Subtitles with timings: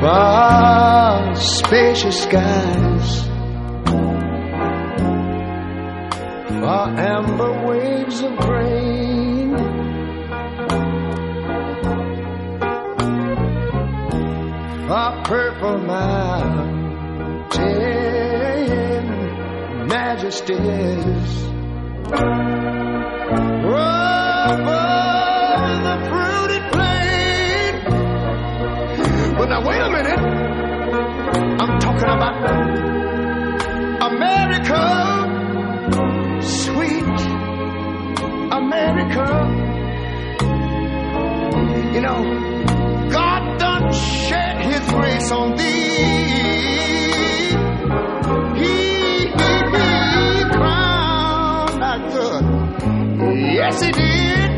[0.00, 3.26] Far spacious skies,
[6.60, 9.56] far amber waves of grain.
[14.88, 16.68] Far purple mountain
[19.86, 21.44] majesties.
[29.54, 30.18] Now, wait a minute.
[31.60, 32.34] I'm talking about
[34.10, 34.82] America,
[36.42, 37.20] sweet
[38.50, 39.26] America.
[41.94, 42.20] You know,
[43.12, 45.62] God done shed his grace on thee.
[48.58, 52.44] He, he, he crowned our good.
[53.54, 54.50] Yes, he did.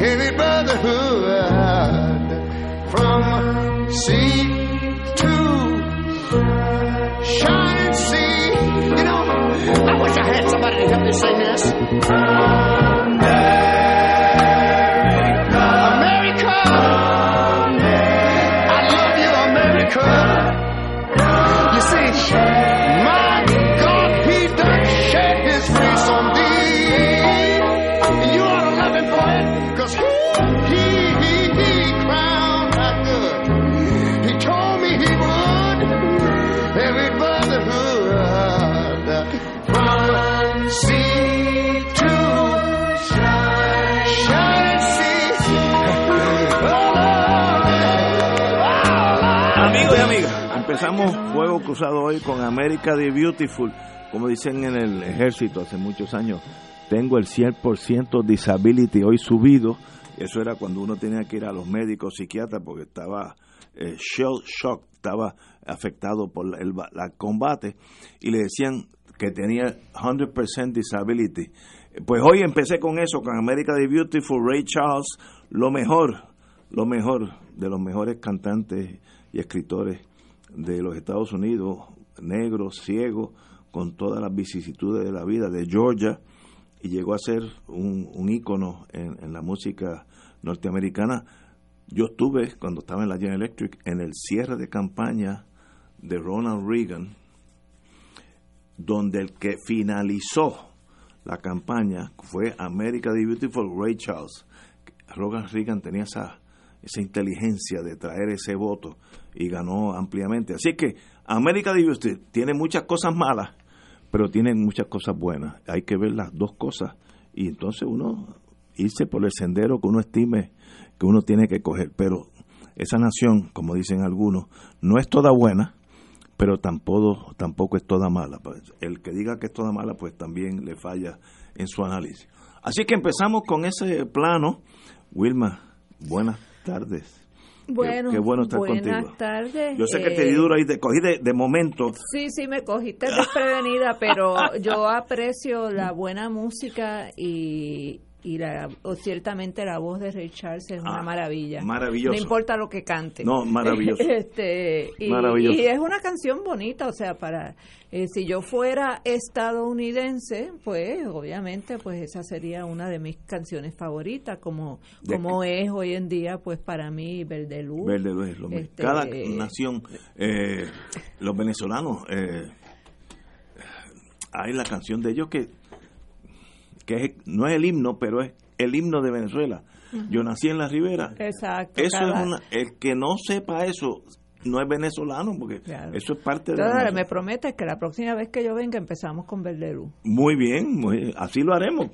[0.00, 1.46] Heavy brotherhood
[2.92, 4.42] from sea
[5.16, 5.32] to
[7.24, 8.50] shining sea.
[8.96, 9.22] You know,
[9.86, 12.85] I wish I had somebody to help me sing this.
[50.76, 53.72] Empezamos Fuego Cruzado hoy con América the Beautiful.
[54.12, 56.42] Como dicen en el ejército hace muchos años,
[56.90, 59.78] tengo el 100% disability hoy subido.
[60.18, 63.36] Eso era cuando uno tenía que ir a los médicos psiquiatras porque estaba
[63.74, 65.34] eh, shell shock, estaba
[65.64, 66.74] afectado por el
[67.16, 67.76] combate
[68.20, 68.86] y le decían
[69.18, 71.52] que tenía 100% disability.
[72.04, 75.06] Pues hoy empecé con eso, con América the Beautiful, Ray Charles,
[75.48, 76.34] lo mejor,
[76.68, 79.00] lo mejor de los mejores cantantes
[79.32, 80.02] y escritores
[80.56, 81.80] de los Estados Unidos,
[82.20, 83.34] negro, ciego,
[83.70, 86.18] con todas las vicisitudes de la vida, de Georgia,
[86.80, 90.06] y llegó a ser un, un ícono en, la música
[90.42, 91.24] norteamericana.
[91.88, 95.44] Yo estuve, cuando estaba en la General Electric, en el cierre de campaña
[95.98, 97.14] de Ronald Reagan,
[98.78, 100.70] donde el que finalizó
[101.24, 104.46] la campaña fue America the Beautiful Ray Charles.
[105.14, 106.40] Ronald Reagan tenía esa,
[106.86, 108.96] esa inteligencia de traer ese voto
[109.34, 110.54] y ganó ampliamente.
[110.54, 113.50] Así que América Diversity tiene muchas cosas malas,
[114.12, 115.60] pero tiene muchas cosas buenas.
[115.66, 116.94] Hay que ver las dos cosas
[117.34, 118.36] y entonces uno
[118.76, 120.52] irse por el sendero que uno estime
[120.98, 121.90] que uno tiene que coger.
[121.94, 122.28] Pero
[122.76, 124.44] esa nación, como dicen algunos,
[124.80, 125.74] no es toda buena,
[126.36, 128.38] pero tampoco, tampoco es toda mala.
[128.38, 131.18] Pues, el que diga que es toda mala, pues también le falla
[131.56, 132.28] en su análisis.
[132.62, 134.62] Así que empezamos con ese plano.
[135.12, 137.22] Wilma, buenas tardes.
[137.68, 139.76] Bueno, qué, bueno estar buenas tardes.
[139.76, 141.90] Yo sé que te di duro y te cogí de, momento.
[142.12, 148.96] Sí, sí, me cogiste desprevenida, pero yo aprecio la buena música y, y la, o
[148.96, 151.62] ciertamente la voz de Ray Charles es una ah, maravilla.
[151.62, 152.16] Maravilloso.
[152.16, 153.24] No importa lo que cante.
[153.24, 154.02] No, maravilloso.
[154.08, 157.54] este, y, y es una canción bonita, o sea, para
[157.92, 164.38] eh, si yo fuera estadounidense, pues obviamente pues esa sería una de mis canciones favoritas,
[164.38, 167.86] como como es hoy en día pues para mí Verde Luz.
[167.86, 169.84] Verde Luz es lo este, Cada nación,
[170.16, 170.64] eh,
[171.20, 172.50] los venezolanos, eh,
[174.32, 175.48] hay la canción de ellos que
[176.86, 179.62] que no es el himno, pero es el himno de Venezuela.
[180.10, 181.14] Yo nací en la Ribera.
[181.18, 181.82] Exacto.
[181.82, 184.02] Eso es una, el que no sepa eso
[184.46, 185.60] no es venezolano, porque
[185.92, 186.92] eso es parte de...
[186.92, 189.92] Me prometes que la próxima vez que yo venga empezamos con Verderú.
[190.04, 191.90] Muy bien, muy, así lo haremos.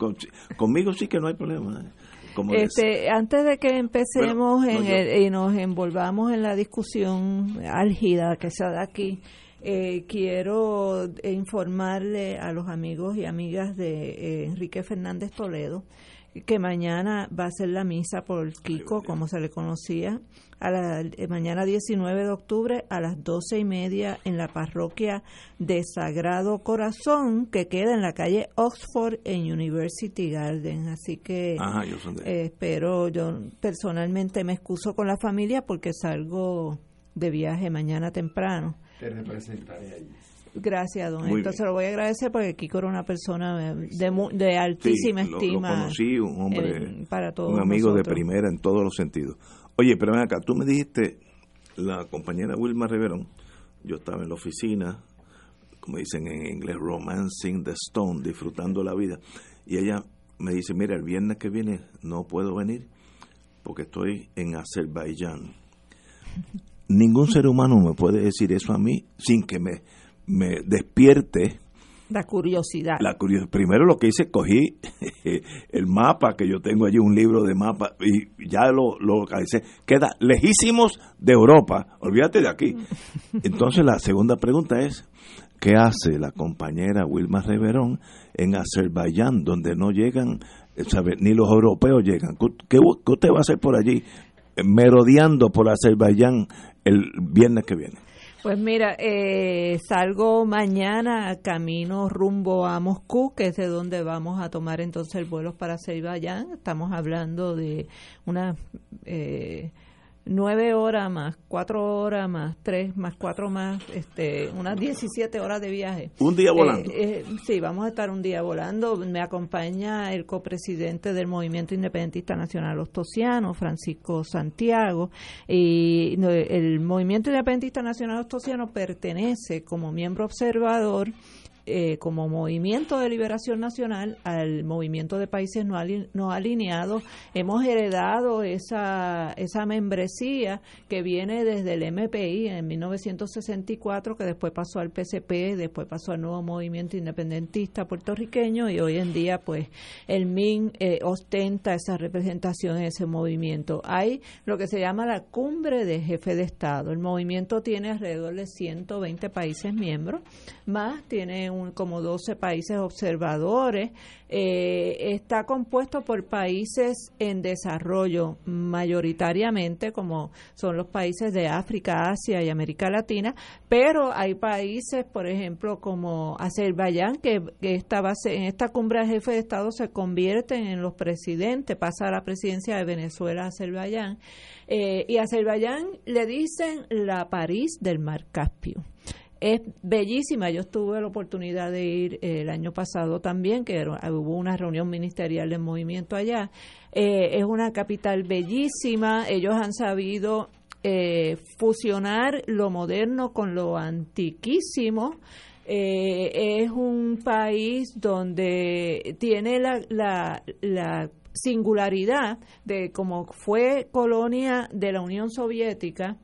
[0.56, 1.80] conmigo sí que no hay problema.
[1.80, 1.90] ¿eh?
[2.34, 8.50] Como este, antes de que empecemos en y nos envolvamos en la discusión álgida que
[8.50, 9.20] se da aquí,
[9.62, 15.84] eh, quiero informarle a los amigos y amigas de eh, Enrique Fernández Toledo
[16.46, 20.20] que mañana va a ser la misa por Kiko, como se le conocía,
[20.60, 25.22] a la eh, mañana 19 de octubre a las doce y media en la parroquia
[25.58, 30.88] de Sagrado Corazón, que queda en la calle Oxford en University Garden.
[30.88, 31.56] Así que
[32.24, 36.78] eh, espero, yo personalmente me excuso con la familia porque salgo
[37.14, 38.76] de viaje mañana temprano.
[38.98, 40.08] Te representaré allí.
[40.54, 44.58] Gracias, don Entonces Se lo voy a agradecer porque Kiko era una persona de, de
[44.58, 45.70] altísima estima.
[45.70, 49.36] Lo, conocí, un hombre, para un amigo de primera en todos los sentidos.
[49.76, 51.18] Oye, pero ven acá, tú me dijiste,
[51.76, 53.28] la compañera Wilma Riverón,
[53.82, 55.02] yo estaba en la oficina,
[55.80, 59.18] como dicen en inglés, romancing the stone, disfrutando la vida,
[59.64, 60.04] y ella
[60.38, 62.88] me dice, mira, el viernes que viene no puedo venir
[63.62, 65.54] porque estoy en Azerbaiyán.
[66.96, 69.82] Ningún ser humano me puede decir eso a mí sin que me
[70.26, 71.58] me despierte
[72.08, 72.98] la curiosidad.
[73.00, 73.48] La curiosidad.
[73.48, 74.76] Primero lo que hice, cogí
[75.70, 79.62] el mapa, que yo tengo allí un libro de mapa, y ya lo, lo localicé.
[79.86, 82.76] Queda lejísimos de Europa, olvídate de aquí.
[83.42, 85.08] Entonces la segunda pregunta es,
[85.58, 87.98] ¿qué hace la compañera Wilma Reverón
[88.34, 90.40] en Azerbaiyán, donde no llegan,
[91.18, 92.36] ni los europeos llegan?
[92.36, 92.78] ¿Qué, ¿Qué
[93.12, 94.04] usted va a hacer por allí,
[94.56, 96.48] merodeando por Azerbaiyán
[96.84, 97.98] el viernes que viene?
[98.42, 104.50] Pues mira, eh, salgo mañana camino rumbo a Moscú, que es de donde vamos a
[104.50, 106.50] tomar entonces el para Azerbaiyán.
[106.54, 107.86] Estamos hablando de
[108.26, 108.56] una
[109.04, 109.70] eh,
[110.24, 115.70] nueve horas más, cuatro horas más, tres más cuatro más, este, unas 17 horas de
[115.70, 116.10] viaje.
[116.18, 116.90] Un día volando.
[116.90, 118.96] Eh, eh, sí, vamos a estar un día volando.
[118.96, 125.10] Me acompaña el copresidente del Movimiento Independentista Nacional Ostosiano, Francisco Santiago,
[125.48, 131.08] y el Movimiento Independentista Nacional Ostosiano pertenece como miembro observador
[131.64, 135.76] eh, como movimiento de liberación nacional al movimiento de países no,
[136.12, 137.04] no alineados.
[137.34, 144.80] Hemos heredado esa, esa membresía que viene desde el MPI en 1964, que después pasó
[144.80, 149.68] al PCP, después pasó al nuevo movimiento independentista puertorriqueño y hoy en día pues
[150.08, 153.82] el MIN eh, ostenta esa representación en ese movimiento.
[153.84, 156.90] Hay lo que se llama la cumbre de jefe de Estado.
[156.90, 160.22] El movimiento tiene alrededor de 120 países miembros,
[160.66, 163.90] más tiene como 12 países observadores.
[164.34, 172.42] Eh, está compuesto por países en desarrollo mayoritariamente, como son los países de África, Asia
[172.42, 173.34] y América Latina,
[173.68, 179.38] pero hay países, por ejemplo, como Azerbaiyán, que, esta en esta cumbre de jefe de
[179.38, 184.18] Estado se convierten en los presidentes, pasa a la presidencia de Venezuela a Azerbaiyán.
[184.66, 188.82] Eh, y Azerbaiyán le dicen la París del Mar Caspio
[189.42, 190.50] es bellísima.
[190.50, 194.88] Yo tuve la oportunidad de ir eh, el año pasado también, que hubo una reunión
[194.88, 196.50] ministerial de movimiento allá.
[196.92, 199.28] Eh, es una capital bellísima.
[199.28, 200.50] Ellos han sabido
[200.84, 205.16] eh, fusionar lo moderno con lo antiquísimo.
[205.66, 215.00] es un país donde tiene la, la, la singularidad de como fue colonia de la
[215.00, 216.16] Unión Soviética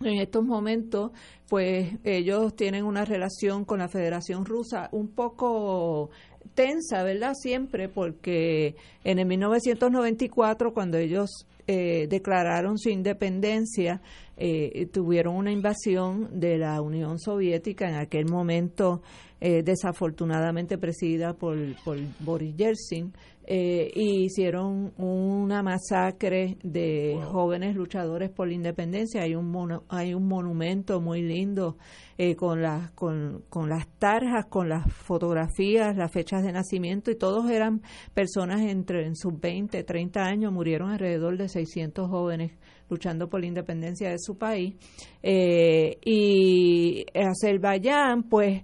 [0.00, 1.12] en estos momentos,
[1.48, 6.10] pues ellos tienen una relación con la Federación Rusa un poco
[6.54, 7.34] tensa, ¿verdad?
[7.34, 14.00] Siempre, porque en el 1994, cuando ellos eh, declararon su independencia,
[14.36, 19.02] eh, tuvieron una invasión de la Unión Soviética en aquel momento
[19.40, 23.12] eh, desafortunadamente presidida por, por Boris Yeltsin,
[23.46, 29.22] eh, hicieron una masacre de jóvenes luchadores por la independencia.
[29.22, 31.78] Hay un, hay un monumento muy lindo
[32.18, 37.16] eh, con, las, con, con las tarjas, con las fotografías, las fechas de nacimiento, y
[37.16, 37.80] todos eran
[38.12, 42.52] personas entre en sus 20, 30 años, murieron alrededor de 600 jóvenes
[42.90, 44.74] luchando por la independencia de su país.
[45.22, 48.62] y Azerbaiyán, pues,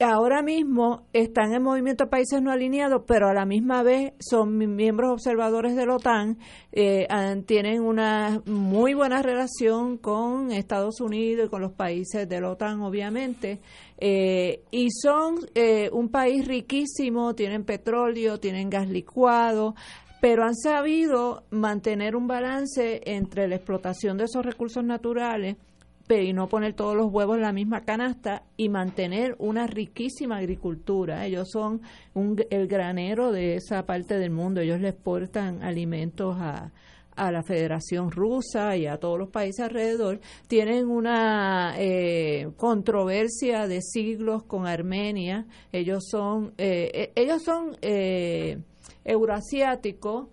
[0.00, 5.12] ahora mismo están en movimiento países no alineados, pero a la misma vez son miembros
[5.12, 6.38] observadores de la OTAN,
[6.72, 7.06] eh,
[7.46, 12.82] tienen una muy buena relación con Estados Unidos y con los países de la OTAN,
[12.82, 13.60] obviamente,
[13.98, 19.74] eh, y son eh, un país riquísimo, tienen petróleo, tienen gas licuado,
[20.20, 25.56] pero han sabido mantener un balance entre la explotación de esos recursos naturales
[26.08, 31.26] y no poner todos los huevos en la misma canasta y mantener una riquísima agricultura.
[31.26, 31.80] Ellos son
[32.50, 34.60] el granero de esa parte del mundo.
[34.60, 36.70] Ellos le exportan alimentos a,
[37.16, 40.20] a la Federación Rusa y a todos los países alrededor.
[40.46, 45.46] Tienen una eh, controversia de siglos con Armenia.
[45.72, 47.76] Ellos son, eh, eh, ellos son
[49.04, 50.28] euroasiático,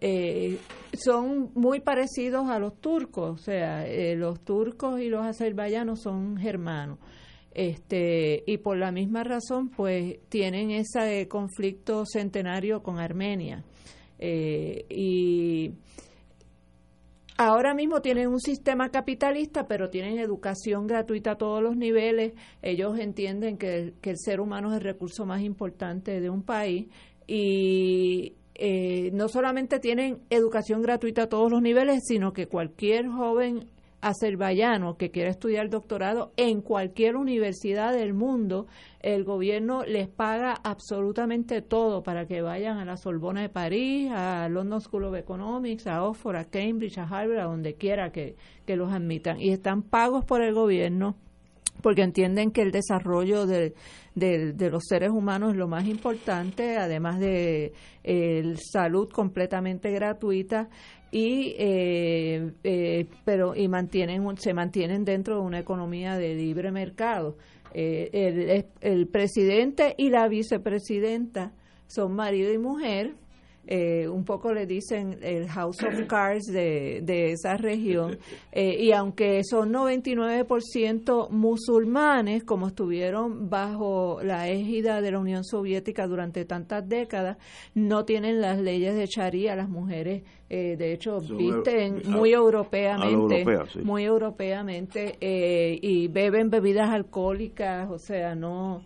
[0.00, 0.58] indoeuropeo,
[0.94, 6.98] son muy parecidos a los turcos, o sea, los turcos y los azerbaiyanos son germanos.
[7.56, 13.64] Este y por la misma razón pues tienen ese conflicto centenario con Armenia.
[14.18, 15.72] Eh, y
[17.38, 22.34] ahora mismo tienen un sistema capitalista pero tienen educación gratuita a todos los niveles.
[22.60, 26.88] Ellos entienden que, que el ser humano es el recurso más importante de un país.
[27.26, 33.68] Y eh, no solamente tienen educación gratuita a todos los niveles, sino que cualquier joven
[34.00, 38.66] azerbaiyano que quiera estudiar doctorado en cualquier universidad del mundo,
[39.00, 44.48] el gobierno les paga absolutamente todo para que vayan a la Sorbona de París, a
[44.48, 48.76] London School of Economics, a Oxford, a Cambridge, a Harvard, a donde quiera que, que
[48.76, 49.40] los admitan.
[49.40, 51.16] Y están pagos por el gobierno
[51.82, 53.74] porque entienden que el desarrollo de,
[54.16, 57.72] de, los seres humanos es lo más importante, además de
[58.56, 60.68] salud completamente gratuita
[61.10, 67.36] y eh, eh, pero y mantienen se mantienen dentro de una economía de libre mercado.
[67.72, 71.52] Eh, el, el presidente y la vicepresidenta
[71.86, 73.14] son marido y mujer
[73.66, 78.18] eh, un poco le dicen el House of Cards de, de esa región,
[78.52, 86.06] eh, y aunque son 99% musulmanes, como estuvieron bajo la égida de la Unión Soviética
[86.06, 87.38] durante tantas décadas,
[87.74, 93.44] no tienen las leyes de Sharia, las mujeres eh, de hecho visten muy europeamente
[93.82, 98.82] muy europeamente eh, y beben bebidas alcohólicas o sea no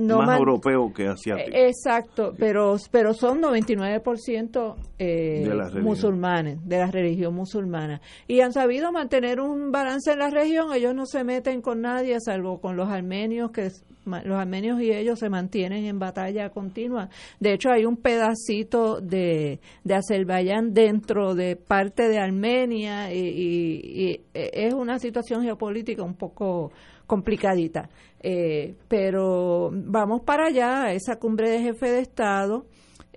[0.00, 1.56] no, más europeo que asiático.
[1.56, 5.50] Eh, exacto pero pero son 99% eh,
[5.82, 8.00] musulmanes de la religión musulmana.
[8.26, 10.72] Y han sabido mantener un balance en la región.
[10.72, 13.70] Ellos no se meten con nadie salvo con los armenios que
[14.04, 17.08] los armenios y ellos se mantienen en batalla continua.
[17.40, 24.74] De hecho, hay un pedacito de, de Azerbaiyán dentro de parte de Armenia y, es
[24.74, 26.72] una situación geopolítica un poco
[27.06, 27.88] complicadita.
[28.20, 32.64] Eh, pero vamos para allá, a esa cumbre de jefe de Estado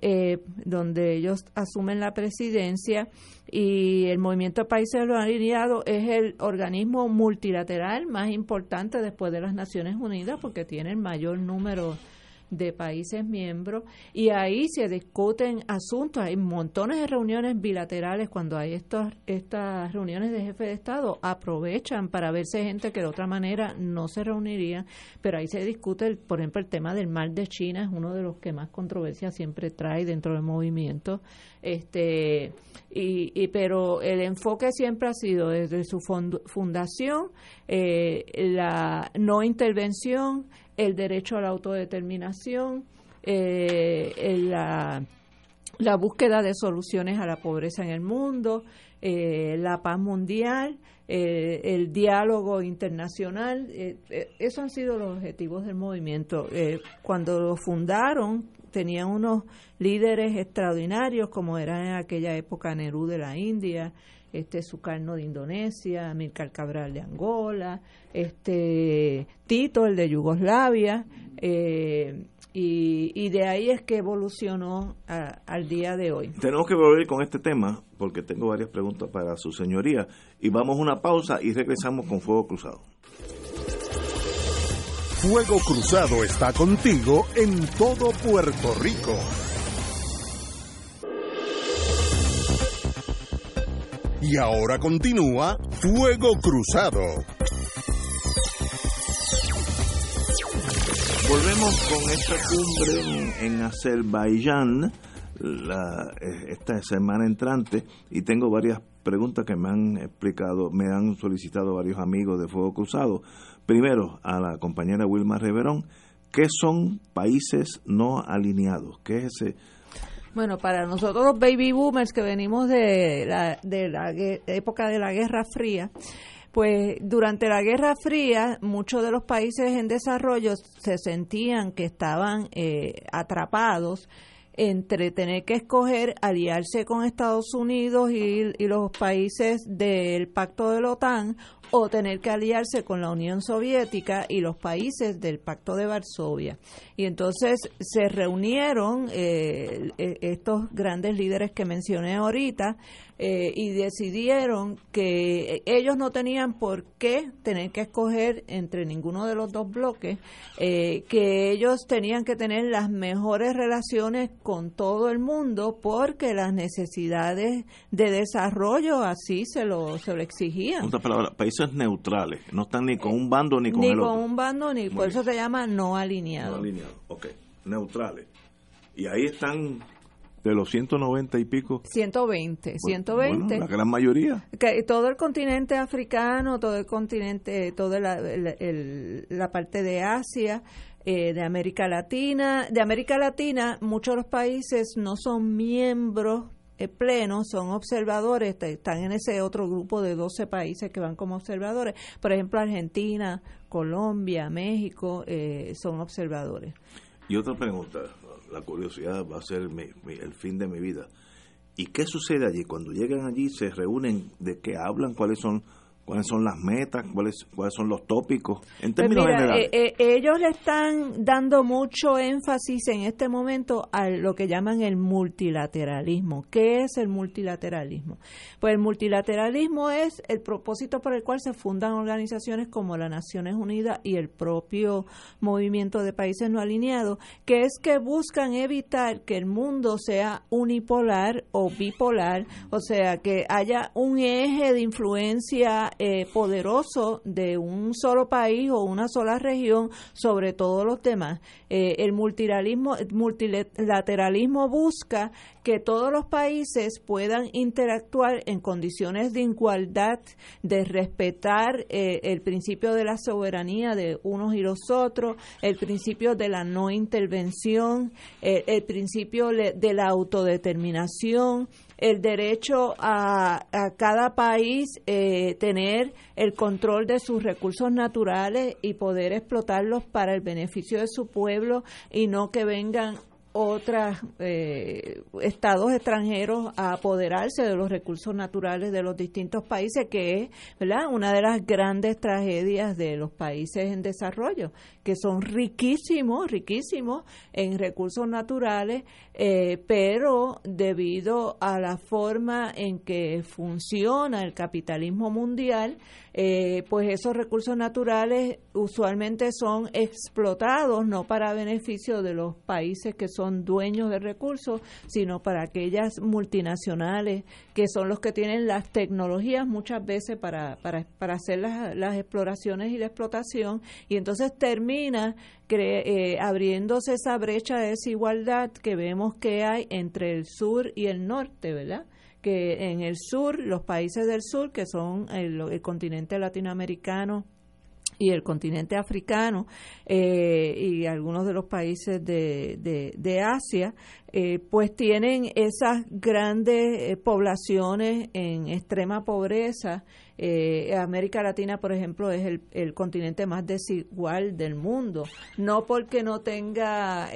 [0.02, 3.08] eh, donde ellos asumen la presidencia
[3.50, 9.54] y el Movimiento de Países Alineados es el organismo multilateral más importante después de las
[9.54, 11.96] Naciones Unidas porque tiene el mayor número
[12.50, 18.74] de países miembros y ahí se discuten asuntos, hay montones de reuniones bilaterales cuando hay
[18.74, 23.74] estas estas reuniones de jefe de Estado, aprovechan para verse gente que de otra manera
[23.78, 24.86] no se reuniría,
[25.22, 28.24] pero ahí se discute, por ejemplo, el tema del mal de China, es uno de
[28.24, 31.22] los que más controversia siempre trae dentro del movimiento,
[31.62, 32.54] este
[32.90, 37.32] y, pero el enfoque siempre ha sido desde su fundación
[37.68, 42.86] eh, la no intervención el derecho a la autodeterminación,
[43.24, 45.04] eh, la,
[45.98, 48.64] búsqueda de soluciones a la pobreza en el mundo,
[49.02, 53.68] eh, la paz mundial, eh, el diálogo internacional.
[54.40, 56.48] esos han sido los objetivos del movimiento.
[57.02, 59.44] cuando lo fundaron, tenían unos
[59.80, 63.94] líderes extraordinarios, como era en aquella época Nerú de la India,
[64.40, 67.82] este Sukarno de Indonesia, Mirkal Cabral de Angola,
[68.14, 71.06] este Tito, el de Yugoslavia,
[71.38, 72.26] eh,
[72.60, 76.30] y, de ahí es que evolucionó al día de hoy.
[76.30, 80.08] Tenemos que volver con este tema porque tengo varias preguntas para su señoría
[80.40, 82.82] y vamos a una pausa y regresamos con Fuego Cruzado.
[85.22, 89.14] Fuego Cruzado está contigo en todo Puerto Rico.
[94.30, 97.00] Y ahora continúa Fuego Cruzado.
[101.30, 104.92] Volvemos con esta cumbre en, Azerbaiyán
[105.40, 111.16] la, eh, esta semana entrante y tengo varias preguntas que me han explicado, me han
[111.16, 113.22] solicitado varios amigos de Fuego Cruzado.
[113.66, 115.86] Primero, a la compañera Wilma Reverón,
[116.34, 119.00] ¿qué son países no alineados?
[119.06, 119.56] ¿Qué es ese
[120.38, 124.12] bueno, para nosotros los baby boomers que venimos de la, de la
[124.46, 125.90] época de la Guerra Fría,
[126.52, 132.50] pues durante la Guerra Fría muchos de los países en desarrollo se sentían que estaban
[132.52, 134.08] eh, atrapados
[134.54, 140.92] entre tener que escoger aliarse con Estados Unidos y, los países del pacto de la
[140.92, 141.38] OTAN
[141.72, 146.58] o tener que aliarse con la Unión Soviética y los países del pacto de Varsovia.
[146.96, 152.78] Y entonces se reunieron eh, e, estos grandes líderes que mencioné ahorita,
[153.20, 159.34] eh, y decidieron que ellos no tenían por qué tener que escoger entre ninguno de
[159.34, 160.20] los dos bloques,
[160.60, 166.54] eh, que ellos tenían que tener las mejores relaciones con todo el mundo porque las
[166.54, 170.88] necesidades de desarrollo así se lo, se lo exigían.
[170.92, 174.36] Palabra, países neutrales, no están ni con un bando ni con ni el con un
[174.36, 176.58] bando ni por eso se llama no alineado.
[176.58, 177.28] No alineado, ok,
[177.66, 178.28] neutrales.
[178.96, 179.80] Y ahí están
[180.44, 181.82] de los 190 y pico.
[181.86, 183.60] 120, 120.
[183.60, 184.46] la gran mayoría.
[184.58, 190.64] Que todo el continente africano, todo el continente, toda la, la parte de Asia,
[191.06, 192.68] eh, de América Latina.
[192.72, 196.46] De América Latina, muchos de los países no son miembros
[196.78, 201.36] eh, plenos, son observadores, están en ese otro grupo de 12 países que van como
[201.36, 201.96] observadores.
[202.22, 206.74] Por ejemplo, Argentina, Colombia, México eh, son observadores.
[207.30, 208.00] Y otra pregunta,
[208.52, 211.08] la curiosidad va a ser el fin de mi vida.
[211.76, 212.64] ¿Y qué sucede allí?
[212.64, 215.14] Cuando llegan allí, se reúnen, ¿de qué hablan?
[215.14, 215.64] ¿Cuáles son
[216.08, 219.70] cuáles son las metas, cuáles, cuáles son los tópicos, en pues términos generales.
[219.74, 224.82] Eh, eh, ellos le están dando mucho énfasis en este momento a lo que llaman
[224.82, 226.46] el multilateralismo.
[226.50, 228.20] ¿Qué es el multilateralismo?
[228.62, 233.56] Pues el multilateralismo es el propósito por el cual se fundan organizaciones como las Naciones
[233.56, 235.06] Unidas y el propio
[235.42, 241.44] movimiento de países no alineados, que es que buscan evitar que el mundo sea unipolar
[241.52, 248.30] o bipolar, o sea, que haya un eje de influencia eh, poderoso de un solo
[248.30, 251.40] país o una sola región sobre todos los demás.
[251.70, 255.32] Eh, el multilateralismo, multilateralismo busca
[255.64, 260.20] que todos los países puedan interactuar en condiciones de igualdad,
[260.62, 266.36] de respetar eh, el principio de la soberanía de unos y los otros, el principio
[266.36, 275.00] de la no intervención, el principio de la autodeterminación, el derecho a, a cada país
[275.06, 281.08] eh, tener el control de sus recursos naturales y poder explotarlos para el beneficio de
[281.08, 283.16] su pueblo y no que vengan
[283.58, 290.44] otros eh, estados extranjeros a apoderarse de los recursos naturales de los distintos países, que
[290.44, 290.50] es
[290.80, 291.08] ¿verdad?
[291.12, 294.72] una de las grandes tragedias de los países en desarrollo,
[295.04, 303.44] que son riquísimos, riquísimos en recursos naturales, eh, pero debido a la forma en que
[303.44, 305.98] funciona el capitalismo mundial,
[306.40, 313.28] eh, pues esos recursos naturales usualmente son explotados no para beneficio de los países que
[313.28, 319.66] son dueños de recursos, sino para aquellas multinacionales que son los que tienen las tecnologías
[319.66, 325.36] muchas veces para, para, para hacer las, las exploraciones y la explotación, y entonces termina
[325.70, 331.26] eh, abriéndose esa brecha de desigualdad que vemos que hay entre el sur y el
[331.26, 332.06] norte, ¿verdad?
[332.48, 337.44] Que en el sur, los países del sur, que son el, continente latinoamericano,
[338.20, 339.68] y el continente africano
[340.06, 343.94] eh, y algunos de los países de, de, Asia,
[344.32, 350.06] eh, pues tienen esas grandes eh, poblaciones en extrema pobreza.
[350.98, 355.24] América Latina, por ejemplo, es el, el, continente más desigual del mundo,
[355.58, 357.30] no porque no tenga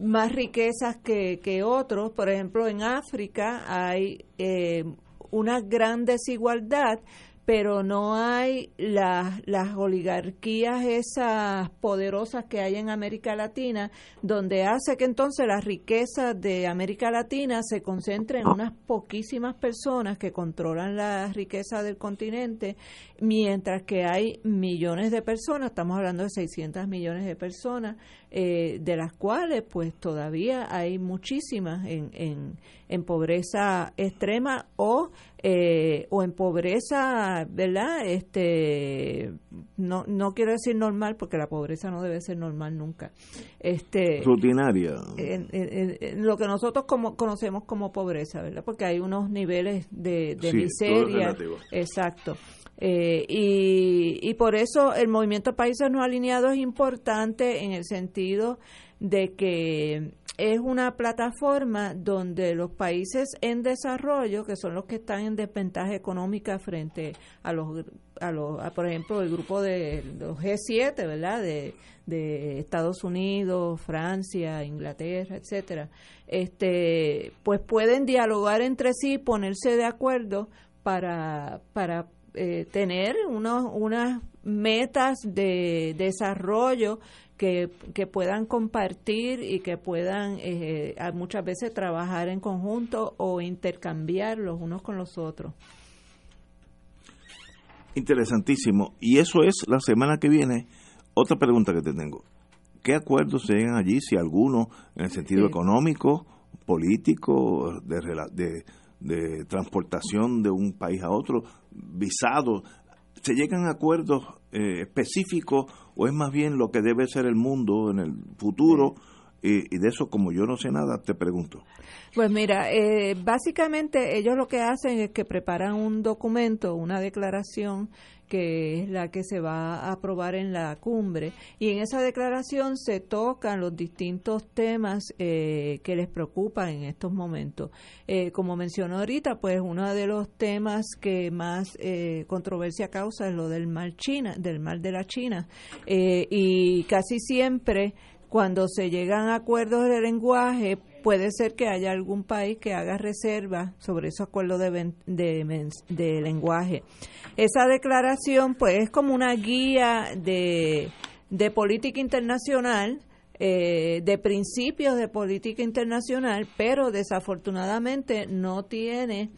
[0.00, 2.12] más riquezas que, que otros.
[2.12, 4.84] Por ejemplo, en África hay eh,
[5.30, 7.00] una gran desigualdad
[7.44, 13.90] pero no hay las, las oligarquías esas poderosas que hay en América Latina,
[14.22, 20.18] donde hace que entonces la riqueza de América Latina se concentre en unas poquísimas personas
[20.18, 22.76] que controlan la riqueza del continente,
[23.22, 27.96] mientras que hay millones de personas, estamos hablando de 600 millones de personas,
[28.32, 32.58] eh, de las cuales pues todavía hay muchísimas en, en,
[32.88, 35.10] en pobreza extrema o
[35.44, 38.06] eh, o en pobreza, ¿verdad?
[38.06, 39.32] Este,
[39.76, 43.12] no, no quiero decir normal porque la pobreza no debe ser normal nunca.
[43.58, 44.94] Este, Rutinaria.
[45.16, 48.62] En, lo que nosotros como, conocemos como pobreza, ¿verdad?
[48.64, 51.36] Porque hay unos niveles de, de miseria.
[51.72, 52.36] Exacto.
[52.84, 58.58] Eh, y, y por eso el movimiento Países No Alineados es importante en el sentido
[58.98, 65.20] de que es una plataforma donde los países en desarrollo, que son los que están
[65.20, 67.12] en desventaja económica frente
[67.44, 67.84] a los,
[68.20, 71.40] a los por ejemplo, el grupo de los G7, ¿verdad?
[71.40, 71.74] De,
[72.06, 75.88] de Estados Unidos, Francia, Inglaterra, etcétera,
[76.26, 80.48] este, pues pueden dialogar entre sí, ponerse de acuerdo
[80.82, 86.98] para, para eh, tener unos, unas metas de desarrollo
[87.36, 94.38] que, que, puedan compartir y que puedan eh, muchas veces trabajar en conjunto o intercambiar
[94.38, 95.54] los unos con los otros.
[97.94, 98.94] Interesantísimo.
[99.00, 100.66] Y eso es la semana que viene.
[101.14, 102.24] Otra pregunta que te tengo.
[102.82, 106.26] ¿Qué acuerdos se llegan allí, si alguno, en el sentido económico,
[106.64, 108.00] político, de,
[108.32, 108.64] de,
[109.00, 111.42] de transportación de un país a otro,
[111.74, 112.62] visado?
[113.22, 117.36] ¿Se llegan a acuerdos eh, específicos o es más bien lo que debe ser el
[117.36, 118.94] mundo en el futuro?
[119.42, 121.64] Y, de eso, como yo no sé nada, te pregunto.
[122.14, 127.90] Pues mira, eh, básicamente ellos lo que hacen es que preparan un documento, una declaración
[128.32, 131.34] que es la que se va a aprobar en la cumbre.
[131.58, 137.12] Y en esa declaración se tocan los distintos temas eh, que les preocupan en estos
[137.12, 137.70] momentos.
[138.06, 143.34] Eh, como mencionó ahorita, pues uno de los temas que más eh, controversia causa es
[143.34, 145.46] lo del mal China, del mal de la China.
[145.86, 147.92] y casi siempre
[148.32, 152.96] cuando se llegan a acuerdos de lenguaje, puede ser que haya algún país que haga
[152.96, 156.82] reserva sobre esos acuerdos de, de, lenguaje.
[157.36, 160.88] Esa declaración, pues, es como una guía de,
[161.28, 163.02] de política internacional,
[163.38, 169.28] eh, de principios de política internacional, pero desafortunadamente no tiene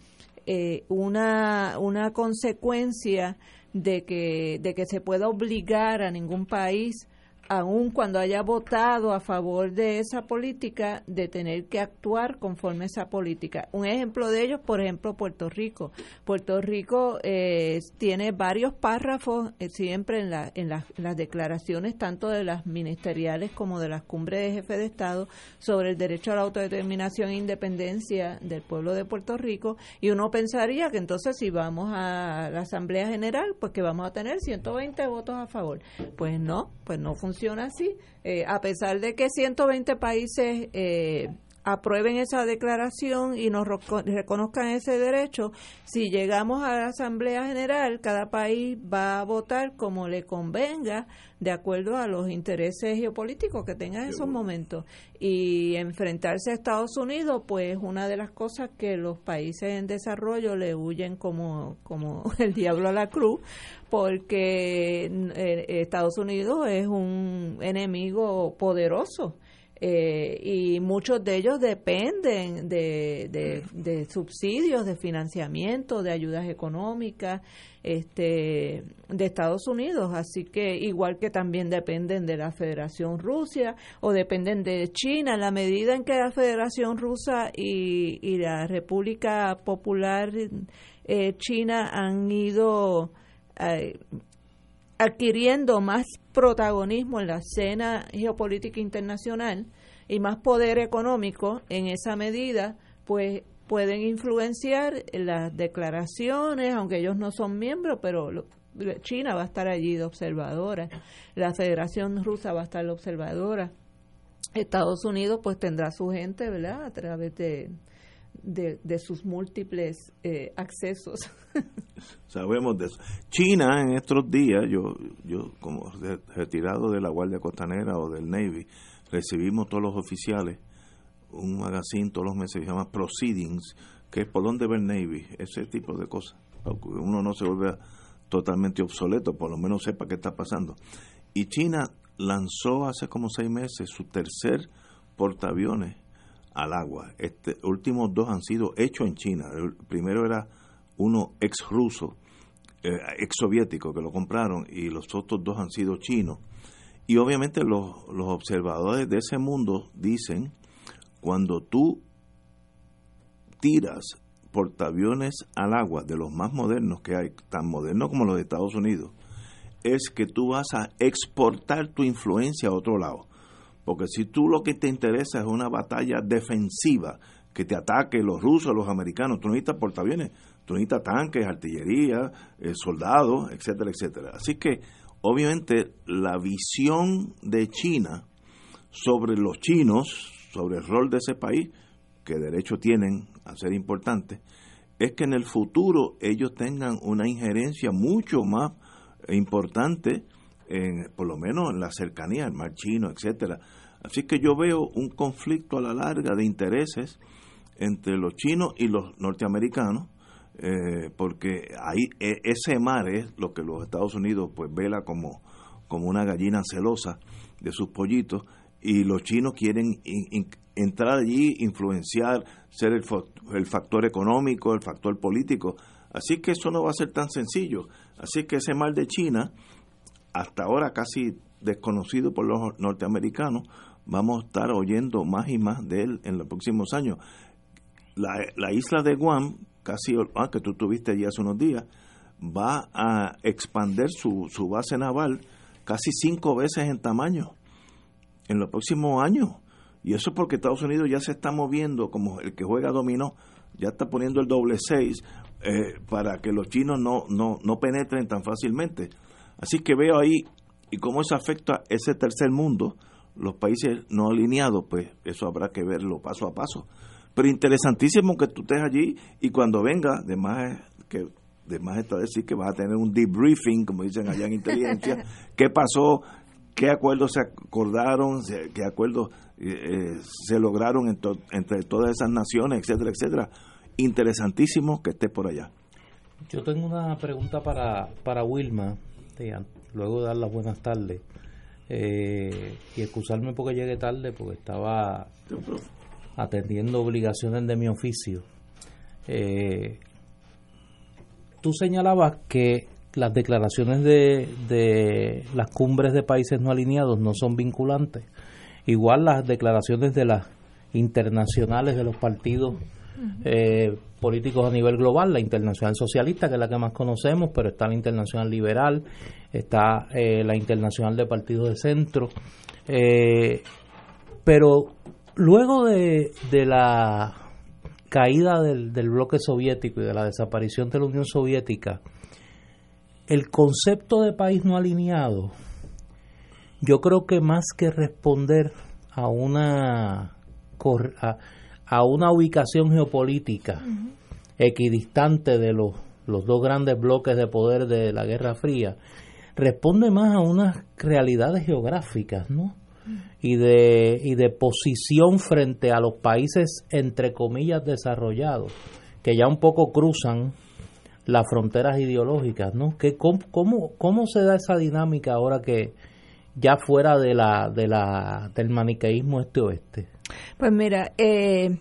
[0.46, 3.38] eh, una, una consecuencia
[3.72, 7.08] de que, de que se pueda obligar a ningún país
[7.48, 12.86] aun cuando haya votado a favor de esa política, de tener que actuar conforme a
[12.86, 13.68] esa política.
[13.72, 15.92] Un ejemplo de ello, por ejemplo, Puerto Rico.
[16.24, 22.44] Puerto Rico eh, tiene varios párrafos eh, siempre en, la, en las declaraciones, tanto de
[22.44, 25.28] las ministeriales como de las cumbres de jefe de Estado,
[25.58, 29.76] sobre el derecho a la autodeterminación e independencia del pueblo de Puerto Rico.
[30.00, 34.12] Y uno pensaría que entonces si vamos a la Asamblea General, pues que vamos a
[34.12, 35.80] tener 120 votos a favor.
[36.16, 37.96] Pues no, pues no funciona funciona así.
[38.22, 41.28] Eh, a pesar de que 120 países eh,
[41.64, 45.52] aprueben esa declaración y nos reconozcan ese derecho,
[45.84, 51.06] si llegamos a la Asamblea General, cada país va a votar como le convenga
[51.40, 54.84] de acuerdo a los intereses geopolíticos que tenga en esos momentos.
[55.18, 60.56] Y enfrentarse a Estados Unidos, pues una de las cosas que los países en desarrollo
[60.56, 63.40] le huyen como, como el diablo a la cruz,
[63.90, 69.36] porque eh, Estados Unidos es un enemigo poderoso
[69.86, 73.28] eh, y muchos de ellos dependen de,
[73.70, 77.42] de, subsidios, de financiamiento, de ayudas económicas
[77.82, 84.12] este, de Estados Unidos, así que igual que también dependen de la Federación Rusia o
[84.12, 89.58] dependen de China, en la medida en que la Federación Rusa y, y la República
[89.66, 90.30] Popular
[91.04, 93.10] eh, China han ido
[93.60, 93.98] eh,
[94.98, 99.66] adquiriendo más protagonismo en la escena geopolítica internacional
[100.08, 107.30] y más poder económico en esa medida, pues pueden influenciar las declaraciones, aunque ellos no
[107.30, 108.46] son miembros, pero
[109.00, 110.88] China va a estar allí de observadora,
[111.34, 113.72] la Federación Rusa va a estar de observadora,
[114.52, 116.84] Estados Unidos pues tendrá su gente, ¿verdad?
[116.84, 117.70] A través de,
[118.44, 121.20] de, sus múltiples eh, accesos.
[122.26, 122.96] Sabemos de eso.
[123.30, 125.90] China en estos días, yo, yo como
[126.34, 128.66] retirado de la Guardia Costanera o del Navy,
[129.10, 130.58] recibimos todos los oficiales
[131.34, 133.74] un magazine todos los meses que se llama Proceedings,
[134.10, 136.38] que es por donde ver Navy, ese tipo de cosas.
[136.64, 137.76] Uno no se vuelve
[138.28, 140.76] totalmente obsoleto, por lo menos sepa qué está pasando.
[141.34, 144.70] Y China lanzó hace como seis meses su tercer
[145.16, 145.96] portaaviones
[146.54, 147.12] al agua.
[147.18, 149.46] Este últimos dos han sido hechos en China.
[149.54, 150.48] El primero era
[150.96, 152.16] uno ex ruso,
[152.82, 156.38] eh, ex soviético que lo compraron y los otros dos han sido chinos.
[157.06, 160.52] Y obviamente los, los observadores de ese mundo dicen,
[161.20, 162.00] cuando tú
[163.60, 164.04] tiras
[164.52, 168.74] portaaviones al agua de los más modernos que hay, tan modernos como los de Estados
[168.74, 169.10] Unidos,
[169.82, 173.26] es que tú vas a exportar tu influencia a otro lado.
[173.84, 177.18] Porque si tú lo que te interesa es una batalla defensiva,
[177.52, 180.32] que te ataque los rusos, los americanos, tú necesitas portaaviones,
[180.64, 184.30] tú necesitas tanques, artillería, eh, soldados, etcétera, etcétera.
[184.34, 184.80] Así que,
[185.20, 188.24] obviamente, la visión de China
[188.90, 191.70] sobre los chinos, sobre el rol de ese país,
[192.24, 194.40] que derecho tienen a ser importantes,
[194.98, 198.72] es que en el futuro ellos tengan una injerencia mucho más
[199.28, 200.24] importante
[201.16, 203.58] por lo menos en la cercanía, el mar chino, etcétera.
[204.02, 207.18] Así que yo veo un conflicto a la larga de intereses
[207.76, 210.08] entre los chinos y los norteamericanos
[210.56, 215.42] eh, porque ahí e, ese mar es lo que los Estados Unidos pues vela como,
[215.88, 217.18] como una gallina celosa
[217.60, 218.44] de sus pollitos
[218.80, 220.00] y los chinos quieren
[220.76, 223.02] entrar allí, influenciar, ser el,
[223.54, 225.76] el factor económico, el factor político.
[226.12, 227.88] Así que eso no va a ser tan sencillo.
[228.18, 229.52] Así que ese mar de China,
[230.34, 233.62] hasta ahora casi desconocido por los norteamericanos,
[234.04, 237.18] vamos a estar oyendo más y más de él en los próximos años.
[238.16, 241.84] La, la isla de Guam, casi, ah, que tú tuviste allí hace unos días,
[242.42, 245.40] va a expandir su, su base naval
[245.84, 247.54] casi cinco veces en tamaño
[248.48, 249.50] en los próximos años.
[250.02, 253.34] Y eso es porque Estados Unidos ya se está moviendo como el que juega dominó,
[253.78, 255.22] ya está poniendo el doble seis
[255.62, 259.08] eh, para que los chinos no, no, no penetren tan fácilmente.
[259.64, 260.44] Así que veo ahí,
[260.90, 262.96] y cómo eso afecta a ese tercer mundo,
[263.34, 266.86] los países no alineados, pues eso habrá que verlo paso a paso.
[267.34, 271.26] Pero interesantísimo que tú estés allí y cuando venga, además que
[271.64, 275.24] de más está decir que vas a tener un debriefing, como dicen allá en inteligencia,
[275.56, 276.20] qué pasó,
[276.74, 278.42] qué acuerdos se acordaron,
[278.74, 283.50] qué acuerdos eh, eh, se lograron entre todas esas naciones, etcétera, etcétera.
[283.96, 285.70] Interesantísimo que esté por allá.
[286.50, 288.98] Yo tengo una pregunta para, para Wilma,
[289.92, 291.20] luego de dar las buenas tardes.
[291.88, 295.28] Eh, y excusarme porque llegué tarde, porque estaba
[296.36, 298.42] atendiendo obligaciones de mi oficio.
[299.28, 299.98] Eh,
[301.60, 307.54] tú señalabas que las declaraciones de, de las cumbres de países no alineados no son
[307.54, 308.24] vinculantes.
[308.86, 310.46] Igual las declaraciones de las
[310.92, 312.76] internacionales de los partidos
[313.44, 317.68] eh, políticos a nivel global, la Internacional Socialista, que es la que más conocemos, pero
[317.68, 319.04] está la Internacional Liberal,
[319.52, 322.30] está eh, la Internacional de Partidos de Centro.
[322.88, 323.62] Eh,
[324.42, 324.94] pero
[325.34, 327.34] luego de, de la
[328.08, 332.00] caída del, del, bloque soviético y de la desaparición de la Unión Soviética,
[333.26, 335.50] el concepto de país no alineado,
[336.80, 338.72] yo creo que más que responder
[339.10, 340.38] a una
[342.02, 343.80] una ubicación geopolítica
[344.58, 345.94] equidistante de los,
[346.26, 348.96] los dos grandes bloques de poder de la Guerra Fría,
[349.56, 352.74] responde más a unas realidades geográficas, ¿no?
[353.40, 358.72] y de, y de posición frente a los países, entre comillas, desarrollados,
[359.22, 360.54] que ya un poco cruzan
[361.26, 362.96] las fronteras ideológicas, ¿no?
[362.96, 365.92] Que, cómo, cómo, se da esa dinámica ahora que
[366.54, 370.08] ya fuera de la, de la, del maniqueísmo este-oeste?
[370.58, 371.78] Pues mira, eh,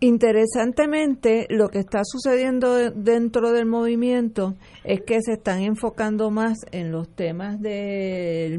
[0.00, 6.92] interesantemente lo que está sucediendo dentro del movimiento es que se están enfocando más en
[6.92, 8.58] los temas del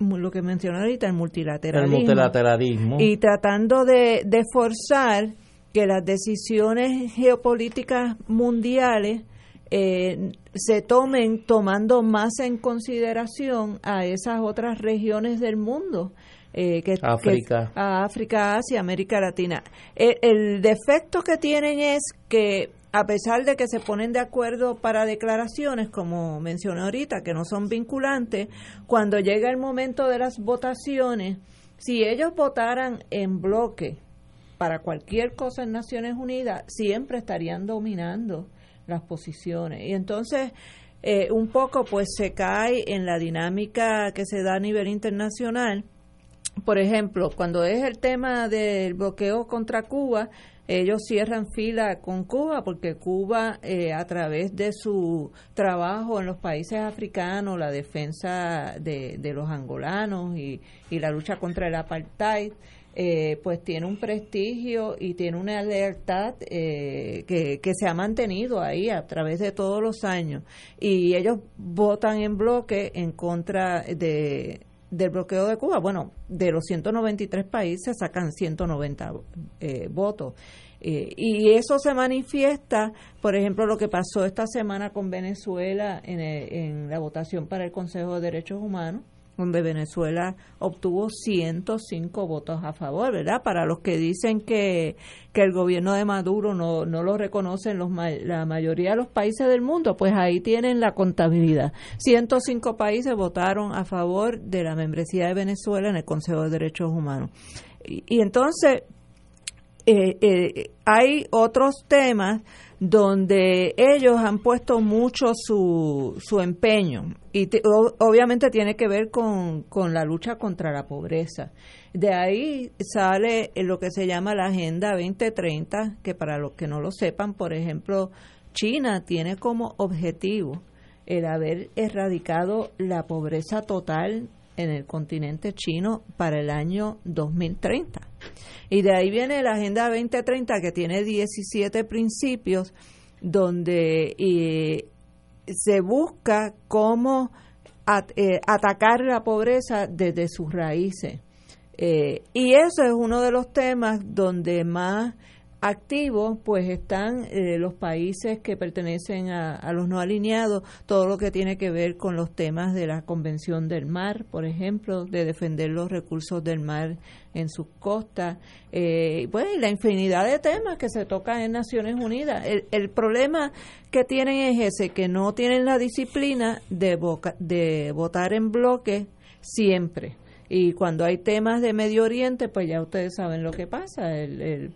[0.00, 1.96] lo que mencionó ahorita, el multilateralismo.
[1.96, 2.96] El multilateralismo.
[2.98, 5.34] Y tratando de, de forzar
[5.72, 9.22] que las decisiones geopolíticas mundiales
[9.70, 16.12] eh, se tomen tomando más en consideración a esas otras regiones del mundo.
[16.52, 17.70] Eh, que, África.
[17.74, 19.62] a África, Asia, América Latina.
[19.94, 24.74] El, el, defecto que tienen es que a pesar de que se ponen de acuerdo
[24.74, 28.48] para declaraciones, como mencioné ahorita, que no son vinculantes,
[28.86, 31.38] cuando llega el momento de las votaciones,
[31.78, 33.98] si ellos votaran en bloque
[34.58, 38.48] para cualquier cosa en Naciones Unidas, siempre estarían dominando
[38.86, 39.88] las posiciones.
[39.88, 40.52] Y entonces,
[41.02, 45.84] eh, un poco, pues se cae en la dinámica que se da a nivel internacional.
[46.64, 50.30] Por ejemplo, cuando es el tema del bloqueo contra Cuba,
[50.66, 56.36] ellos cierran fila con Cuba porque Cuba eh, a través de su trabajo en los
[56.36, 62.52] países africanos, la defensa de, los angolanos y, la lucha contra el apartheid,
[62.94, 68.60] eh, pues tiene un prestigio y tiene una lealtad eh, que, que se ha mantenido
[68.60, 70.44] ahí a través de todos los años.
[70.78, 74.60] Y ellos votan en bloque en contra de,
[74.90, 75.78] del bloqueo de Cuba.
[75.78, 79.12] Bueno, de los 193 países sacan 190
[79.60, 80.34] eh, votos.
[80.80, 86.90] y eso se manifiesta, por ejemplo, lo que pasó esta semana con Venezuela en, en
[86.90, 89.02] la votación para el Consejo de Derechos Humanos
[89.40, 93.42] donde Venezuela obtuvo 105 votos a favor, ¿verdad?
[93.42, 94.96] Para los que dicen que,
[95.32, 99.48] que el gobierno de Maduro no, no lo reconocen los, la mayoría de los países
[99.48, 101.72] del mundo, pues ahí tienen la contabilidad.
[101.98, 106.90] 105 países votaron a favor de la membresía de Venezuela en el Consejo de Derechos
[106.90, 107.30] Humanos.
[107.84, 108.82] Y, entonces,
[109.86, 112.42] eh, eh, hay otros temas
[112.80, 117.48] donde ellos han puesto mucho su, su empeño y
[117.98, 121.52] obviamente tiene que ver con, con la lucha contra la pobreza.
[121.92, 126.80] De ahí sale lo que se llama la Agenda 2030, que para los que no
[126.80, 128.10] lo sepan, por ejemplo,
[128.54, 130.62] China tiene como objetivo
[131.04, 134.30] el haber erradicado la pobreza total
[134.62, 138.00] en el continente chino para el año 2030.
[138.68, 142.72] Y de ahí viene la Agenda 2030 que tiene 17 principios
[143.20, 144.14] donde
[145.46, 147.30] se busca cómo
[148.14, 151.20] eh, atacar la pobreza desde sus raíces.
[151.76, 155.14] Eh, y eso es uno de los temas donde más
[155.60, 161.30] activos pues están eh, los países que pertenecen a, los no alineados, todo lo que
[161.30, 165.70] tiene que ver con los temas de la Convención del Mar, por ejemplo, de defender
[165.70, 166.96] los recursos del mar
[167.34, 168.38] en sus costas,
[168.72, 172.44] eh, pues, y la infinidad de temas que se tocan en Naciones Unidas.
[172.46, 173.52] El, el problema
[173.90, 176.98] que tienen es ese, que no tienen la disciplina de,
[177.38, 179.06] de votar en bloque
[179.40, 180.16] siempre.
[180.48, 184.16] Y cuando hay temas de Medio Oriente, pues ya ustedes saben lo que pasa.
[184.16, 184.70] el eh,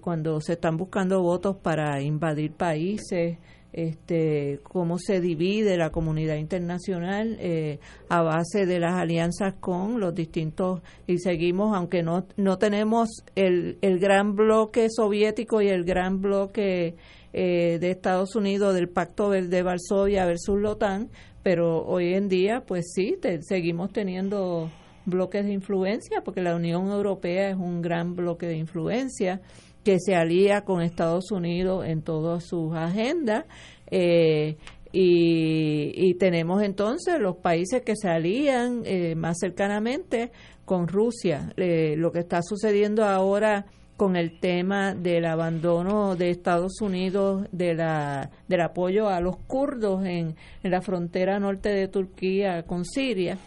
[0.00, 3.38] cuando se están buscando votos para invadir países,
[3.72, 10.14] este, cómo se divide la comunidad internacional eh, a base de las alianzas con los
[10.14, 16.22] distintos y seguimos aunque no no tenemos el, el gran bloque soviético y el gran
[16.22, 16.96] bloque
[17.34, 21.10] eh, de Estados Unidos del Pacto de Varsovia versus la OTAN
[21.42, 24.70] pero hoy en día pues sí seguimos teniendo
[25.04, 29.42] bloques de influencia porque la Unión Europea es un gran bloque de influencia
[29.88, 33.46] que se alía con Estados Unidos en todas sus agendas.
[33.90, 34.58] Eh,
[34.92, 40.30] y, tenemos entonces los países que se alían eh, más cercanamente
[40.66, 41.54] con Rusia.
[41.56, 43.64] Eh, lo que está sucediendo ahora
[43.96, 50.04] con el tema del abandono de Estados Unidos de la, del apoyo a los kurdos
[50.04, 53.38] en, en la frontera norte de Turquía con Siria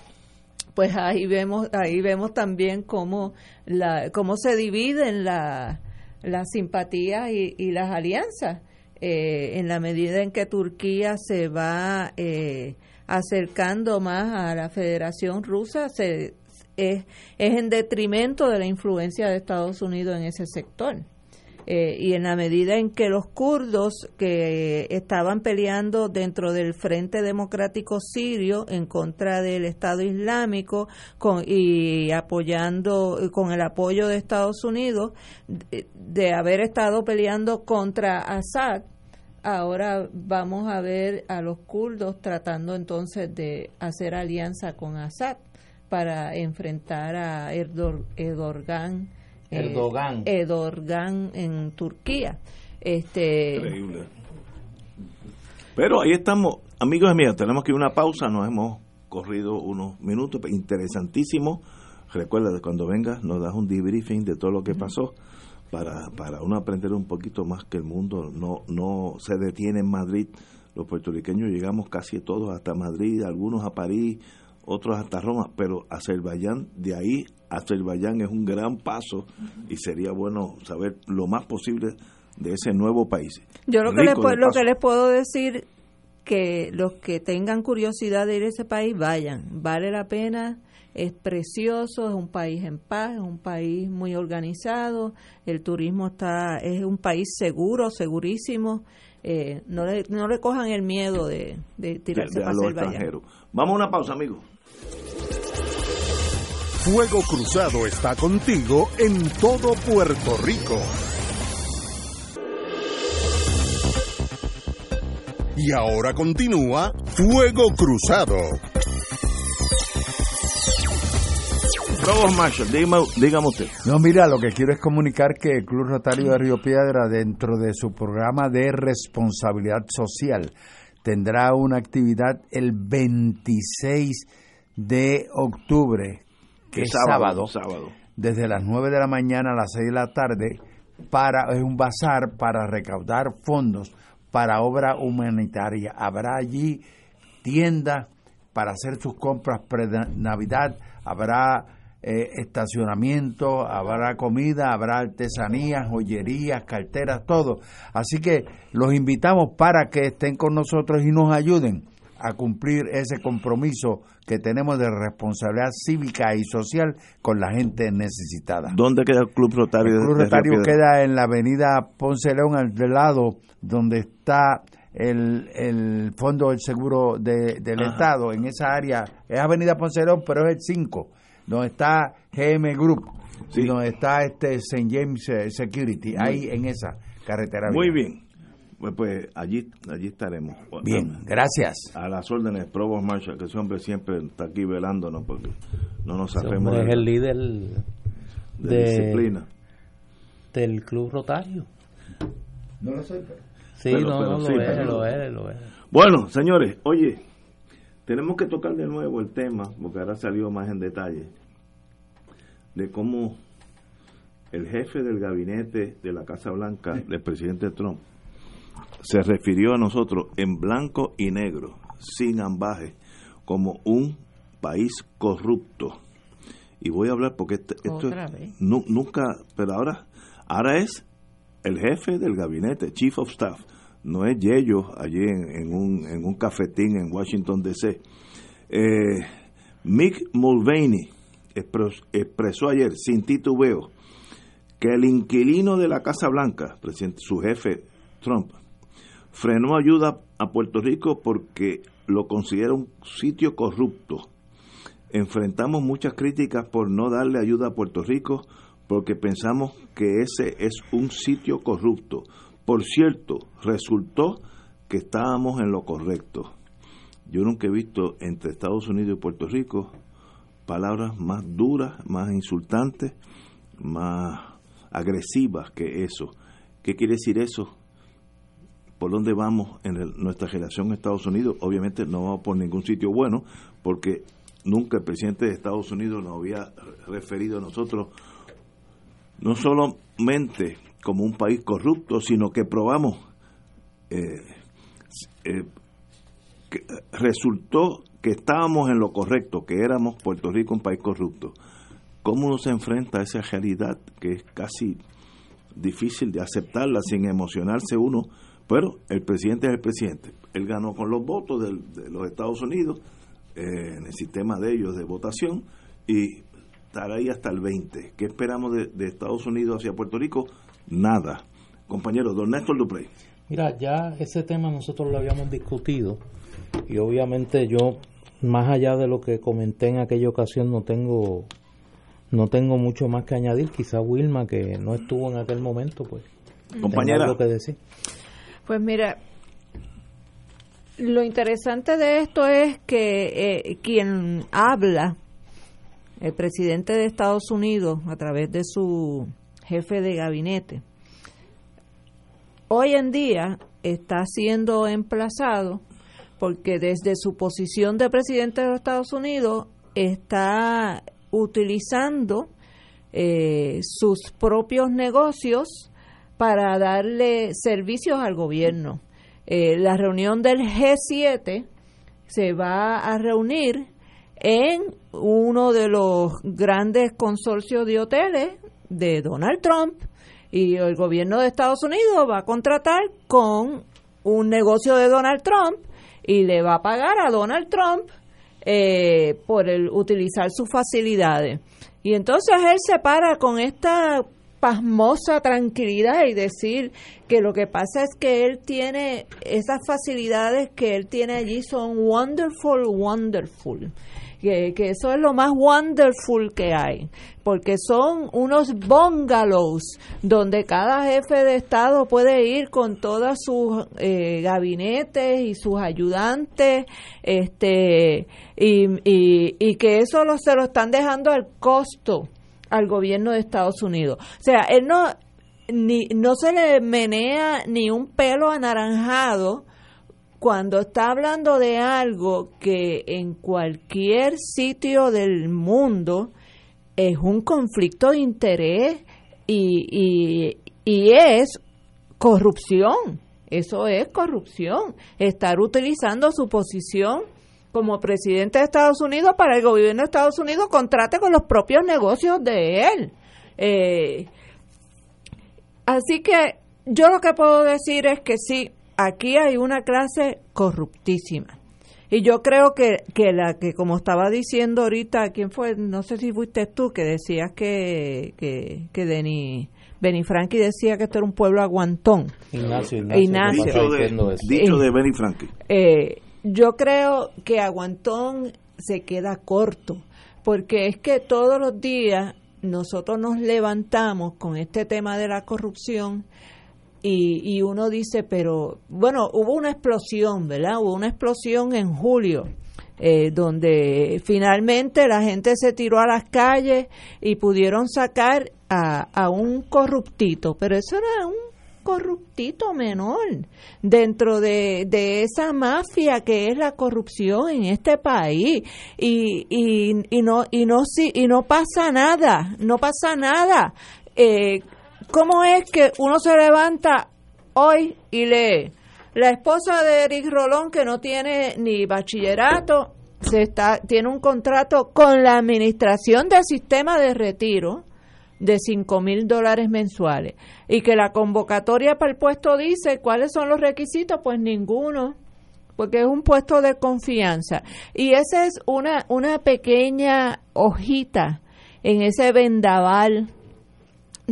[0.74, 3.34] pues ahí vemos ahí vemos también cómo
[3.66, 5.82] la cómo se dividen la
[6.22, 8.62] las simpatías y, las alianzas.
[9.04, 12.76] Eh, en la medida en que Turquía se va eh,
[13.08, 16.36] acercando más a la Federación Rusa, se,
[16.78, 17.06] es,
[17.40, 20.98] es en detrimento de la influencia de Estados Unidos en ese sector.
[21.68, 27.22] Eh, y en la medida en que los kurdos que estaban peleando dentro del Frente
[27.22, 30.88] Democrático Sirio en contra del Estado Islámico
[31.46, 35.14] y apoyando con el apoyo de Estados Unidos
[35.48, 38.84] de, haber estado peleando contra Assad,
[39.44, 45.38] ahora vamos a ver a los kurdos tratando entonces de hacer alianza con Assad
[45.90, 49.10] para enfrentar a Erdogan
[49.52, 50.24] Erdogan.
[50.26, 52.40] Erdogan en Turquía.
[52.80, 54.06] Este, Increíble.
[55.76, 60.00] Pero ahí estamos, amigos amigas, tenemos que ir a una pausa, nos hemos corrido unos
[60.02, 61.62] minutos, interesantísimo.
[62.14, 65.14] Recuerda, cuando vengas nos das un debriefing de todo lo que pasó
[65.70, 69.90] para, para uno aprender un poquito más que el mundo no, no se detiene en
[69.90, 70.28] Madrid.
[70.76, 74.20] Los puertorriqueños llegamos casi todos hasta Madrid, algunos a París,
[74.66, 79.26] otros hasta Roma, pero Azerbaiyán, de ahí Azerbaiyán es un gran paso
[79.70, 81.96] y sería bueno saber lo más posible
[82.38, 83.42] de ese nuevo país.
[83.68, 85.66] Yo lo que, les, lo que les puedo decir
[86.24, 90.60] que los que tengan curiosidad de ir a ese país vayan, vale la pena,
[90.94, 95.14] es precioso, es un país en paz, es un país muy organizado,
[95.46, 98.84] el turismo está es un país seguro, segurísimo.
[99.24, 103.22] Eh, no, le, no le cojan el miedo de, de tirarse para Azerbaiyán.
[103.54, 104.40] Vamos a una pausa, amigos.
[106.84, 110.80] Fuego Cruzado está contigo en todo Puerto Rico.
[115.56, 118.36] Y ahora continúa Fuego Cruzado.
[122.04, 123.68] Robert Marshall, dígame, usted.
[123.86, 127.58] No, mira, lo que quiero es comunicar que el Club Rotario de Río Piedra, dentro
[127.60, 130.52] de su programa de responsabilidad social,
[131.04, 134.41] tendrá una actividad el 26 de
[135.34, 136.26] octubre
[136.72, 137.46] que es sábado,
[138.16, 140.60] desde las 9 de la mañana a las 6 de la tarde,
[141.10, 143.92] para, es un bazar para recaudar fondos
[144.32, 145.94] para obra humanitaria.
[145.96, 146.82] Habrá allí
[147.44, 148.08] tiendas
[148.54, 151.66] para hacer sus compras pre-Navidad, habrá
[152.02, 157.60] eh, estacionamiento, habrá comida, habrá artesanías, joyerías, carteras, todo.
[157.94, 161.91] Así que los invitamos para que estén con nosotros y nos ayuden
[162.22, 168.72] a cumplir ese compromiso que tenemos de responsabilidad cívica y social con la gente necesitada.
[168.76, 169.94] ¿Dónde queda el Club Rotario?
[169.94, 174.64] El Club Rotario queda en la avenida Ponce León, al lado donde está
[174.94, 179.04] el, el Fondo del Seguro del Estado, en esa área.
[179.28, 181.10] Es Avenida Ponce León, pero es el 5,
[181.48, 183.06] donde está GM Group,
[183.56, 184.88] donde está este St.
[184.90, 187.72] James eh, Security, ahí en esa carretera.
[187.72, 188.31] Muy bien.
[188.82, 190.58] Pues, pues, allí allí estaremos.
[190.84, 191.96] Bien, gracias.
[191.96, 195.52] A las órdenes, Provost Marshall, que ese hombre siempre está aquí velándonos porque
[196.04, 196.76] no nos sabemos.
[196.76, 197.38] Es el líder
[198.58, 199.46] de, disciplina
[200.52, 201.64] del Club Rotario.
[202.82, 203.24] No lo sé,
[203.76, 205.58] Sí, no, no, lo, es, lo es, lo es.
[205.92, 207.20] Bueno, señores, oye,
[208.06, 211.28] tenemos que tocar de nuevo el tema, porque ahora salió más en detalle,
[212.74, 213.38] de cómo
[214.52, 218.00] el jefe del gabinete de la Casa Blanca del presidente Trump
[219.02, 222.96] se refirió a nosotros en blanco y negro, sin ambaje,
[223.46, 224.18] como un
[224.62, 226.00] país corrupto.
[226.80, 228.10] Y voy a hablar porque este, esto,
[228.60, 229.24] nunca,
[229.56, 230.08] pero ahora,
[230.48, 231.06] ahora es
[231.64, 233.62] el jefe del gabinete, Chief of Staff,
[234.04, 238.02] no es Yello allí en, un, en un cafetín en Washington, D.C.
[238.70, 239.26] Eh,
[239.84, 241.10] Mick Mulvaney
[241.54, 243.92] expresó ayer, sin titubeo,
[244.80, 246.80] que el inquilino de la Casa Blanca,
[247.18, 247.84] su jefe
[248.22, 248.52] Trump,
[249.32, 254.30] frenó ayuda a Puerto Rico porque lo considera un sitio corrupto.
[255.10, 258.46] Enfrentamos muchas críticas por no darle ayuda a Puerto Rico
[258.88, 262.24] porque pensamos que ese es un sitio corrupto.
[262.66, 264.42] Por cierto, resultó
[264.88, 266.54] que estábamos en lo correcto.
[267.26, 269.92] Yo nunca he visto entre Estados Unidos y Puerto Rico
[270.66, 273.14] palabras más duras, más insultantes,
[273.78, 274.40] más
[274.92, 276.32] agresivas que eso.
[276.84, 277.78] ¿Qué quiere decir eso?
[279.02, 281.56] Por dónde vamos en nuestra relación con Estados Unidos.
[281.62, 283.44] Obviamente no vamos por ningún sitio bueno,
[283.82, 284.22] porque
[284.64, 286.72] nunca el presidente de Estados Unidos nos había
[287.08, 288.10] referido a nosotros
[289.40, 293.18] no solamente como un país corrupto, sino que probamos,
[294.12, 294.44] eh,
[295.46, 295.64] eh,
[296.70, 296.82] que
[297.12, 301.54] resultó que estábamos en lo correcto, que éramos Puerto Rico un país corrupto.
[302.22, 305.00] ¿Cómo uno se enfrenta a esa realidad que es casi
[305.76, 308.26] difícil de aceptarla sin emocionarse uno
[308.68, 310.32] pero el presidente es el presidente.
[310.54, 313.02] Él ganó con los votos de, los Estados Unidos
[313.56, 315.64] eh, en el sistema de ellos de votación
[316.08, 316.44] y
[316.88, 318.14] estará ahí hasta el 20.
[318.18, 320.48] ¿Qué esperamos de, Estados Unidos hacia Puerto Rico?
[320.88, 321.46] Nada.
[321.88, 323.08] Compañero, don Néstor Duprey.
[323.50, 326.18] Mira, ya ese tema nosotros lo habíamos discutido
[326.88, 327.98] y obviamente yo,
[328.42, 331.46] más allá de lo que comenté en aquella ocasión, no tengo
[332.32, 333.70] no tengo mucho más que añadir.
[333.70, 336.24] Quizá Wilma, que no estuvo en aquel momento, pues.
[336.82, 337.26] Compañera.
[337.26, 337.76] Algo que decir.
[338.66, 339.18] Pues mira,
[340.98, 345.18] lo interesante de esto es que eh, quien habla,
[346.20, 349.28] el presidente de Estados Unidos, a través de su
[349.66, 350.84] jefe de gabinete,
[352.68, 355.82] hoy en día está siendo emplazado
[356.38, 362.50] porque desde su posición de presidente de los Estados Unidos está utilizando
[363.14, 365.91] eh, sus propios negocios
[366.42, 369.00] para darle servicios al gobierno.
[369.46, 371.68] Eh, la reunión del G7
[372.26, 373.86] se va a reunir
[374.38, 374.82] en
[375.12, 378.56] uno de los grandes consorcios de hoteles
[378.90, 380.02] de Donald Trump
[380.50, 383.84] y el gobierno de Estados Unidos va a contratar con
[384.24, 385.78] un negocio de Donald Trump
[386.24, 388.10] y le va a pagar a Donald Trump
[388.66, 391.60] eh, por utilizar sus facilidades.
[392.02, 394.26] Y entonces él se para con esta
[394.62, 396.94] pasmosa tranquilidad y decir
[397.28, 401.98] que lo que pasa es que él tiene esas facilidades que él tiene allí son
[401.98, 403.92] wonderful, wonderful.
[404.40, 407.10] Que, que, eso es lo más wonderful que hay,
[407.44, 414.42] porque son unos bungalows donde cada jefe de Estado puede ir con todos sus eh,
[414.42, 416.86] gabinetes y sus ayudantes,
[417.22, 418.26] este,
[418.58, 422.28] y, y, y que eso lo, se lo están dejando al costo
[422.72, 424.18] al gobierno de Estados Unidos.
[424.40, 425.10] O sea, él no,
[425.68, 429.66] ni, no se le menea ni un pelo anaranjado
[430.40, 436.32] cuando está hablando de algo que en cualquier sitio del mundo
[436.96, 439.04] es un conflicto de interés
[439.46, 441.60] y, y, y es
[442.18, 443.22] corrupción.
[443.48, 444.96] Eso es corrupción.
[445.20, 447.24] Estar utilizando su posición
[447.72, 451.84] como presidente de Estados Unidos para el gobierno de Estados Unidos contrate con los propios
[451.86, 453.12] negocios de él.
[453.58, 454.26] Eh,
[455.86, 456.56] así que
[456.86, 461.58] yo lo que puedo decir es que sí, aquí hay una clase corruptísima.
[462.10, 465.76] Y yo creo que, que la que, como estaba diciendo ahorita, ¿quién fue?
[465.78, 471.20] No sé si fuiste tú, que decías que, que, que Denis Frankie decía que esto
[471.20, 472.28] era un pueblo aguantón.
[472.52, 473.64] Ignacio, Ignacio.
[473.64, 475.48] Dicho, de, Benny Frankie.
[475.70, 480.02] Eh, yo creo que aguantón se queda corto,
[480.44, 486.26] porque es que todos los días nosotros nos levantamos con este tema de la corrupción
[487.04, 490.80] y, y uno dice, pero bueno, hubo una explosión, ¿verdad?
[490.80, 492.46] Hubo una explosión en julio.
[493.04, 496.86] Eh, donde finalmente la gente se tiró a las calles
[497.20, 501.51] y pudieron sacar a, a un corruptito, pero eso era un
[501.82, 503.48] corruptito menor
[503.82, 508.64] dentro de, de, esa mafia que es la corrupción en este país.
[508.98, 513.74] Y, y, y no y no y no pasa nada no pasa nada.
[514.16, 514.62] Eh,
[515.10, 517.10] cómo es que uno se levanta
[517.54, 518.72] hoy y lee
[519.14, 524.92] la esposa de Eric Rolón que no tiene ni bachillerato se está tiene un contrato
[524.94, 527.84] con la administración del sistema de retiro
[528.42, 530.34] de 5 mil dólares mensuales
[530.68, 535.16] y que la convocatoria para el puesto dice cuáles son los requisitos, pues ninguno,
[535.76, 537.64] porque es un puesto de confianza.
[537.94, 541.42] Y esa es una, una pequeña hojita
[541.84, 543.30] en ese vendaval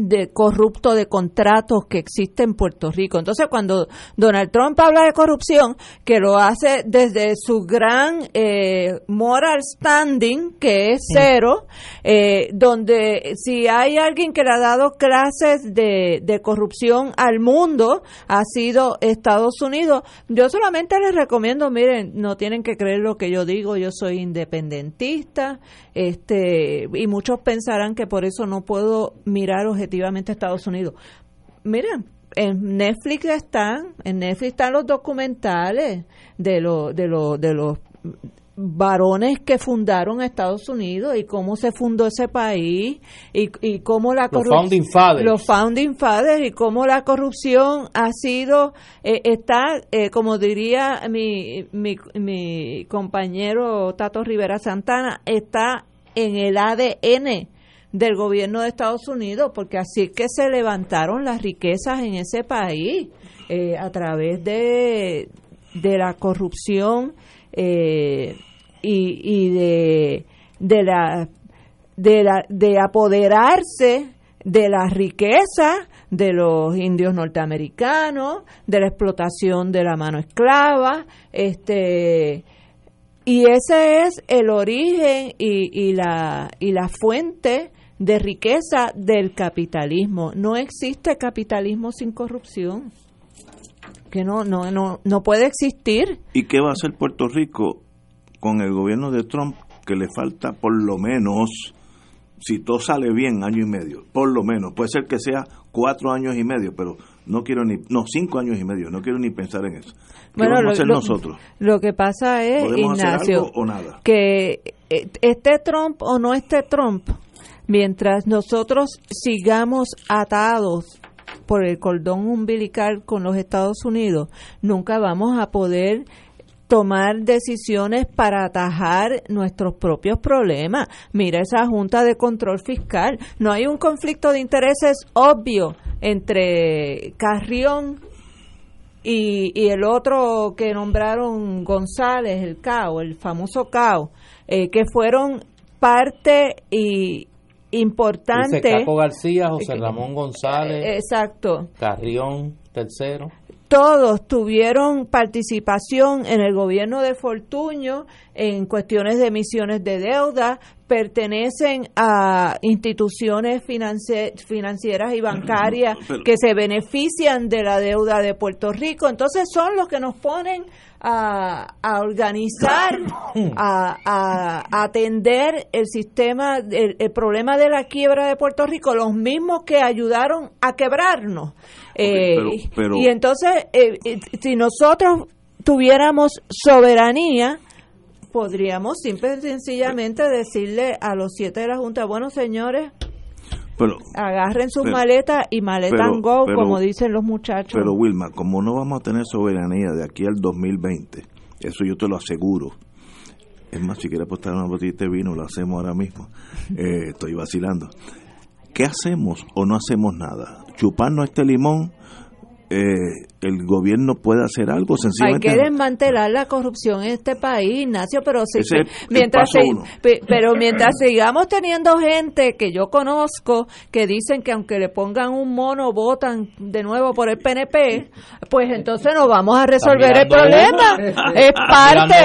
[0.08, 3.20] de corrupto de contratos que existe en Puerto Rico.
[3.20, 5.76] Entonces, cuando Donald Trump habla de corrupción,
[6.06, 11.66] que lo hace desde su gran eh, moral standing, que es cero,
[12.04, 18.04] eh, donde si hay alguien que le ha dado clases de, de corrupción al mundo,
[18.28, 20.04] ha sido Estados Unidos.
[20.28, 24.20] Yo solamente les recomiendo, miren, no tienen que creer lo que yo digo, yo soy
[24.20, 25.60] independentista,
[25.94, 30.94] este, y muchos pensarán que por eso no puedo mirar objetivamente a Estados Unidos.
[31.64, 36.06] Miren, en Netflix están, en Netflix están los documentales
[36.38, 37.80] de los de los de los
[38.62, 43.00] varones que fundaron Estados Unidos y cómo se fundó ese país
[43.32, 48.12] y, y cómo la los founding fathers los founding fathers y cómo la corrupción ha
[48.12, 55.86] sido eh, está eh, como diría mi, mi, mi compañero Tato Rivera Santana está
[56.16, 57.48] en el ADN
[57.92, 63.08] del gobierno de Estados Unidos, porque así que se levantaron las riquezas en ese país
[63.50, 65.30] eh, a través de,
[65.74, 67.14] de la corrupción
[67.52, 68.36] eh,
[68.82, 70.26] y, y de,
[70.60, 71.28] de, la,
[71.96, 74.14] de, la, de apoderarse
[74.44, 82.44] de la riqueza de los indios norteamericanos, de la explotación de la mano esclava, este
[83.26, 90.32] y ese es el origen y, y, la, y la fuente de riqueza del capitalismo.
[90.36, 92.92] No existe capitalismo sin corrupción.
[94.10, 96.20] Que no, no, no, no puede existir.
[96.34, 97.84] ¿Y qué va a hacer Puerto Rico
[98.40, 101.76] con el gobierno de Trump que le falta por lo menos,
[102.40, 104.06] si todo sale bien, año y medio?
[104.12, 104.74] Por lo menos.
[104.74, 106.98] Puede ser que sea cuatro años y medio, pero
[107.28, 109.94] no quiero ni, no, cinco años y medio, no quiero ni pensar en eso.
[110.36, 111.38] ¿Qué vamos a hacer nosotros?
[111.60, 113.52] Lo que pasa es, Ignacio,
[114.04, 117.08] que eh, esté Trump o no esté Trump,
[117.70, 121.00] mientras nosotros sigamos atados
[121.46, 124.28] por el cordón umbilical con los Estados Unidos,
[124.62, 126.06] nunca vamos a poder
[126.68, 130.88] tomar decisiones para atajar nuestros propios problemas.
[131.14, 133.20] Mira esa Junta de Control Fiscal.
[133.38, 138.00] No hay un conflicto de intereses obvio entre Carrión
[139.04, 144.12] y, y el otro que nombraron González, el CAO, el famoso CAO,
[144.48, 145.44] eh, que fueron
[145.80, 147.28] parte y
[147.72, 148.62] importante.
[148.62, 150.86] Caco García, José Ramón González.
[150.86, 151.70] Eh, exacto.
[151.80, 153.30] Carrión, tercero
[153.70, 160.60] todos tuvieron participación en el gobierno de Fortuño en cuestiones de emisiones de deuda,
[160.90, 169.08] pertenecen a instituciones financieras y bancarias que se benefician de la deuda de Puerto Rico.
[169.08, 170.66] Entonces son los que nos ponen
[171.00, 173.00] a, organizar,
[173.56, 179.78] a, atender el sistema, el, problema de la quiebra de Puerto Rico, los mismos que
[179.78, 181.54] ayudaron a quebrarnos.
[181.94, 182.36] Eh,
[182.76, 185.28] y entonces, eh, eh, si nosotros
[185.64, 187.60] tuviéramos soberanía,
[188.32, 192.92] podríamos simple y sencillamente decirle a los siete de la Junta, bueno señores,
[194.16, 197.74] agarren sus maletas y maletan go, como dicen los muchachos.
[197.74, 201.24] Pero Wilma, como no vamos a tener soberanía de aquí al 2020,
[201.62, 202.72] eso yo te lo aseguro.
[203.72, 206.30] Es más, si quieres apostar una botella de vino, lo hacemos ahora mismo.
[206.76, 207.88] Eh, estoy vacilando.
[208.74, 210.64] ¿Qué hacemos o no hacemos nada?
[210.76, 211.92] ¿Chuparnos este limón
[212.70, 215.50] eh, el gobierno puede hacer algo sencillamente.
[215.50, 218.60] Hay que desmantelar la corrupción en este país, Ignacio, pero si,
[219.10, 219.50] mientras
[220.02, 225.54] pero mientras sigamos teniendo gente que yo conozco que dicen que aunque le pongan un
[225.54, 228.10] mono votan de nuevo por el PNP,
[228.50, 230.98] pues entonces no vamos a resolver el problema.
[231.34, 232.16] Es parte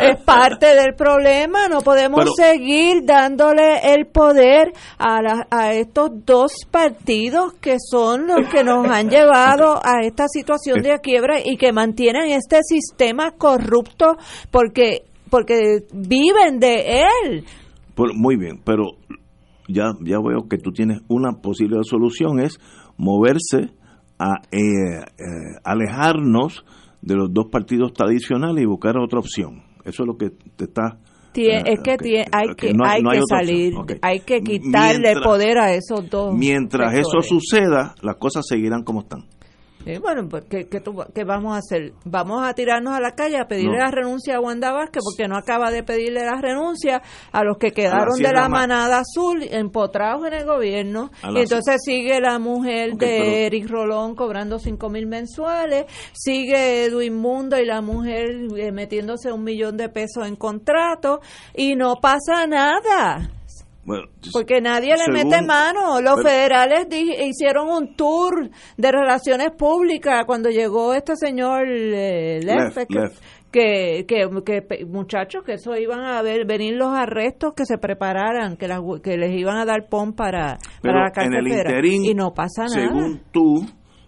[0.00, 5.18] es parte del problema, no podemos seguir dándole el poder a
[5.50, 10.98] a estos dos partidos que son los que nos han llevado a esta situación de
[11.00, 14.16] quiebra y que mantienen este sistema corrupto
[14.50, 17.44] porque porque viven de él.
[18.14, 18.84] muy bien, pero
[19.68, 22.58] ya ya veo que tú tienes una posible solución es
[22.96, 23.70] moverse
[24.18, 26.64] a eh, eh, alejarnos
[27.02, 29.62] de los dos partidos tradicionales y buscar otra opción.
[29.84, 30.98] Eso es lo que te está
[31.46, 36.34] es que hay que, hay que salir, hay que quitarle poder a esos dos.
[36.34, 39.26] Mientras eso suceda, las cosas seguirán como están
[40.00, 41.92] bueno, pues ¿qué, qué, vamos a hacer?
[42.04, 45.36] ¿Vamos a tirarnos a la calle a pedirle la renuncia a Wanda Vázquez porque no
[45.36, 47.02] acaba de pedirle la renuncia
[47.32, 51.10] a los que quedaron de la manada azul empotrados en el gobierno?
[51.34, 57.58] Y entonces sigue la mujer de Eric Rolón cobrando cinco mil mensuales, sigue Edwin Mundo
[57.58, 61.20] y la mujer eh, metiéndose un millón de pesos en contrato
[61.54, 63.37] y no pasa nada.
[64.32, 66.00] Porque nadie le mete mano.
[66.00, 72.40] Los federales hicieron un tour de relaciones públicas cuando llegó este señor eh,
[73.50, 78.68] Que, que, muchachos, que eso iban a ver, venir los arrestos, que se prepararan, que,
[79.02, 81.80] que les iban a dar pon para, para la carretera.
[81.82, 82.88] y no pasa nada.
[82.88, 83.64] Según tú,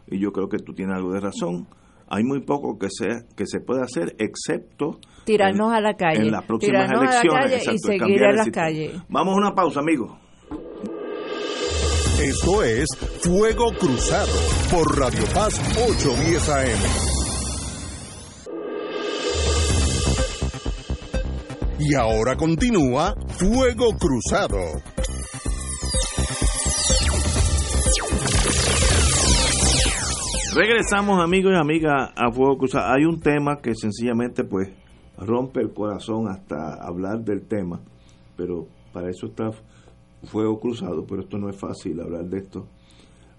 [0.09, 1.67] y yo creo que tú tienes algo de razón,
[2.11, 6.23] hay muy poco que se, que se puede hacer excepto tirarnos a la calle.
[6.23, 7.69] En las próximas elecciones.
[7.69, 8.93] y seguir en las calles.
[9.09, 10.13] Vamos a una pausa, amigos.
[12.23, 12.87] Esto es
[13.23, 14.33] Fuego Cruzado
[14.71, 15.59] por Radio Paz
[15.89, 17.11] 810 AM.
[21.79, 24.59] Y ahora continúa Fuego Cruzado.
[30.55, 32.93] Regresamos amigos y amigas a Fuego Cruzado.
[32.93, 34.69] Hay un tema que sencillamente pues
[35.21, 37.81] rompe el corazón hasta hablar del tema,
[38.37, 39.51] pero para eso está
[40.25, 42.67] Fuego Cruzado, pero esto no es fácil hablar de esto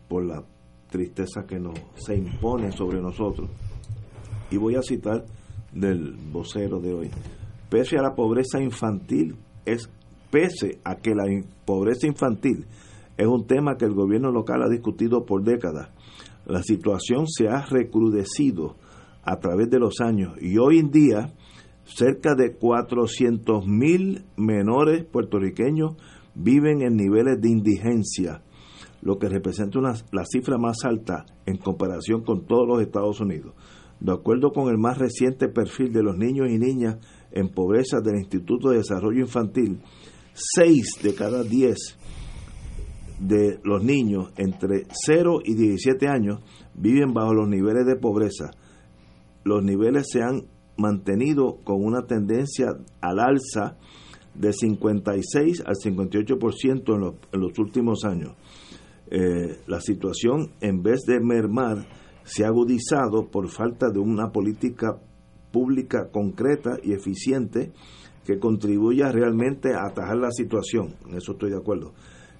[0.07, 0.43] por la
[0.89, 3.49] tristeza que nos se impone sobre nosotros.
[4.49, 5.25] Y voy a citar
[5.71, 7.09] del vocero de hoy.
[7.69, 9.89] Pese a la pobreza infantil, es
[10.29, 11.23] pese a que la
[11.65, 12.65] pobreza infantil
[13.17, 15.89] es un tema que el gobierno local ha discutido por décadas
[16.45, 18.75] la situación se ha recrudecido
[19.23, 21.33] a través de los años y hoy en día
[21.83, 25.95] cerca de 400 mil menores puertorriqueños
[26.35, 28.43] viven en niveles de indigencia,
[29.01, 33.53] lo que representa una, la cifra más alta en comparación con todos los Estados Unidos.
[33.99, 36.97] De acuerdo con el más reciente perfil de los niños y niñas
[37.31, 39.79] en pobreza del Instituto de Desarrollo Infantil,
[40.33, 41.77] 6 de cada 10
[43.19, 46.39] de los niños entre 0 y 17 años
[46.73, 48.51] viven bajo los niveles de pobreza.
[49.43, 50.47] Los niveles se han
[50.77, 52.67] mantenido con una tendencia
[53.01, 53.77] al alza
[54.33, 58.35] de 56 al 58% en los, en los últimos años.
[59.09, 61.85] Eh, la situación, en vez de mermar,
[62.23, 64.97] se ha agudizado por falta de una política
[65.51, 67.73] pública concreta y eficiente
[68.25, 70.95] que contribuya realmente a atajar la situación.
[71.07, 71.93] En eso estoy de acuerdo.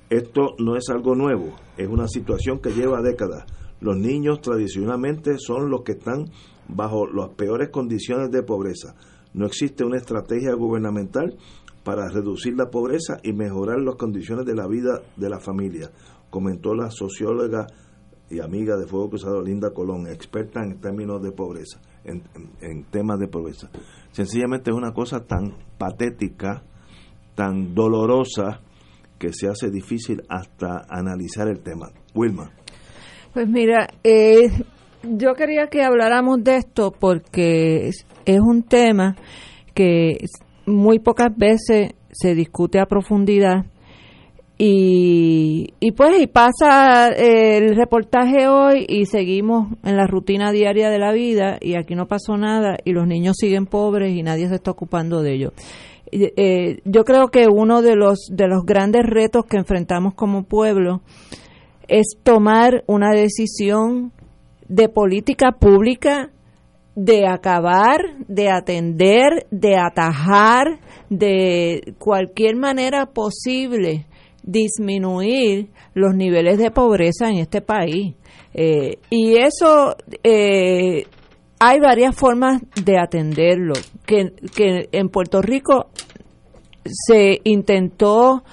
[0.10, 3.46] Esto no es algo nuevo, es una situación que lleva décadas.
[3.80, 6.26] Los niños tradicionalmente son los que están
[6.74, 8.96] bajo las peores condiciones de pobreza.
[9.34, 11.38] No existe una estrategia gubernamental
[11.84, 15.92] para reducir la pobreza y mejorar las condiciones de la vida de la familia,
[16.30, 17.68] comentó la socióloga
[18.30, 22.24] y amiga de Fuego Cruzado Linda Colón, experta en términos de pobreza, en,
[22.62, 23.70] en temas de pobreza.
[24.12, 26.64] Sencillamente es una cosa tan patética,
[27.36, 28.62] tan dolorosa,
[29.22, 31.92] que se hace difícil hasta analizar el tema.
[32.16, 32.52] Wilma.
[33.34, 34.50] Pues mira, eh,
[35.04, 39.16] yo quería que habláramos de esto porque es un tema
[39.74, 40.26] que
[40.66, 43.66] muy pocas veces se discute a profundidad
[44.58, 51.00] y, y pues y pasa el reportaje hoy y seguimos en la rutina diaria de
[51.00, 54.56] la vida y aquí no pasó nada y los niños siguen pobres y nadie se
[54.56, 55.54] está ocupando de ellos.
[56.12, 61.02] Eh, yo creo que uno de los, de los grandes retos que enfrentamos como pueblo
[61.88, 64.12] es tomar una decisión
[64.72, 66.32] de política pública
[66.96, 74.06] de acabar, de atender, de atajar de cualquier manera posible
[74.44, 78.16] disminuir los niveles de pobreza en este país.
[78.54, 81.06] Eh, y eso eh,
[81.60, 83.74] hay varias formas de atenderlo.
[84.06, 85.90] Que, que en Puerto Rico
[86.86, 88.44] se intentó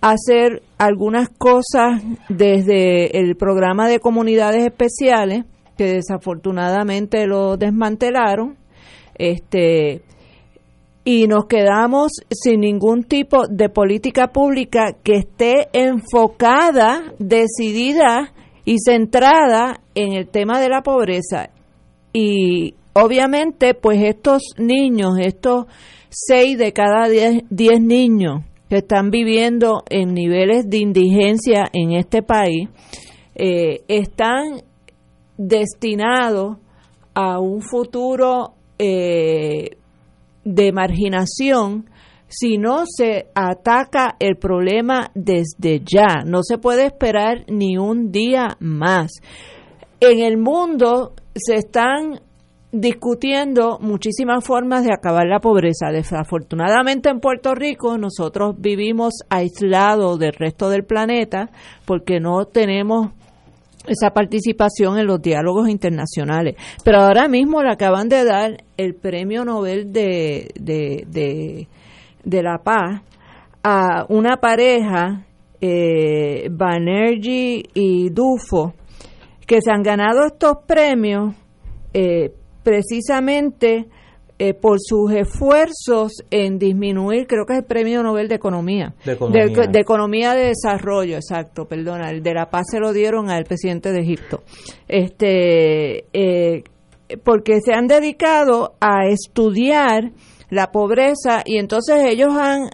[0.00, 5.44] hacer algunas cosas desde el programa de comunidades especiales
[5.82, 8.56] que desafortunadamente lo desmantelaron
[9.16, 10.02] este
[11.04, 18.32] y nos quedamos sin ningún tipo de política pública que esté enfocada, decidida
[18.64, 21.50] y centrada en el tema de la pobreza.
[22.12, 25.66] Y obviamente, pues estos niños, estos
[26.08, 27.42] seis de cada diez,
[27.80, 32.68] niños que están viviendo en niveles de indigencia en este país,
[33.34, 34.62] eh, están
[35.48, 36.58] destinados
[37.14, 39.76] a un futuro eh,
[40.44, 41.90] de marginación
[42.28, 46.22] si no se ataca el problema desde ya.
[46.24, 49.10] No se puede esperar ni un día más.
[50.00, 52.20] En el mundo se están
[52.72, 55.90] discutiendo muchísimas formas de acabar la pobreza.
[55.92, 61.50] Desafortunadamente en Puerto Rico nosotros vivimos aislados del resto del planeta
[61.84, 63.10] porque no tenemos
[63.86, 66.56] esa participación en los diálogos internacionales.
[66.84, 71.66] Pero ahora mismo le acaban de dar el Premio Nobel de, de,
[72.24, 73.02] de, la Paz
[73.62, 75.26] a una pareja,
[75.60, 78.74] eh, Banerjee y Dufo,
[79.46, 81.34] que se han ganado estos premios
[81.92, 83.86] eh, precisamente
[84.38, 88.94] eh, por sus esfuerzos en disminuir, creo que es el Premio Nobel de Economía.
[89.04, 89.12] De
[89.80, 90.34] Economía.
[90.34, 92.10] De, Desarrollo, exacto, perdona.
[92.10, 94.42] El de la paz se lo dieron al presidente de Egipto.
[94.88, 96.64] Este, eh,
[97.22, 100.12] porque se han dedicado a estudiar
[100.50, 102.70] la pobreza y entonces ellos han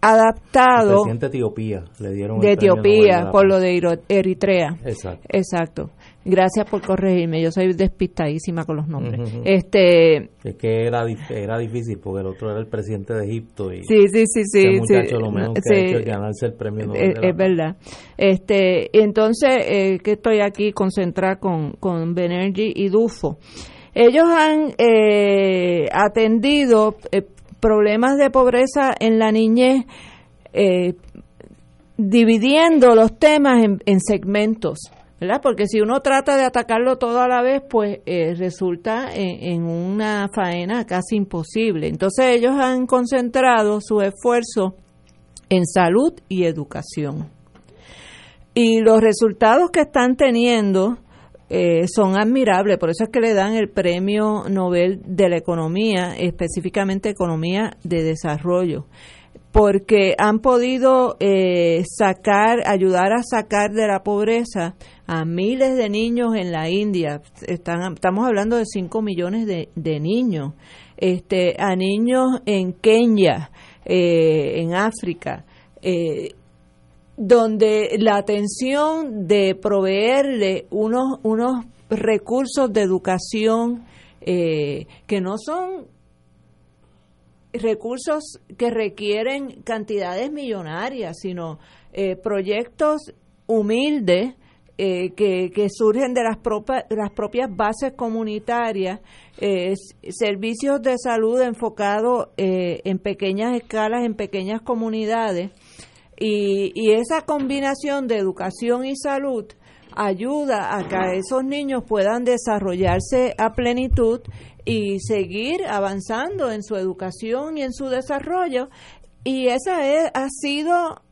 [0.00, 0.90] adaptado.
[0.90, 2.40] El presidente de Etiopía le dieron.
[2.40, 4.76] De Etiopía, por lo de Eritrea.
[4.84, 5.26] Exacto.
[5.28, 5.90] Exacto.
[6.30, 9.32] Gracias por corregirme, yo soy despistadísima con los nombres.
[9.44, 13.82] Este es que era, era difícil porque el otro era el presidente de Egipto y
[13.84, 17.14] Sí, sí, sí, sí, muchacho lo menos que ha hecho es ganarse el premio Nobel
[17.22, 17.76] Es, verdad.
[18.16, 23.38] Este, entonces eh, que estoy aquí concentrada con con Benergy y Dufo.
[23.92, 27.26] Ellos han eh, atendido eh,
[27.58, 29.84] problemas de pobreza en la niñez
[30.52, 30.94] eh,
[31.96, 34.78] dividiendo los temas en, en segmentos
[35.20, 35.40] ¿verdad?
[35.42, 40.28] Porque si uno trata de atacarlo todo a la vez, pues eh, resulta en, una
[40.34, 41.88] faena casi imposible.
[41.88, 44.76] Entonces ellos han concentrado su esfuerzo
[45.50, 47.28] en salud y educación.
[48.54, 50.98] Y los resultados que están teniendo
[51.50, 56.14] eh, son admirables, por eso es que le dan el premio Nobel de la Economía,
[56.16, 58.86] específicamente Economía de Desarrollo
[59.52, 64.76] porque han podido eh, sacar, ayudar a sacar de la pobreza
[65.06, 67.20] a miles de niños en la India.
[67.46, 70.54] Están, estamos hablando de 5 millones de, niños.
[70.96, 73.50] Este, a niños en Kenia,
[73.84, 75.44] eh, en África,
[75.82, 76.34] eh,
[77.16, 83.84] donde la atención de proveerle unos, unos recursos de educación
[84.22, 85.86] que no son
[87.52, 91.58] recursos que requieren cantidades millonarias, sino
[91.92, 93.12] eh, proyectos
[93.46, 94.34] humildes
[94.78, 99.00] eh, que, que, surgen de las, propias las propias bases comunitarias,
[99.38, 99.74] eh,
[100.08, 105.50] servicios de salud enfocados en pequeñas escalas, en pequeñas comunidades,
[106.18, 109.46] y, y esa combinación de educación y salud
[109.96, 114.20] ayuda a que esos niños puedan desarrollarse a plenitud
[114.64, 118.68] y seguir avanzando en su educación y en su desarrollo.
[119.24, 121.02] Y esa es, ha sido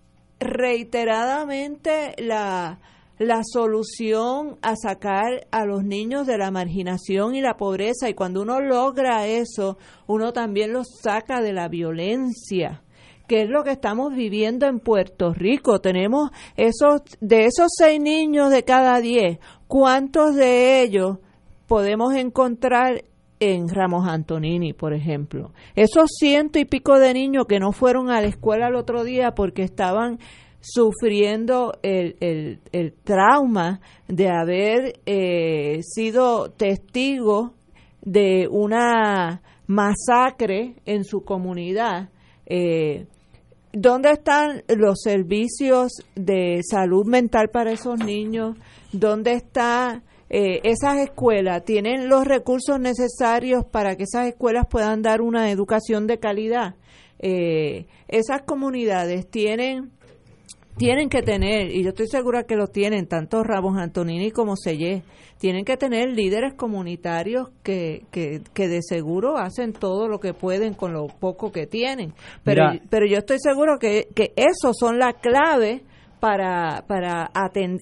[0.40, 2.80] reiteradamente la,
[3.18, 8.08] la solución a sacar a los niños de la marginación y la pobreza.
[8.08, 12.82] Y cuando uno logra eso, uno también los saca de la violencia
[13.28, 15.80] que es lo que estamos viviendo en Puerto Rico.
[15.80, 21.18] Tenemos esos, de esos seis niños de cada diez, ¿cuántos de ellos
[21.66, 23.04] podemos encontrar
[23.40, 25.52] en Ramos Antonini, por ejemplo.
[25.74, 29.32] Esos ciento y pico de niños que no fueron a la escuela el otro día
[29.32, 30.18] porque estaban
[30.60, 32.16] sufriendo el,
[32.72, 37.52] el, trauma de haber eh, sido testigos
[38.02, 42.10] de una masacre en su comunidad.
[42.46, 43.06] Eh,
[43.72, 48.56] ¿Dónde están los servicios de salud mental para esos niños?
[48.92, 55.20] ¿Dónde está eh, esas escuelas tienen los recursos necesarios para que esas escuelas puedan dar
[55.20, 56.74] una educación de calidad.
[57.18, 59.90] Eh, esas comunidades tienen
[60.76, 65.02] tienen que tener, y yo estoy segura que lo tienen, tanto Ramos Antonini como Sellé,
[65.38, 70.74] tienen que tener líderes comunitarios que, que, que, de seguro hacen todo lo que pueden
[70.74, 72.14] con lo poco que tienen.
[72.44, 75.82] Pero, pero yo estoy seguro que, que eso son la clave
[76.20, 77.30] para, para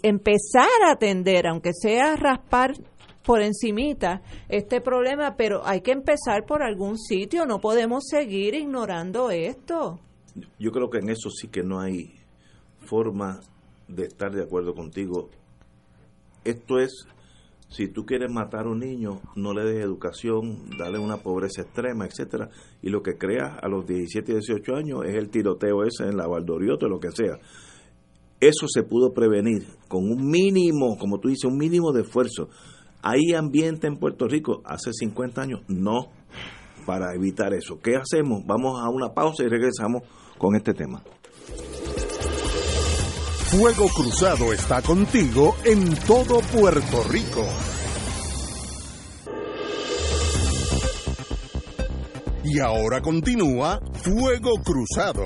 [0.02, 2.74] empezar a atender, aunque sea raspar
[3.26, 9.30] por encimita este problema, pero hay que empezar por algún sitio, no podemos seguir ignorando
[9.30, 9.98] esto.
[10.58, 12.14] Yo creo que en eso sí que no hay
[12.86, 13.40] forma
[13.88, 15.28] de estar de acuerdo contigo.
[16.44, 17.06] Esto es,
[17.68, 22.06] si tú quieres matar a un niño, no le des educación, dale una pobreza extrema,
[22.06, 26.04] etcétera, y lo que creas a los 17 y 18 años es el tiroteo ese
[26.04, 27.38] en la Valdorioto, lo que sea.
[28.40, 32.48] Eso se pudo prevenir con un mínimo, como tú dices, un mínimo de esfuerzo.
[33.02, 35.60] ¿Hay ambiente en Puerto Rico hace 50 años?
[35.68, 36.10] No,
[36.86, 37.78] para evitar eso.
[37.82, 38.42] ¿Qué hacemos?
[38.46, 40.02] Vamos a una pausa y regresamos
[40.38, 41.02] con este tema.
[43.46, 47.44] Fuego Cruzado está contigo en todo Puerto Rico.
[52.44, 55.24] Y ahora continúa Fuego Cruzado.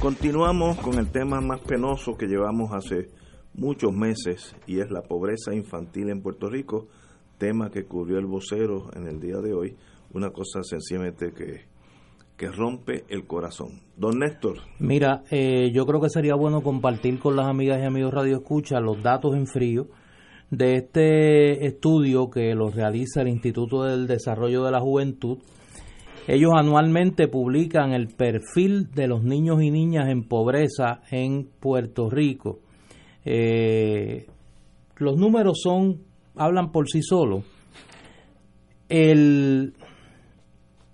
[0.00, 3.10] Continuamos con el tema más penoso que llevamos hace
[3.52, 6.88] muchos meses y es la pobreza infantil en Puerto Rico,
[7.36, 9.76] tema que cubrió el vocero en el día de hoy
[10.14, 11.66] una cosa sencillamente que,
[12.38, 13.82] que rompe el corazón.
[13.94, 14.60] Don Néstor.
[14.78, 18.80] Mira, eh, yo creo que sería bueno compartir con las amigas y amigos Radio Escucha
[18.80, 19.88] los datos en frío
[20.50, 25.40] de este estudio que lo realiza el Instituto del Desarrollo de la Juventud.
[26.32, 32.60] Ellos anualmente publican el perfil de los niños y niñas en pobreza en Puerto Rico.
[33.24, 34.28] Eh,
[34.98, 36.04] los números son
[36.36, 37.44] hablan por sí solos.
[38.88, 39.74] El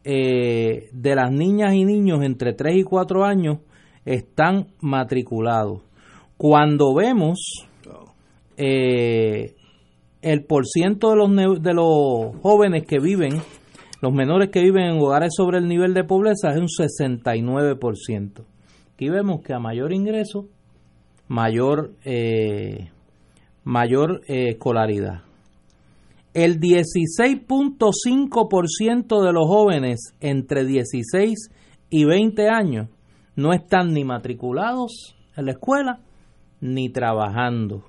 [0.06, 3.60] eh, de las niñas y niños entre 3 y 4 años
[4.06, 5.84] están matriculados.
[6.36, 7.67] Cuando vemos
[8.58, 9.56] eh,
[10.22, 11.30] el porciento de los,
[11.62, 13.42] de los jóvenes que viven,
[14.02, 18.44] los menores que viven en hogares sobre el nivel de pobreza es un 69%.
[18.94, 20.48] Aquí vemos que a mayor ingreso,
[21.28, 22.90] mayor, eh,
[23.64, 25.22] mayor eh, escolaridad.
[26.34, 31.52] El 16.5% de los jóvenes entre 16
[31.90, 32.90] y 20 años
[33.36, 36.00] no están ni matriculados en la escuela
[36.60, 37.84] ni trabajando.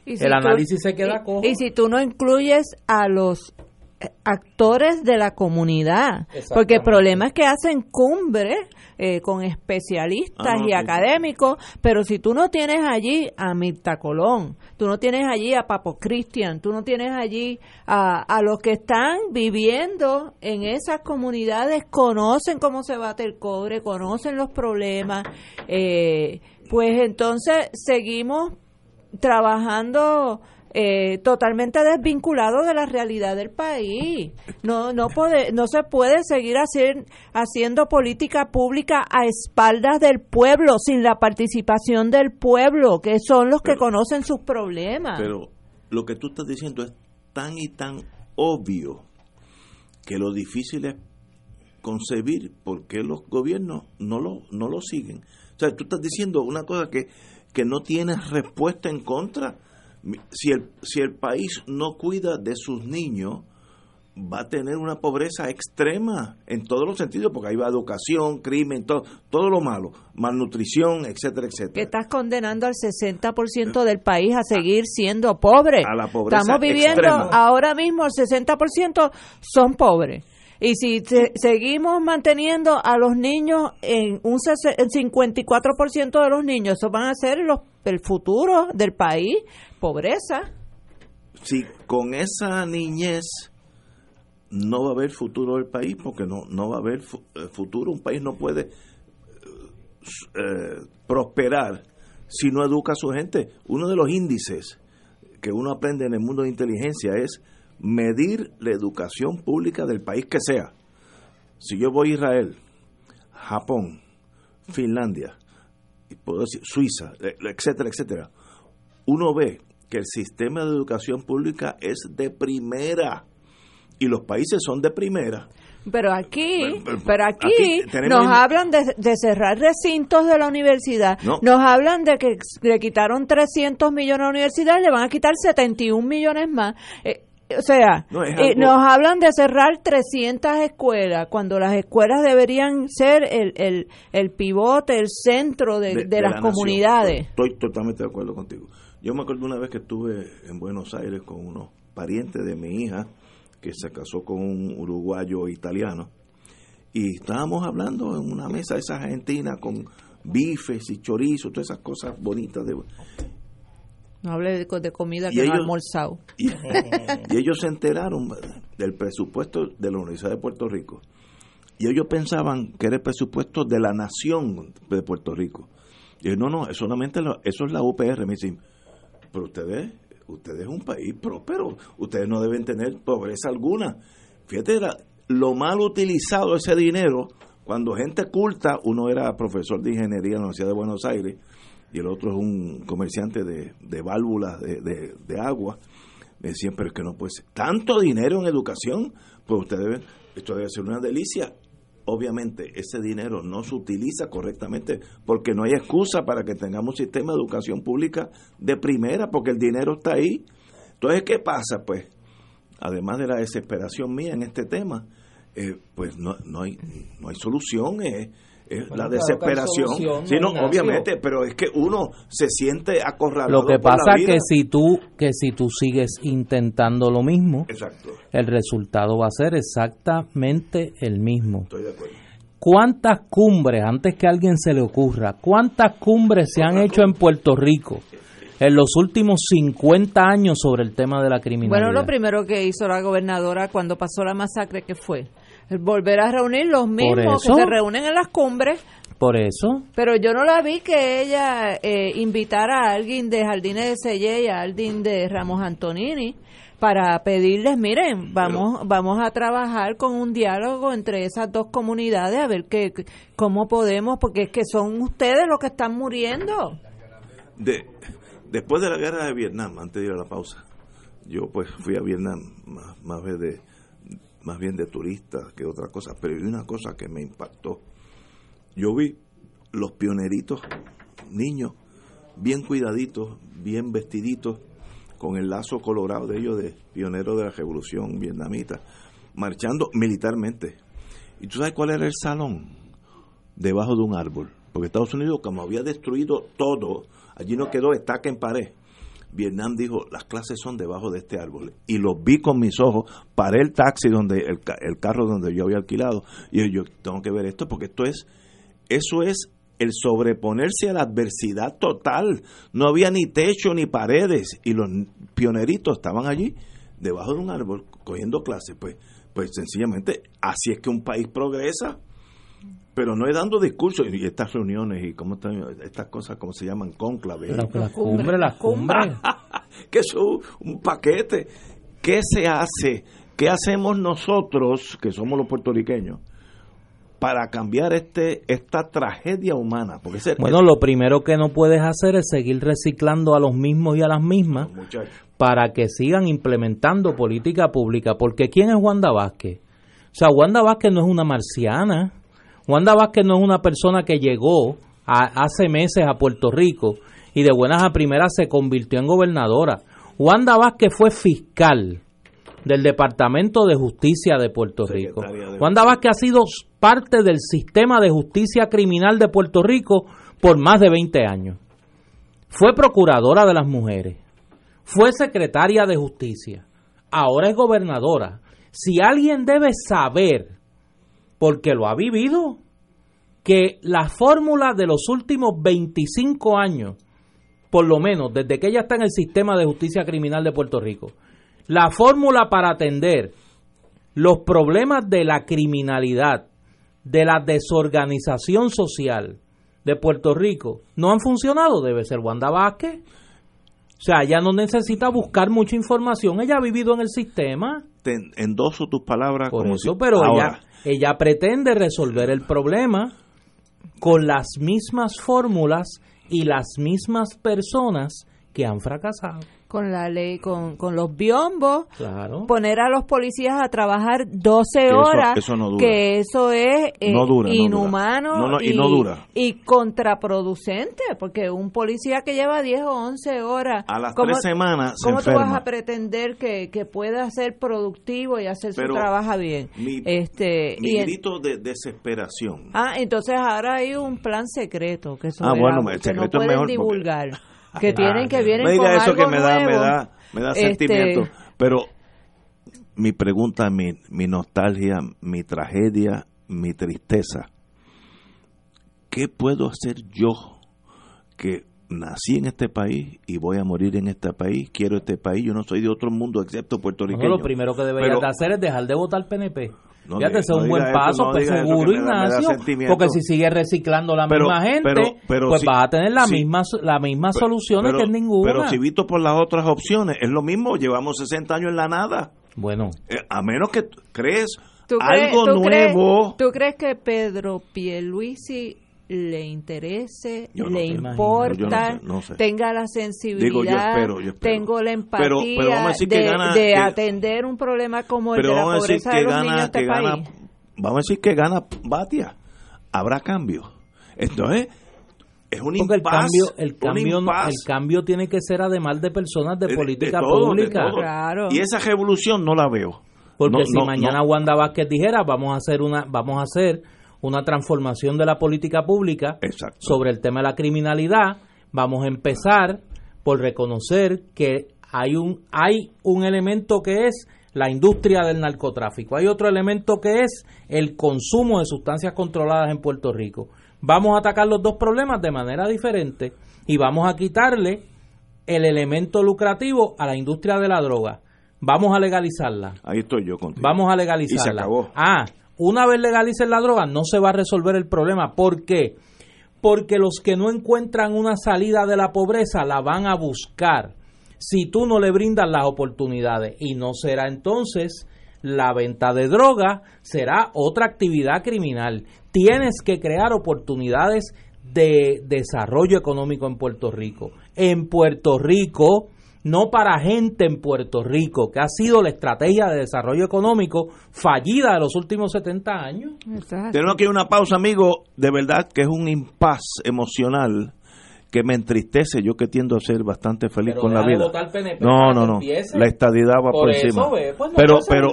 [0.06, 1.42] el análisis se queda cojo.
[1.44, 3.54] Y si tú no incluyes a los
[4.24, 8.56] actores de la comunidad, porque el problema es que hacen cumbre
[8.96, 14.56] eh, con especialistas ah, y académicos, pero si tú no tienes allí a Mirta Colón,
[14.76, 18.72] tú no tienes allí a Papo Cristian, tú no tienes allí a, a los que
[18.72, 25.24] están viviendo en esas comunidades, conocen cómo se bate el cobre, conocen los problemas,
[25.68, 28.52] eh, pues entonces seguimos
[29.18, 30.40] trabajando
[30.72, 34.32] eh, totalmente desvinculado de la realidad del país.
[34.62, 40.78] No, no, puede, no se puede seguir hacer, haciendo política pública a espaldas del pueblo,
[40.78, 45.18] sin la participación del pueblo, que son los que conocen sus problemas.
[45.18, 45.48] Pero
[45.90, 46.92] lo que tú estás diciendo es
[47.32, 48.02] tan y tan
[48.36, 49.04] obvio
[50.06, 50.94] que lo difícil es
[51.82, 55.24] concebir por qué los gobiernos no lo, no lo siguen.
[55.56, 57.08] O sea, tú estás diciendo una cosa que,
[57.52, 59.58] que no tiene respuesta en contra
[60.30, 63.44] si el, si el país no cuida de sus niños,
[64.16, 68.84] va a tener una pobreza extrema en todos los sentidos, porque ahí va educación, crimen,
[68.84, 71.74] todo, todo lo malo, malnutrición, etcétera, etcétera.
[71.74, 75.82] Que estás condenando al 60% del país a seguir siendo pobre.
[75.86, 80.24] A la pobreza Estamos viviendo ahora mismo el 60% son pobres.
[80.62, 81.02] Y si
[81.36, 87.38] seguimos manteniendo a los niños en un 54% de los niños, eso van a ser
[87.38, 89.38] los, el futuro del país,
[89.80, 90.52] pobreza.
[91.42, 93.50] Si con esa niñez
[94.50, 97.92] no va a haber futuro del país, porque no, no va a haber eh, futuro,
[97.92, 98.70] un país no puede
[100.34, 101.84] eh, prosperar
[102.28, 103.48] si no educa a su gente.
[103.66, 104.78] Uno de los índices
[105.40, 107.42] que uno aprende en el mundo de inteligencia es
[107.78, 110.74] medir la educación pública del país que sea.
[111.58, 112.56] Si yo voy a Israel,
[113.32, 114.00] Japón,
[114.68, 115.36] Finlandia,
[116.24, 118.30] puedo decir Suiza, eh, etcétera, etcétera,
[119.06, 119.60] uno ve
[119.90, 123.24] que el sistema de educación pública es de primera
[123.98, 125.48] y los países son de primera.
[125.90, 132.18] Pero aquí, pero, aquí, nos hablan de, cerrar recintos de la universidad, nos hablan de
[132.18, 136.48] que le quitaron 300 millones a la universidad y le van a quitar 71 millones
[136.50, 136.74] más.
[137.02, 137.24] Eh,
[137.58, 143.54] o sea, eh, nos hablan de cerrar 300 escuelas, cuando las escuelas deberían ser el,
[143.56, 147.28] el, el pivote, el centro de, las comunidades.
[147.28, 148.66] Estoy totalmente de acuerdo contigo.
[149.02, 152.84] Yo me acuerdo una vez que estuve en Buenos Aires con unos parientes de mi
[152.84, 153.06] hija,
[153.60, 156.10] que se casó con un uruguayo italiano,
[156.92, 159.86] y estábamos hablando en una mesa de esa argentina con
[160.24, 162.74] bifes y chorizo, todas esas cosas bonitas de
[164.22, 166.18] no hable de, comida que no almorzado.
[166.36, 166.50] Y,
[167.34, 168.28] ellos se enteraron
[168.76, 171.00] del presupuesto de la Universidad de Puerto Rico.
[171.78, 175.70] Y ellos pensaban que era el presupuesto de la nación de Puerto Rico.
[176.20, 178.26] Y yo, no, no, solamente eso es la UPR.
[178.26, 178.58] Me dicen,
[179.32, 179.92] pero ustedes,
[180.26, 183.96] ustedes es un país próspero, ustedes no deben tener pobreza alguna.
[184.46, 184.80] Fíjate,
[185.28, 187.28] lo mal utilizado ese dinero,
[187.64, 191.36] cuando gente culta, uno era profesor de ingeniería en la Universidad de Buenos Aires,
[191.92, 195.78] y el otro es un comerciante de, de válvulas de, de, agua,
[196.40, 199.12] me decían, pero es que no puede ser tanto dinero en educación,
[199.46, 200.00] pues ustedes
[200.34, 201.52] esto debe ser una delicia.
[202.12, 206.96] Obviamente ese dinero no se utiliza correctamente porque no hay excusa para que tengamos un
[206.96, 210.44] sistema de educación pública de primera, porque el dinero está ahí.
[210.94, 211.84] Entonces, ¿qué pasa?
[211.86, 212.08] Pues,
[212.80, 215.06] además de la desesperación mía en este tema,
[215.54, 216.78] eh, pues no, no, hay,
[217.20, 218.02] no hay solución.
[218.02, 218.32] Eh,
[218.94, 220.26] la desesperación.
[220.26, 223.62] Sí, no, obviamente, pero es que uno se siente acorralado.
[223.62, 227.66] Lo que pasa es que si tú que si tú sigues intentando lo mismo,
[228.32, 231.62] el resultado va a ser exactamente el mismo.
[231.62, 232.14] Estoy de acuerdo.
[232.58, 237.14] ¿Cuántas cumbres, antes que a alguien se le ocurra, cuántas cumbres se han hecho en
[237.14, 238.00] Puerto Rico
[238.60, 241.86] en los últimos 50 años sobre el tema de la criminalidad?
[241.86, 245.26] Bueno, lo primero que hizo la gobernadora cuando pasó la masacre, que fue?
[245.78, 248.84] Volver a reunir los mismos que se reúnen en las cumbres.
[249.18, 249.82] Por eso.
[249.94, 254.42] Pero yo no la vi que ella eh, invitara a alguien de Jardines de Selle
[254.44, 256.34] y a alguien de Ramos Antonini
[256.80, 262.46] para pedirles, miren, vamos vamos a trabajar con un diálogo entre esas dos comunidades a
[262.46, 262.94] ver qué
[263.36, 266.78] cómo podemos, porque es que son ustedes los que están muriendo.
[267.58, 267.84] De,
[268.50, 270.64] después de la guerra de Vietnam, antes de ir a la pausa,
[271.26, 273.60] yo pues fui a Vietnam más, más vez de
[274.50, 277.78] más bien de turistas que otra cosa, pero hay una cosa que me impactó.
[278.74, 279.16] Yo vi
[279.70, 280.60] los pioneritos,
[281.30, 281.74] niños,
[282.34, 284.58] bien cuidaditos, bien vestiditos,
[285.18, 288.80] con el lazo colorado de ellos de pioneros de la revolución vietnamita,
[289.36, 290.78] marchando militarmente.
[291.40, 292.76] ¿Y tú sabes cuál era el salón?
[293.54, 294.50] Debajo de un árbol.
[294.72, 297.04] Porque Estados Unidos, como había destruido todo,
[297.36, 298.72] allí no quedó estaca en pared.
[299.32, 301.74] Vietnam dijo, las clases son debajo de este árbol.
[301.86, 305.64] Y lo vi con mis ojos, paré el taxi, donde el, el carro donde yo
[305.64, 308.26] había alquilado, y yo tengo que ver esto porque esto es,
[308.88, 309.50] eso es
[309.80, 312.42] el sobreponerse a la adversidad total.
[312.72, 314.88] No había ni techo ni paredes y los
[315.34, 316.54] pioneritos estaban allí
[316.98, 318.76] debajo de un árbol cogiendo clases.
[318.78, 318.96] Pues,
[319.32, 321.98] pues sencillamente así es que un país progresa.
[322.94, 326.66] Pero no es dando discursos y estas reuniones y cómo están estas cosas, como se
[326.66, 327.48] llaman, conclave.
[327.48, 329.16] La, la cumbre, la cumbre.
[329.90, 331.46] que es un paquete.
[332.02, 333.04] ¿Qué se hace?
[333.36, 336.18] ¿Qué hacemos nosotros, que somos los puertorriqueños,
[337.20, 340.00] para cambiar este esta tragedia humana.
[340.02, 344.02] Porque bueno, lo primero que no puedes hacer es seguir reciclando a los mismos y
[344.02, 344.68] a las mismas
[345.36, 348.14] para que sigan implementando política pública.
[348.18, 349.60] Porque ¿quién es Wanda Vázquez?
[349.60, 352.12] O sea, Wanda Vázquez no es una marciana.
[352.70, 356.94] Wanda Vázquez no es una persona que llegó hace meses a Puerto Rico
[357.34, 359.80] y de buenas a primeras se convirtió en gobernadora.
[360.18, 362.00] Wanda Vázquez fue fiscal
[362.64, 365.22] del Departamento de Justicia de Puerto Rico.
[365.58, 366.44] Wanda Vázquez ha sido
[366.78, 370.06] parte del sistema de justicia criminal de Puerto Rico
[370.40, 371.58] por más de 20 años.
[372.48, 374.16] Fue procuradora de las mujeres,
[374.84, 376.66] fue secretaria de justicia,
[377.10, 378.40] ahora es gobernadora.
[378.72, 380.59] Si alguien debe saber,
[381.40, 382.58] porque lo ha vivido,
[383.42, 386.96] que la fórmula de los últimos 25 años,
[387.70, 390.80] por lo menos desde que ella está en el sistema de justicia criminal de Puerto
[390.80, 391.12] Rico,
[391.66, 393.32] la fórmula para atender
[394.14, 396.46] los problemas de la criminalidad,
[397.04, 399.38] de la desorganización social
[399.86, 403.00] de Puerto Rico, no han funcionado, debe ser Wanda Vázquez.
[403.00, 407.82] O sea, ella no necesita buscar mucha información, ella ha vivido en el sistema.
[408.04, 413.16] En endoso tus palabras Por eso, pero ella, ella pretende resolver el problema
[413.98, 419.40] con las mismas fórmulas y las mismas personas que han fracasado
[419.70, 421.86] con la ley, con, con los biombos,
[422.48, 425.38] poner a los policías a trabajar 12 horas,
[425.78, 427.14] que eso es eh,
[427.46, 428.58] inhumano
[429.32, 434.96] y, contraproducente, porque un policía que lleva 10 o 11 horas, a las tres semanas,
[435.04, 439.70] ¿cómo tú vas a pretender que, que pueda ser productivo y hacer su trabajo bien?
[439.76, 442.70] Mi, este, mi grito de desesperación.
[442.74, 448.28] Ah, entonces ahora hay un plan secreto que, ah, bueno, no pueden divulgar que tienen
[448.28, 451.28] que vienen me diga eso que me da me da me da este, sentimiento.
[451.56, 451.84] Pero
[452.96, 457.48] mi pregunta mi, mi nostalgia mi tragedia mi tristeza.
[459.08, 460.60] Qué puedo hacer yo
[461.36, 465.44] que nací en este país y voy a morir en este país, quiero este país,
[465.44, 467.28] yo no soy de otro mundo excepto puertorriqueño.
[467.28, 469.72] lo primero que deberías hacer es dejar de votar PNP.
[470.10, 472.48] No Fíjate, ese es un buen paso, pues seguro, Ignacio,
[472.88, 477.32] porque si sigue reciclando la misma gente, pues vas a tener la misma la misma
[477.32, 478.52] soluciones que ninguna.
[478.52, 481.86] Pero si visto por las otras opciones, es lo mismo, llevamos 60 años en la
[481.86, 482.32] nada.
[482.56, 482.90] Bueno.
[483.08, 484.58] Eh, a menos que crees
[484.98, 486.34] algo nuevo.
[486.36, 488.76] ¿Tú crees que Pedro Pierluisi
[489.10, 492.00] le interese, le importa,
[492.36, 494.06] tenga la sensibilidad,
[494.40, 495.92] tengo la empatía
[496.54, 500.28] de, atender un problema como el de la pobreza de los niños de este país.
[500.76, 502.36] vamos a decir que gana Batia,
[502.92, 503.72] habrá cambio.
[504.16, 504.68] Entonces,
[505.50, 509.58] es un Porque el cambio, el cambio, el cambio tiene que ser además de personas
[509.58, 510.84] de, política pública.
[511.50, 513.02] Y esa revolución no la veo.
[513.36, 516.82] Porque si mañana Wanda Vázquez dijera, vamos a hacer una, vamos a hacer
[517.20, 519.38] una transformación de la política pública
[519.78, 521.38] sobre el tema de la criminalidad.
[521.72, 522.80] Vamos a empezar
[523.22, 529.16] por reconocer que hay un, hay un elemento que es la industria del narcotráfico.
[529.16, 533.48] Hay otro elemento que es el consumo de sustancias controladas en Puerto Rico.
[533.80, 536.32] Vamos a atacar los dos problemas de manera diferente
[536.66, 537.82] y vamos a quitarle
[538.46, 541.20] el elemento lucrativo a la industria de la droga.
[541.60, 542.74] Vamos a legalizarla.
[542.82, 543.62] Ahí estoy yo contigo.
[543.62, 544.42] Vamos a legalizarla.
[544.42, 544.90] Y se acabó.
[544.94, 545.24] Ah,
[545.62, 548.34] una vez legalicen la droga, no se va a resolver el problema.
[548.34, 548.96] ¿Por qué?
[549.60, 553.94] Porque los que no encuentran una salida de la pobreza la van a buscar
[554.38, 556.56] si tú no le brindas las oportunidades.
[556.58, 558.06] Y no será entonces
[558.40, 562.06] la venta de droga, será otra actividad criminal.
[562.32, 564.32] Tienes que crear oportunidades
[564.64, 567.32] de desarrollo económico en Puerto Rico.
[567.54, 569.08] En Puerto Rico
[569.42, 574.74] no para gente en Puerto Rico, que ha sido la estrategia de desarrollo económico fallida
[574.74, 576.12] de los últimos 70 años.
[576.72, 580.74] Tenemos aquí una pausa, amigo, de verdad que es un impas emocional
[581.30, 584.26] que me entristece, yo que tiendo a ser bastante feliz con la vida.
[584.80, 587.08] no, no, no, la estadidad va por, encima.
[587.08, 588.10] Pues pero, pero,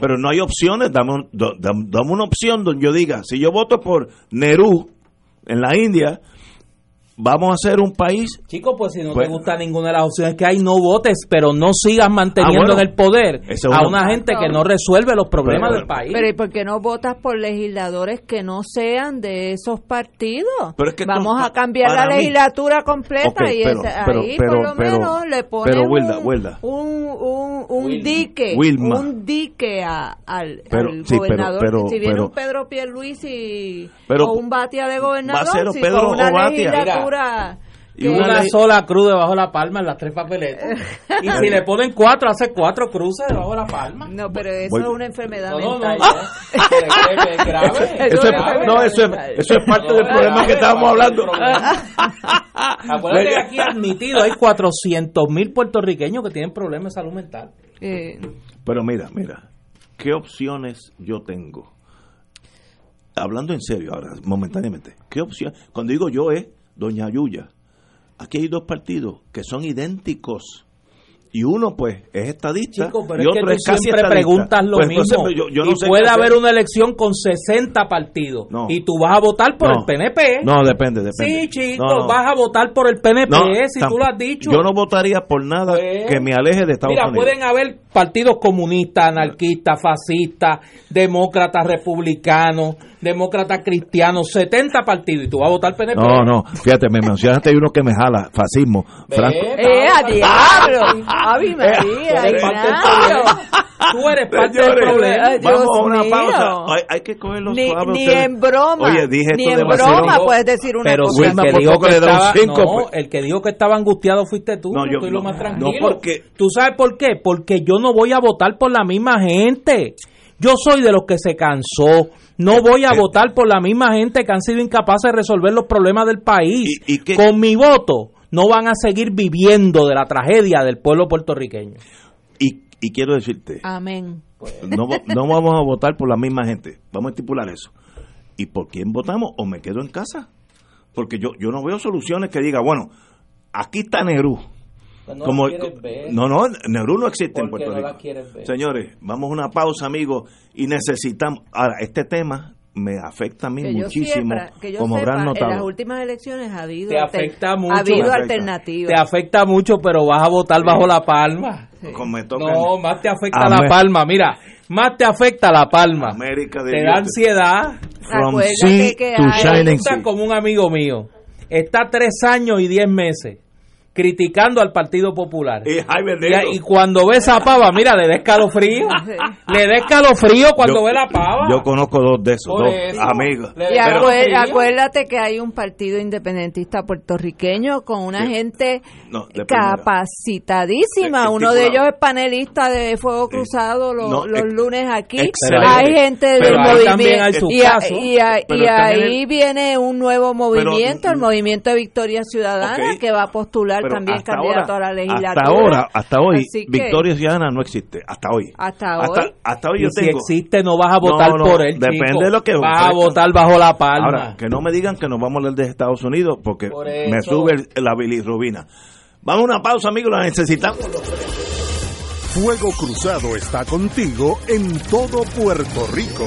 [0.00, 4.08] pero no hay opciones, dame, dame una opción donde yo diga, si yo voto por
[4.30, 4.90] Nerú
[5.46, 6.20] en la India,
[7.22, 8.40] vamos a ser un país.
[8.48, 11.26] Chicos, pues si no te pues gusta ninguna de las opciones que hay, no votes,
[11.28, 15.28] pero no sigas manteniendo ah, en el poder a una gente que no resuelve los
[15.28, 16.10] problemas del país.
[16.12, 20.74] Pero ¿y por qué no votas por legisladores que no sean de esos partidos?
[21.06, 25.86] vamos a cambiar la legislatura completa y ahí por lo menos le ponemos
[26.62, 30.62] un, un, dique, un dique al,
[31.08, 31.88] gobernador.
[31.88, 36.30] si viene un Pedro Pierluisi o un Batia de gobernador, si Pedro una
[37.94, 40.80] y una sola cruz debajo de la palma en las tres papeletas.
[41.22, 44.08] y si le ponen cuatro, hace cuatro cruces debajo de la palma.
[44.08, 45.98] No, pero eso es una enfermedad mental.
[48.66, 51.24] No, eso es, parte del problema que estábamos hablando.
[52.54, 57.50] Acuérdate que aquí admitido hay 400 mil puertorriqueños que tienen problemas de salud mental.
[57.80, 59.50] Pero mira, mira,
[59.98, 61.72] ¿qué opciones yo tengo?
[63.14, 65.52] Hablando en serio ahora, momentáneamente, ¿qué opción?
[65.72, 66.46] Cuando digo yo es
[66.76, 67.50] doña Yuya.
[68.18, 70.66] Aquí hay dos partidos que son idénticos
[71.34, 75.30] y uno pues es estadista y otro es, casi siempre preguntas lo pues, mismo.
[75.30, 79.84] y puede haber una elección con 60 partidos y tú vas a votar por el
[79.86, 81.42] PNP no depende depende.
[81.42, 83.34] Sí chicos vas a votar por el PNP
[83.68, 84.50] si tú lo has dicho.
[84.52, 88.36] yo no votaría por nada pues, que me aleje de Estados mira, pueden haber partidos
[88.38, 90.58] comunistas anarquistas fascistas
[90.90, 96.88] demócratas republicanos demócratas cristianos 70 partidos y tú vas a votar PNP no no fíjate
[96.90, 98.84] me mencionaste uno que me jala fascismo.
[99.08, 99.38] Franco.
[99.56, 102.22] eh, a diablo Ave María,
[103.92, 105.28] Tú eres parte del problema.
[105.42, 106.84] Vamos a una pausa.
[106.88, 108.88] Hay, que coger los ni, Ni en broma.
[108.88, 111.30] Oye, dije ni en broma puedes decir una Pero cosa.
[111.30, 114.72] el que, dijo que estaba, no, el que dijo que estaba angustiado fuiste tú.
[114.72, 115.72] No, yo estoy lo más tranquilo.
[115.72, 116.22] No porque...
[116.36, 117.20] ¿Tú sabes por qué?
[117.22, 119.94] Porque yo no voy a votar por la misma gente.
[120.38, 122.10] Yo soy de los que se cansó.
[122.38, 125.52] No voy a eh, votar por la misma gente que han sido incapaces de resolver
[125.52, 126.80] los problemas del país.
[126.86, 131.06] ¿Y, y Con mi voto no van a seguir viviendo de la tragedia del pueblo
[131.06, 131.76] puertorriqueño.
[132.40, 134.22] Y, y quiero decirte, amén.
[134.68, 137.70] No, no vamos a votar por la misma gente, vamos a estipular eso.
[138.36, 139.32] ¿Y por quién votamos?
[139.36, 140.30] ¿O me quedo en casa?
[140.94, 142.90] Porque yo, yo no veo soluciones que diga, bueno,
[143.52, 144.38] aquí está Nerú.
[145.04, 147.98] Pues no, Como, no, no, Nerú no existe en Puerto Rico.
[148.44, 151.40] Señores, vamos a una pausa, amigos, y necesitamos.
[151.52, 154.34] Ahora, este tema me afecta a mí muchísimo
[154.78, 155.50] como gran notado.
[155.50, 158.88] En las últimas elecciones ha habido, te afecta mucho, ha habido alternativas.
[158.94, 161.68] Te afecta mucho, pero vas a votar bajo la palma.
[161.82, 164.04] no, más te afecta la palma.
[164.06, 164.38] Mira,
[164.68, 166.10] más te afecta la palma.
[166.12, 167.80] América te da ansiedad.
[168.00, 171.08] From sea to shining como un amigo mío.
[171.48, 173.38] Está tres años y diez meses
[173.92, 175.62] criticando al Partido Popular.
[175.66, 178.88] Y, cuando ve esa pava, mira, le da escalofrío.
[179.48, 181.48] le da escalofrío cuando ve la pava.
[181.50, 183.54] Yo conozco dos de esos, dos amigos.
[183.56, 183.78] Y
[184.34, 188.80] acuérdate que hay un partido independentista puertorriqueño con una gente
[189.46, 191.28] capacitadísima.
[191.30, 195.18] Uno de ellos es panelista de Fuego Cruzado los, lunes aquí.
[195.18, 197.48] Hay gente del movimiento.
[197.50, 197.62] y,
[198.66, 204.22] ahí viene un nuevo movimiento, el movimiento de Victoria Ciudadana, que va a postular también
[204.22, 205.30] candidato a la legislatura.
[205.30, 208.02] Hasta ahora, hasta hoy, Victoria Ciudadana no existe.
[208.06, 208.52] Hasta hoy.
[208.56, 209.32] Hasta hoy.
[209.42, 211.78] Hasta, hoy yo si existe, no vas a votar por él.
[211.78, 214.06] Depende de lo que vas a votar bajo la palma.
[214.06, 216.70] Ahora, que no me digan que nos vamos a hablar de Estados Unidos porque
[217.10, 218.66] me sube la bilirrubina.
[219.22, 220.80] Vamos a una pausa, amigos, la necesitamos.
[222.34, 226.26] Fuego Cruzado está contigo en todo Puerto Rico.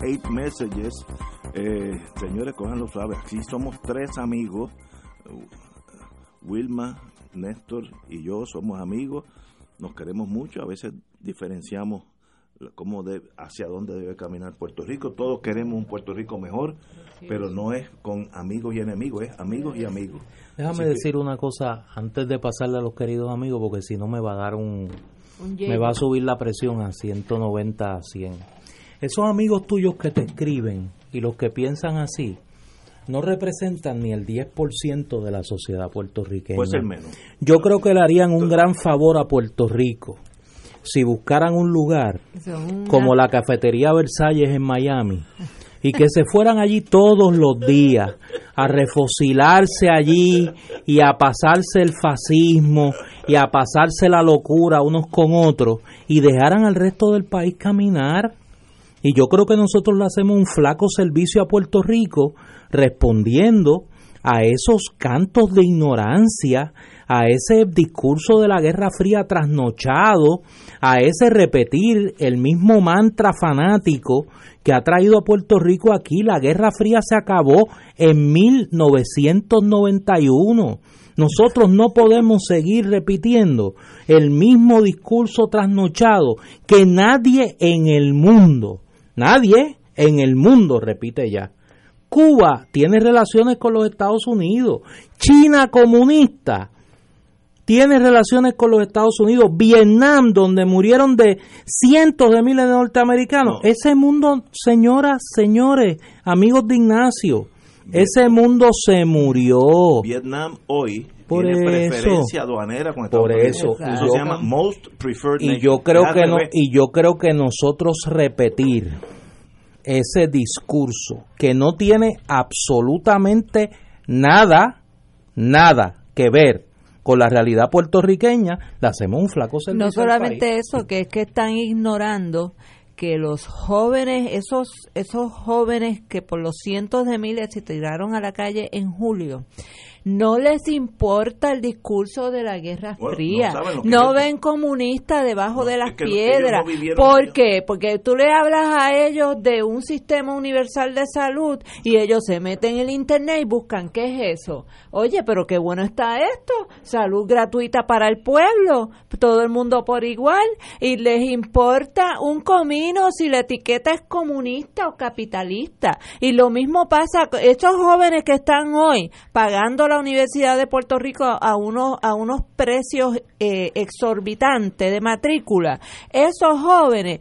[0.00, 0.94] Hate messages.
[1.54, 3.16] Eh, señores, lo suave.
[3.16, 4.70] Aquí somos tres amigos.
[6.42, 7.00] Wilma,
[7.34, 9.24] Néstor y yo somos amigos.
[9.78, 10.62] Nos queremos mucho.
[10.62, 12.04] A veces diferenciamos
[12.74, 15.12] cómo de, hacia dónde debe caminar Puerto Rico.
[15.12, 16.76] Todos queremos un Puerto Rico mejor,
[17.28, 20.22] pero no es con amigos y enemigos, es amigos y amigos.
[20.56, 24.20] Déjame decir una cosa antes de pasarle a los queridos amigos, porque si no me
[24.20, 24.88] va a dar un,
[25.58, 28.55] me va a subir la presión a 190 a 100.
[29.00, 32.38] Esos amigos tuyos que te escriben y los que piensan así,
[33.08, 36.56] no representan ni el 10% de la sociedad puertorriqueña.
[36.56, 37.06] Puede ser menos.
[37.40, 40.18] Yo creo que le harían un gran favor a Puerto Rico
[40.82, 42.20] si buscaran un lugar
[42.88, 45.24] como la cafetería Versalles en Miami
[45.82, 48.14] y que se fueran allí todos los días
[48.54, 50.50] a refocilarse allí
[50.86, 52.92] y a pasarse el fascismo
[53.28, 55.78] y a pasarse la locura unos con otros
[56.08, 58.34] y dejaran al resto del país caminar.
[59.06, 62.34] Y yo creo que nosotros le hacemos un flaco servicio a Puerto Rico
[62.72, 63.84] respondiendo
[64.24, 66.72] a esos cantos de ignorancia,
[67.06, 70.40] a ese discurso de la Guerra Fría trasnochado,
[70.80, 74.26] a ese repetir el mismo mantra fanático
[74.64, 76.24] que ha traído a Puerto Rico aquí.
[76.24, 80.80] La Guerra Fría se acabó en 1991.
[81.16, 83.76] Nosotros no podemos seguir repitiendo
[84.08, 88.80] el mismo discurso trasnochado que nadie en el mundo,
[89.16, 91.50] nadie en el mundo repite ya.
[92.08, 94.82] Cuba tiene relaciones con los Estados Unidos.
[95.18, 96.70] China comunista
[97.64, 99.50] tiene relaciones con los Estados Unidos.
[99.56, 103.60] Vietnam, donde murieron de cientos de miles de norteamericanos.
[103.64, 107.48] Ese mundo, señoras, señores, amigos de Ignacio,
[107.92, 110.00] ese mundo se murió.
[110.02, 114.86] Vietnam hoy por tiene eso, preferencia aduanera con Estados por eso, eso se llama most
[114.98, 118.92] preferred y yo creo que no, y yo creo que nosotros repetir
[119.82, 123.70] ese discurso que no tiene absolutamente
[124.06, 124.82] nada,
[125.34, 126.66] nada que ver
[127.02, 129.86] con la realidad puertorriqueña, le hacemos un flaco servicio.
[129.86, 132.54] No solamente eso, que es que están ignorando
[132.96, 138.20] que los jóvenes, esos, esos jóvenes que por los cientos de miles se tiraron a
[138.20, 139.44] la calle en julio,
[140.06, 143.52] no les importa el discurso de la Guerra Fría.
[143.82, 146.64] No, ven comunistas debajo de las piedras.
[146.94, 147.60] ¿Por qué?
[147.66, 152.38] Porque tú le hablas a ellos de un sistema universal de salud y ellos se
[152.38, 154.66] meten en el Internet y buscan qué es eso.
[154.92, 156.54] Oye, pero qué bueno está esto.
[156.82, 160.46] Salud gratuita para el pueblo, todo el mundo por igual.
[160.78, 165.98] Y les importa un comino si la etiqueta es comunista o capitalista.
[166.20, 171.24] Y lo mismo pasa, estos jóvenes que están hoy pagando la Universidad de Puerto Rico
[171.24, 177.20] a unos, a unos precios eh, exorbitantes de matrícula, esos jóvenes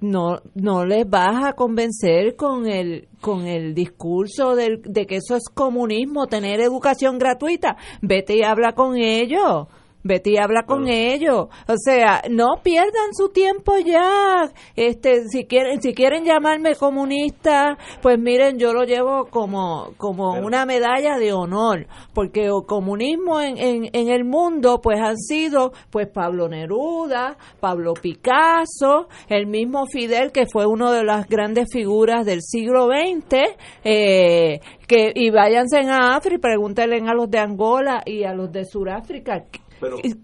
[0.00, 5.44] no, no les vas a convencer con el, con el discurso de que eso es
[5.52, 7.76] comunismo, tener educación gratuita.
[8.00, 9.66] Vete y habla con ellos.
[10.04, 11.48] Betty habla con ellos.
[11.66, 14.50] O sea, no pierdan su tiempo ya.
[14.76, 20.66] Este, si quieren, si quieren llamarme comunista, pues miren, yo lo llevo como, como una
[20.66, 26.08] medalla de honor, porque el comunismo en, en, en el mundo, pues han sido, pues
[26.08, 32.42] Pablo Neruda, Pablo Picasso, el mismo Fidel, que fue una de las grandes figuras del
[32.42, 33.36] siglo XX,
[33.84, 38.50] eh, que, y váyanse a África y pregúntenle a los de Angola y a los
[38.52, 39.44] de Sudáfrica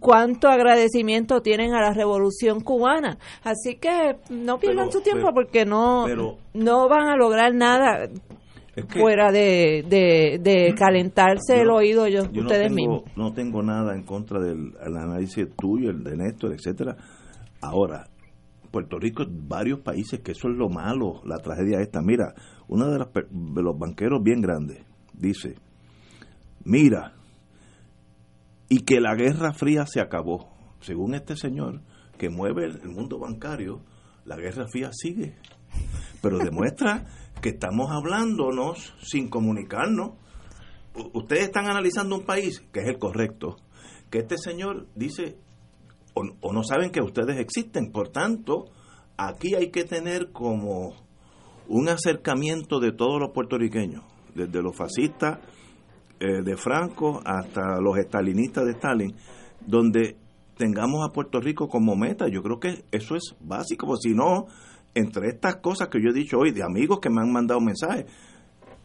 [0.01, 3.19] cuánto agradecimiento tienen a la revolución cubana.
[3.43, 6.07] Así que no pierdan su tiempo porque no,
[6.55, 8.09] no van a lograr nada
[8.89, 13.03] fuera de, de, calentarse el oído yo, ustedes mismos.
[13.17, 16.97] No tengo nada en contra del análisis tuyo, el de Néstor, etcétera.
[17.61, 18.07] Ahora,
[18.71, 22.01] Puerto Rico, varios países que eso es lo malo, la tragedia esta.
[22.03, 22.35] Mira,
[22.69, 22.99] uno de,
[23.31, 25.57] de los banqueros bien grandes dice,
[26.65, 27.15] mira,
[28.69, 30.51] y que la Guerra Fría se acabó.
[30.81, 31.83] Según este señor
[32.19, 33.83] que mueve el mundo bancario,
[34.25, 35.37] la Guerra Fría sigue.
[36.21, 37.07] Pero demuestra
[37.41, 40.13] que estamos hablándonos sin comunicarnos.
[41.13, 43.57] Ustedes están analizando un país que es el correcto,
[44.11, 45.39] que este señor dice
[46.15, 47.93] o, o no saben que ustedes existen.
[47.93, 48.67] Por tanto,
[49.17, 50.95] aquí hay que tener como
[51.69, 54.05] un acercamiento de todos los puertorriqueños,
[54.35, 55.39] desde los fascistas
[56.21, 59.15] eh, de Franco hasta los estalinistas de Stalin,
[59.67, 60.17] donde
[60.57, 62.29] tengamos a Puerto Rico como meta.
[62.29, 64.47] Yo creo que eso es básico, porque si no,
[64.95, 68.07] entre estas cosas que yo he dicho hoy, de amigos que me han mandado mensajes,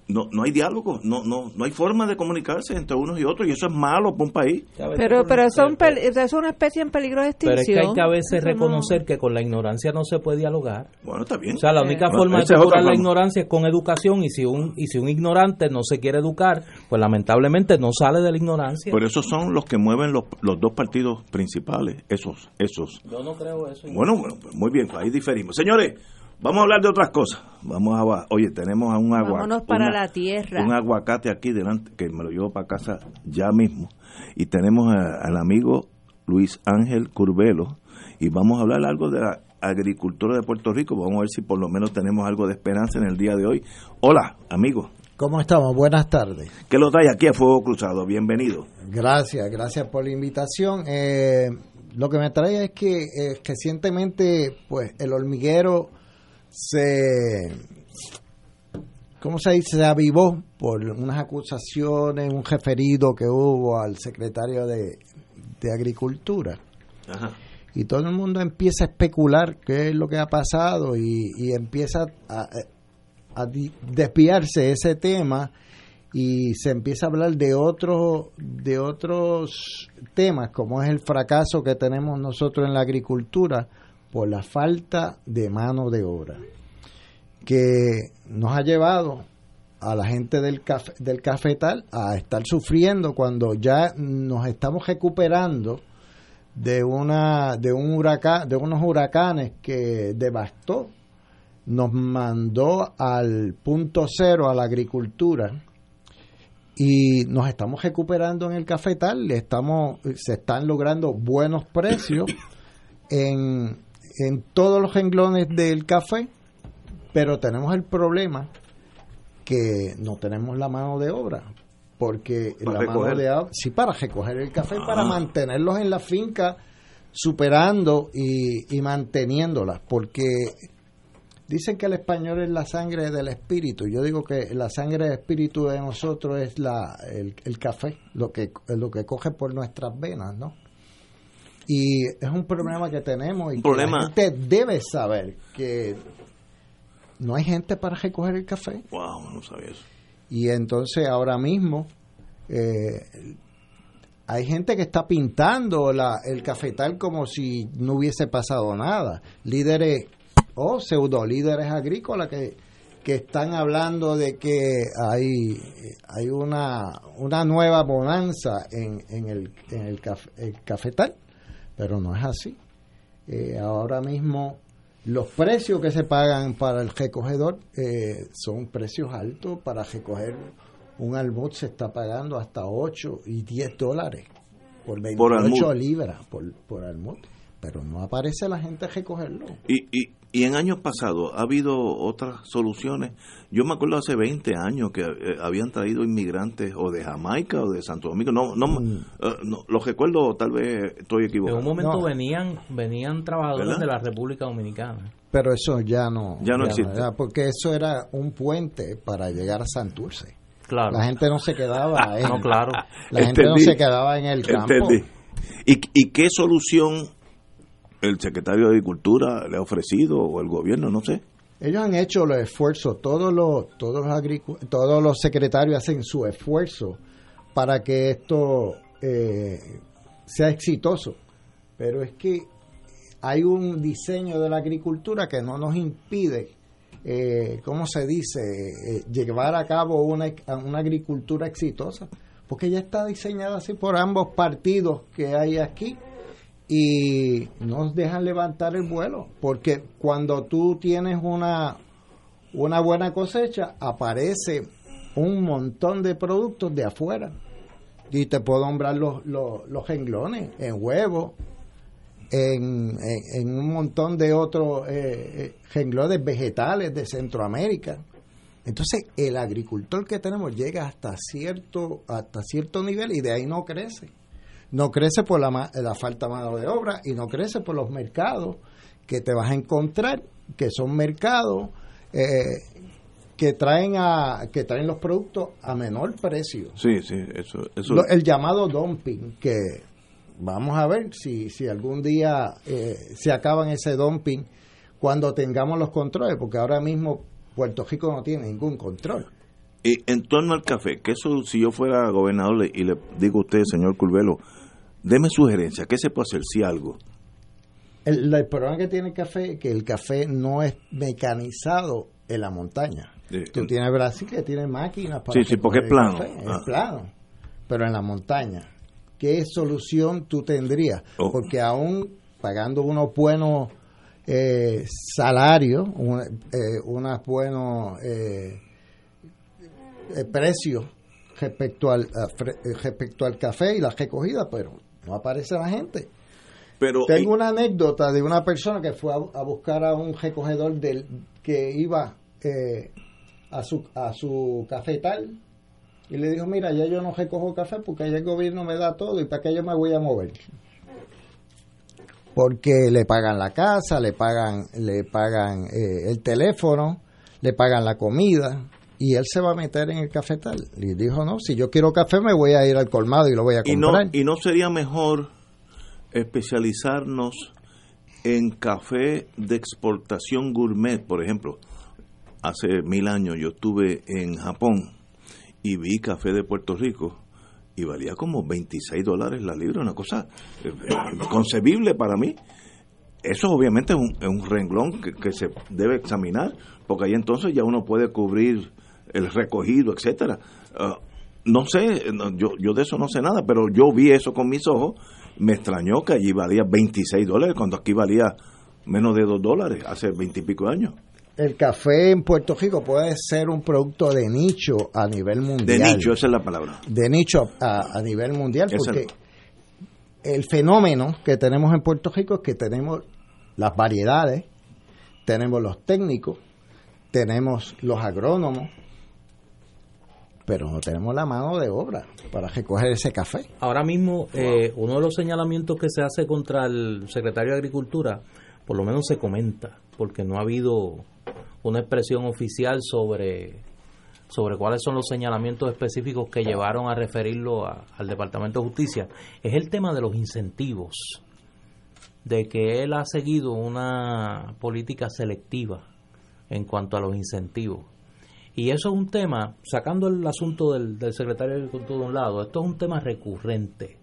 [0.07, 3.47] no, no hay diálogo, no, no, no hay forma de comunicarse entre unos y otros
[3.47, 4.63] y eso es malo para un país.
[4.97, 7.55] Pero, pero son es una especie en peligro de extinción.
[7.55, 10.39] Pero es que hay que a veces reconocer que con la ignorancia no se puede
[10.39, 10.87] dialogar.
[11.03, 11.55] Bueno, está bien.
[11.55, 14.73] O sea, la única forma de superar la ignorancia es con educación y si un
[14.75, 18.91] y si un ignorante no se quiere educar, pues lamentablemente no sale de la ignorancia.
[18.91, 23.01] Pero esos son los que mueven los, los dos partidos principales, esos, esos.
[23.09, 23.87] Yo no creo eso.
[23.91, 25.55] Bueno, bueno, pues muy bien, ahí diferimos.
[25.55, 25.95] Señores,
[26.43, 27.41] Vamos a hablar de otras cosas.
[27.61, 29.65] Vamos a oye, tenemos a un aguacate.
[29.65, 30.61] para la tierra.
[30.61, 33.87] Un aguacate aquí delante que me lo llevo para casa ya mismo.
[34.35, 35.87] Y tenemos al amigo
[36.25, 37.77] Luis Ángel Curbelo
[38.19, 40.97] y vamos a hablar algo de la agricultura de Puerto Rico.
[40.97, 43.45] Vamos a ver si por lo menos tenemos algo de esperanza en el día de
[43.45, 43.63] hoy.
[44.01, 44.89] Hola, amigo.
[45.15, 45.73] ¿Cómo estamos?
[45.73, 46.51] Buenas tardes.
[46.67, 48.05] ¿Qué lo trae aquí a Fuego Cruzado?
[48.05, 48.65] Bienvenido.
[48.89, 50.83] Gracias, gracias por la invitación.
[50.87, 51.47] Eh,
[51.95, 56.02] lo que me trae es que eh, recientemente pues el hormiguero
[56.53, 57.51] se
[59.19, 59.77] ¿cómo se dice?
[59.77, 64.99] se avivó por unas acusaciones, un referido que hubo al secretario de,
[65.73, 66.59] Agricultura.
[67.73, 72.05] Y todo el mundo empieza a especular qué es lo que ha pasado y, empieza
[72.27, 72.49] a,
[73.33, 75.51] a desviarse ese tema
[76.11, 81.75] y se empieza a hablar de otros de otros temas como es el fracaso que
[81.75, 83.69] tenemos nosotros en la agricultura
[84.13, 86.37] por la falta de mano de obra
[87.43, 89.25] que nos ha llevado
[89.79, 90.61] a la gente del
[90.99, 95.79] del cafetal a estar sufriendo cuando ya nos estamos recuperando
[96.53, 100.89] de una de un huracán de unos huracanes que devastó
[101.65, 105.63] nos mandó al punto cero a la agricultura
[106.75, 112.25] y nos estamos recuperando en el cafetal, estamos, se están logrando buenos precios
[113.09, 113.77] en,
[114.19, 116.27] en todos los renglones del café,
[117.13, 118.49] pero tenemos el problema
[119.45, 121.43] que no tenemos la mano de obra,
[121.97, 125.07] porque la mano de obra, sí, para recoger el café, para ah.
[125.07, 126.57] mantenerlos en la finca,
[127.11, 130.23] superando y, y manteniéndolas, porque
[131.47, 133.85] Dicen que el español es la sangre del espíritu.
[133.87, 138.51] Yo digo que la sangre del espíritu de nosotros es la, el, café, lo que,
[138.69, 140.55] lo que coge por nuestras venas, ¿no?
[141.67, 145.95] Y es un problema que tenemos y que la gente debe saber que
[147.19, 148.83] no hay gente para recoger el café.
[148.91, 149.83] Wow, no sabía eso.
[150.29, 151.87] Y entonces ahora mismo
[152.49, 153.35] eh,
[154.27, 159.21] hay gente que está pintando la, el cafetal como si no hubiese pasado nada.
[159.43, 160.07] Líderes
[160.55, 162.55] o pseudo líderes agrícolas que,
[163.03, 165.59] que están hablando de que hay,
[166.07, 170.01] hay una, una nueva bonanza en, en, el, en el,
[170.63, 171.15] cafetal,
[171.75, 172.57] pero no es así.
[173.27, 174.57] Eh, ahora mismo
[175.05, 179.59] los precios que se pagan para el recogedor eh, son precios altos.
[179.59, 180.35] Para recoger
[180.99, 184.25] un almud se está pagando hasta 8 y 10 dólares
[184.85, 187.17] por 28 libras por, por almud.
[187.59, 189.45] Pero no aparece la gente a recogerlo.
[189.67, 193.11] Y, y, y en años pasados ha habido otras soluciones.
[193.51, 197.71] Yo me acuerdo hace 20 años que eh, habían traído inmigrantes o de Jamaica o
[197.71, 198.31] de Santo Domingo.
[198.31, 199.05] No, no, mm.
[199.21, 199.35] eh,
[199.67, 201.59] los recuerdo, tal vez estoy equivocado.
[201.59, 205.11] En un momento venían venían trabajadores de la República Dominicana.
[205.29, 206.39] Pero eso ya no.
[206.41, 206.99] Ya no existe.
[207.15, 210.35] porque eso era un puente para llegar a Santurce.
[210.67, 210.97] Claro.
[210.97, 212.71] La gente no se quedaba en, no, claro.
[213.11, 214.89] La gente no se quedaba en el campo.
[215.65, 217.07] ¿Y, ¿Y qué solución
[218.03, 221.21] el secretario de Agricultura le ha ofrecido o el gobierno, no sé.
[221.59, 226.97] Ellos han hecho los esfuerzos, todos los, todos los, todos los secretarios hacen su esfuerzo
[227.53, 229.57] para que esto eh,
[230.25, 231.15] sea exitoso.
[231.77, 232.41] Pero es que
[233.21, 236.49] hay un diseño de la agricultura que no nos impide,
[237.05, 240.25] eh, ¿cómo se dice?, eh, llevar a cabo una,
[240.65, 242.09] una agricultura exitosa,
[242.49, 245.95] porque ya está diseñada así por ambos partidos que hay aquí
[246.75, 251.77] y nos dejan levantar el vuelo, porque cuando tú tienes una,
[252.51, 254.63] una buena cosecha, aparece
[255.15, 257.31] un montón de productos de afuera.
[258.09, 261.35] Y te puedo nombrar los, los, los en huevo,
[262.31, 262.97] en,
[263.35, 267.99] en, un montón de otros eh, eh vegetales de Centroamérica.
[268.65, 273.63] Entonces, el agricultor que tenemos llega hasta cierto, hasta cierto nivel y de ahí no
[273.63, 274.09] crece
[274.73, 277.91] no crece por la, la falta de mano de obra y no crece por los
[277.91, 278.55] mercados
[279.05, 280.23] que te vas a encontrar,
[280.57, 281.69] que son mercados
[282.11, 282.81] eh,
[283.37, 286.71] que traen a que traen los productos a menor precio.
[286.75, 288.05] Sí, sí, eso, eso.
[288.09, 289.57] el llamado dumping, que
[290.39, 294.43] vamos a ver si, si algún día eh, se acaban ese dumping
[294.97, 297.21] cuando tengamos los controles, porque ahora mismo
[297.55, 299.27] Puerto Rico no tiene ningún control.
[299.83, 303.41] Y en torno al café, que eso si yo fuera gobernador y le digo a
[303.41, 304.39] usted, señor Curvelo,
[305.03, 306.97] Deme sugerencia, ¿qué se puede hacer si algo?
[308.05, 312.49] El, problema que tiene el café es que el café no es mecanizado en la
[312.49, 313.13] montaña.
[313.51, 315.33] Tú tienes Brasil que tiene máquinas para.
[315.33, 316.23] Sí, sí, porque es plano.
[316.23, 316.61] Es ah.
[316.65, 317.11] plano.
[317.67, 318.69] Pero en la montaña,
[319.17, 321.03] ¿qué solución tú tendrías?
[321.17, 321.31] Oh.
[321.31, 323.69] Porque aún pagando unos buenos
[324.25, 328.61] eh, salarios, eh, unos buenos eh,
[330.31, 330.85] precios
[331.39, 332.07] respecto al,
[332.81, 336.07] respecto al café y la recogida, pero no aparece la gente.
[336.79, 341.05] Pero, Tengo una anécdota de una persona que fue a, buscar a un recogedor del
[341.41, 342.91] que iba eh,
[343.51, 345.39] a, su, a su cafetal
[346.09, 348.95] y le dijo, mira, ya yo no recojo café porque ya el gobierno me da
[348.95, 350.33] todo y para qué yo me voy a mover.
[352.35, 357.01] Porque le pagan la casa, le pagan, le pagan eh, el teléfono,
[357.41, 358.67] le pagan la comida
[359.05, 360.63] y él se va a meter en el cafetal.
[360.77, 363.43] Y dijo, no, si yo quiero café me voy a ir al colmado y lo
[363.43, 364.05] voy a comprar.
[364.05, 365.29] ¿Y no, y no sería mejor
[366.13, 367.51] especializarnos
[368.23, 371.59] en café de exportación gourmet, por ejemplo?
[372.41, 374.93] Hace mil años yo estuve en Japón
[375.63, 377.19] y vi café de Puerto Rico
[377.75, 380.29] y valía como 26 dólares la libra, una cosa
[380.63, 380.71] eh,
[381.21, 382.35] inconcebible para mí.
[383.21, 386.53] Eso obviamente es un, renglón que, se debe examinar,
[386.87, 388.71] porque ahí entonces ya uno puede cubrir
[389.11, 390.39] el recogido, etcétera.
[390.77, 390.97] Ah,
[391.45, 392.03] no sé,
[392.35, 394.95] yo, yo de eso no sé nada, pero yo vi eso con mis ojos,
[395.37, 398.35] me extrañó que allí valía 26 dólares, cuando aquí valía
[398.85, 400.93] menos de 2 dólares hace 20 y pico años
[401.35, 405.79] el café en Puerto Rico puede ser un producto de nicho a nivel mundial.
[405.79, 406.79] De nicho, esa es la palabra.
[406.87, 409.07] De nicho a, nivel mundial, porque
[410.23, 413.01] el fenómeno que tenemos en Puerto Rico es que tenemos
[413.55, 414.45] las variedades,
[415.25, 416.37] tenemos los técnicos,
[417.11, 418.69] tenemos los agrónomos,
[420.45, 423.45] pero no tenemos la mano de obra para recoger ese café.
[423.59, 428.21] Ahora mismo, eh, uno de los señalamientos que se hace contra el secretario de Agricultura,
[428.65, 431.05] por lo menos se comenta, porque no ha habido
[431.63, 433.61] una expresión oficial sobre,
[434.27, 439.07] sobre cuáles son los señalamientos específicos que llevaron a referirlo al Departamento de Justicia,
[439.41, 441.23] es el tema de los incentivos,
[442.25, 445.87] de que él ha seguido una política selectiva
[446.49, 447.92] en cuanto a los incentivos.
[448.55, 452.13] Y eso es un tema, sacando el asunto del, del secretario de Agricultura de un
[452.13, 453.97] lado, esto es un tema recurrente.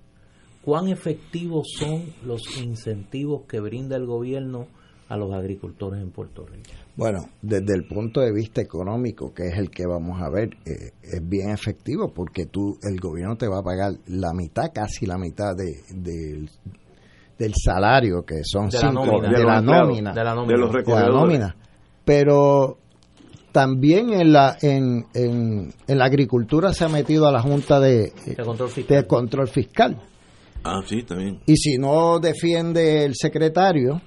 [0.63, 4.67] ¿Cuán efectivos son los incentivos que brinda el gobierno
[5.09, 6.71] a los agricultores en Puerto Rico?
[6.97, 10.93] Bueno, desde el punto de vista económico, que es el que vamos a ver, eh,
[11.03, 15.17] es bien efectivo porque tú, el gobierno te va a pagar la mitad, casi la
[15.17, 16.47] mitad de,
[17.39, 21.57] del salario, que son cinco, de, la nómina, de la nómina,
[22.05, 22.77] Pero
[23.53, 28.13] también en la en, en, la agricultura se ha metido a la Junta de,
[28.89, 30.01] de control fiscal.
[30.63, 31.41] Ah, sí, también.
[31.47, 34.01] Y si no defiende el secretario,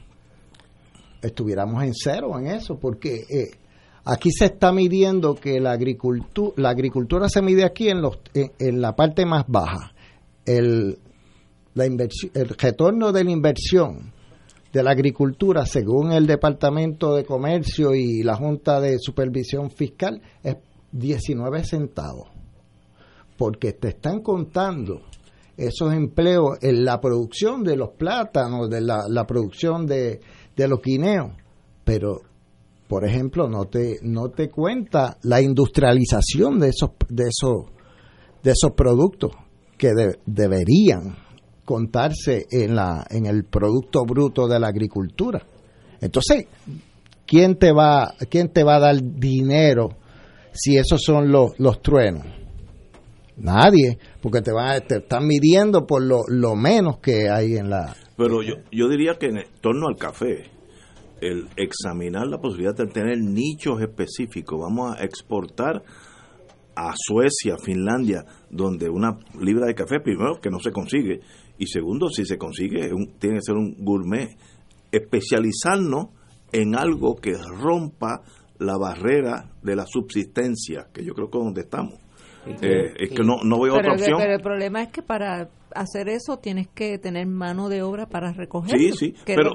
[1.21, 3.57] estuviéramos en cero en eso, porque eh,
[4.05, 8.81] aquí se está midiendo que la agricultura, la agricultura se mide aquí en, los, en,
[8.81, 9.93] la parte más baja.
[10.45, 10.99] El,
[11.73, 14.12] la inversión, el retorno de la inversión
[14.73, 20.57] de la agricultura, según el Departamento de Comercio y la Junta de Supervisión Fiscal, es
[20.91, 22.29] 19 centavos.
[23.37, 25.01] Porque te están contando
[25.55, 30.19] esos empleos en la producción de los plátanos, de la producción de,
[30.55, 31.31] de los guineos,
[31.83, 32.21] pero
[32.87, 37.71] por ejemplo no te no te cuenta la industrialización de esos de esos
[38.43, 39.31] de esos productos
[39.77, 39.89] que
[40.25, 41.22] deberían
[41.65, 45.45] contarse en la en el producto bruto de la agricultura.
[46.01, 46.47] Entonces,
[47.25, 49.89] ¿quién te va quién te va a dar dinero
[50.51, 52.25] si esos son los los truenos?
[53.35, 57.95] Nadie, porque te, van, te están midiendo por lo, lo menos que hay en la,
[58.15, 60.43] pero yo, yo diría que en torno al café,
[61.19, 65.83] el examinar la posibilidad de tener nichos específicos, vamos a exportar
[66.75, 71.21] a Suecia, Finlandia, donde una libra de café, primero, que no se consigue,
[71.63, 74.37] y segundo, si se consigue, tiene que ser un gourmet.
[74.91, 76.07] Especializarnos
[76.51, 78.21] en algo que rompa
[78.59, 81.95] la barrera de la subsistencia, que yo creo que es donde estamos.
[82.45, 84.19] Eh, es que no, no veo otra opción.
[84.19, 88.31] Pero el problema es que para hacer eso tienes que tener mano de obra para
[88.31, 88.77] recoger.
[88.77, 89.51] Sí, sí, pero,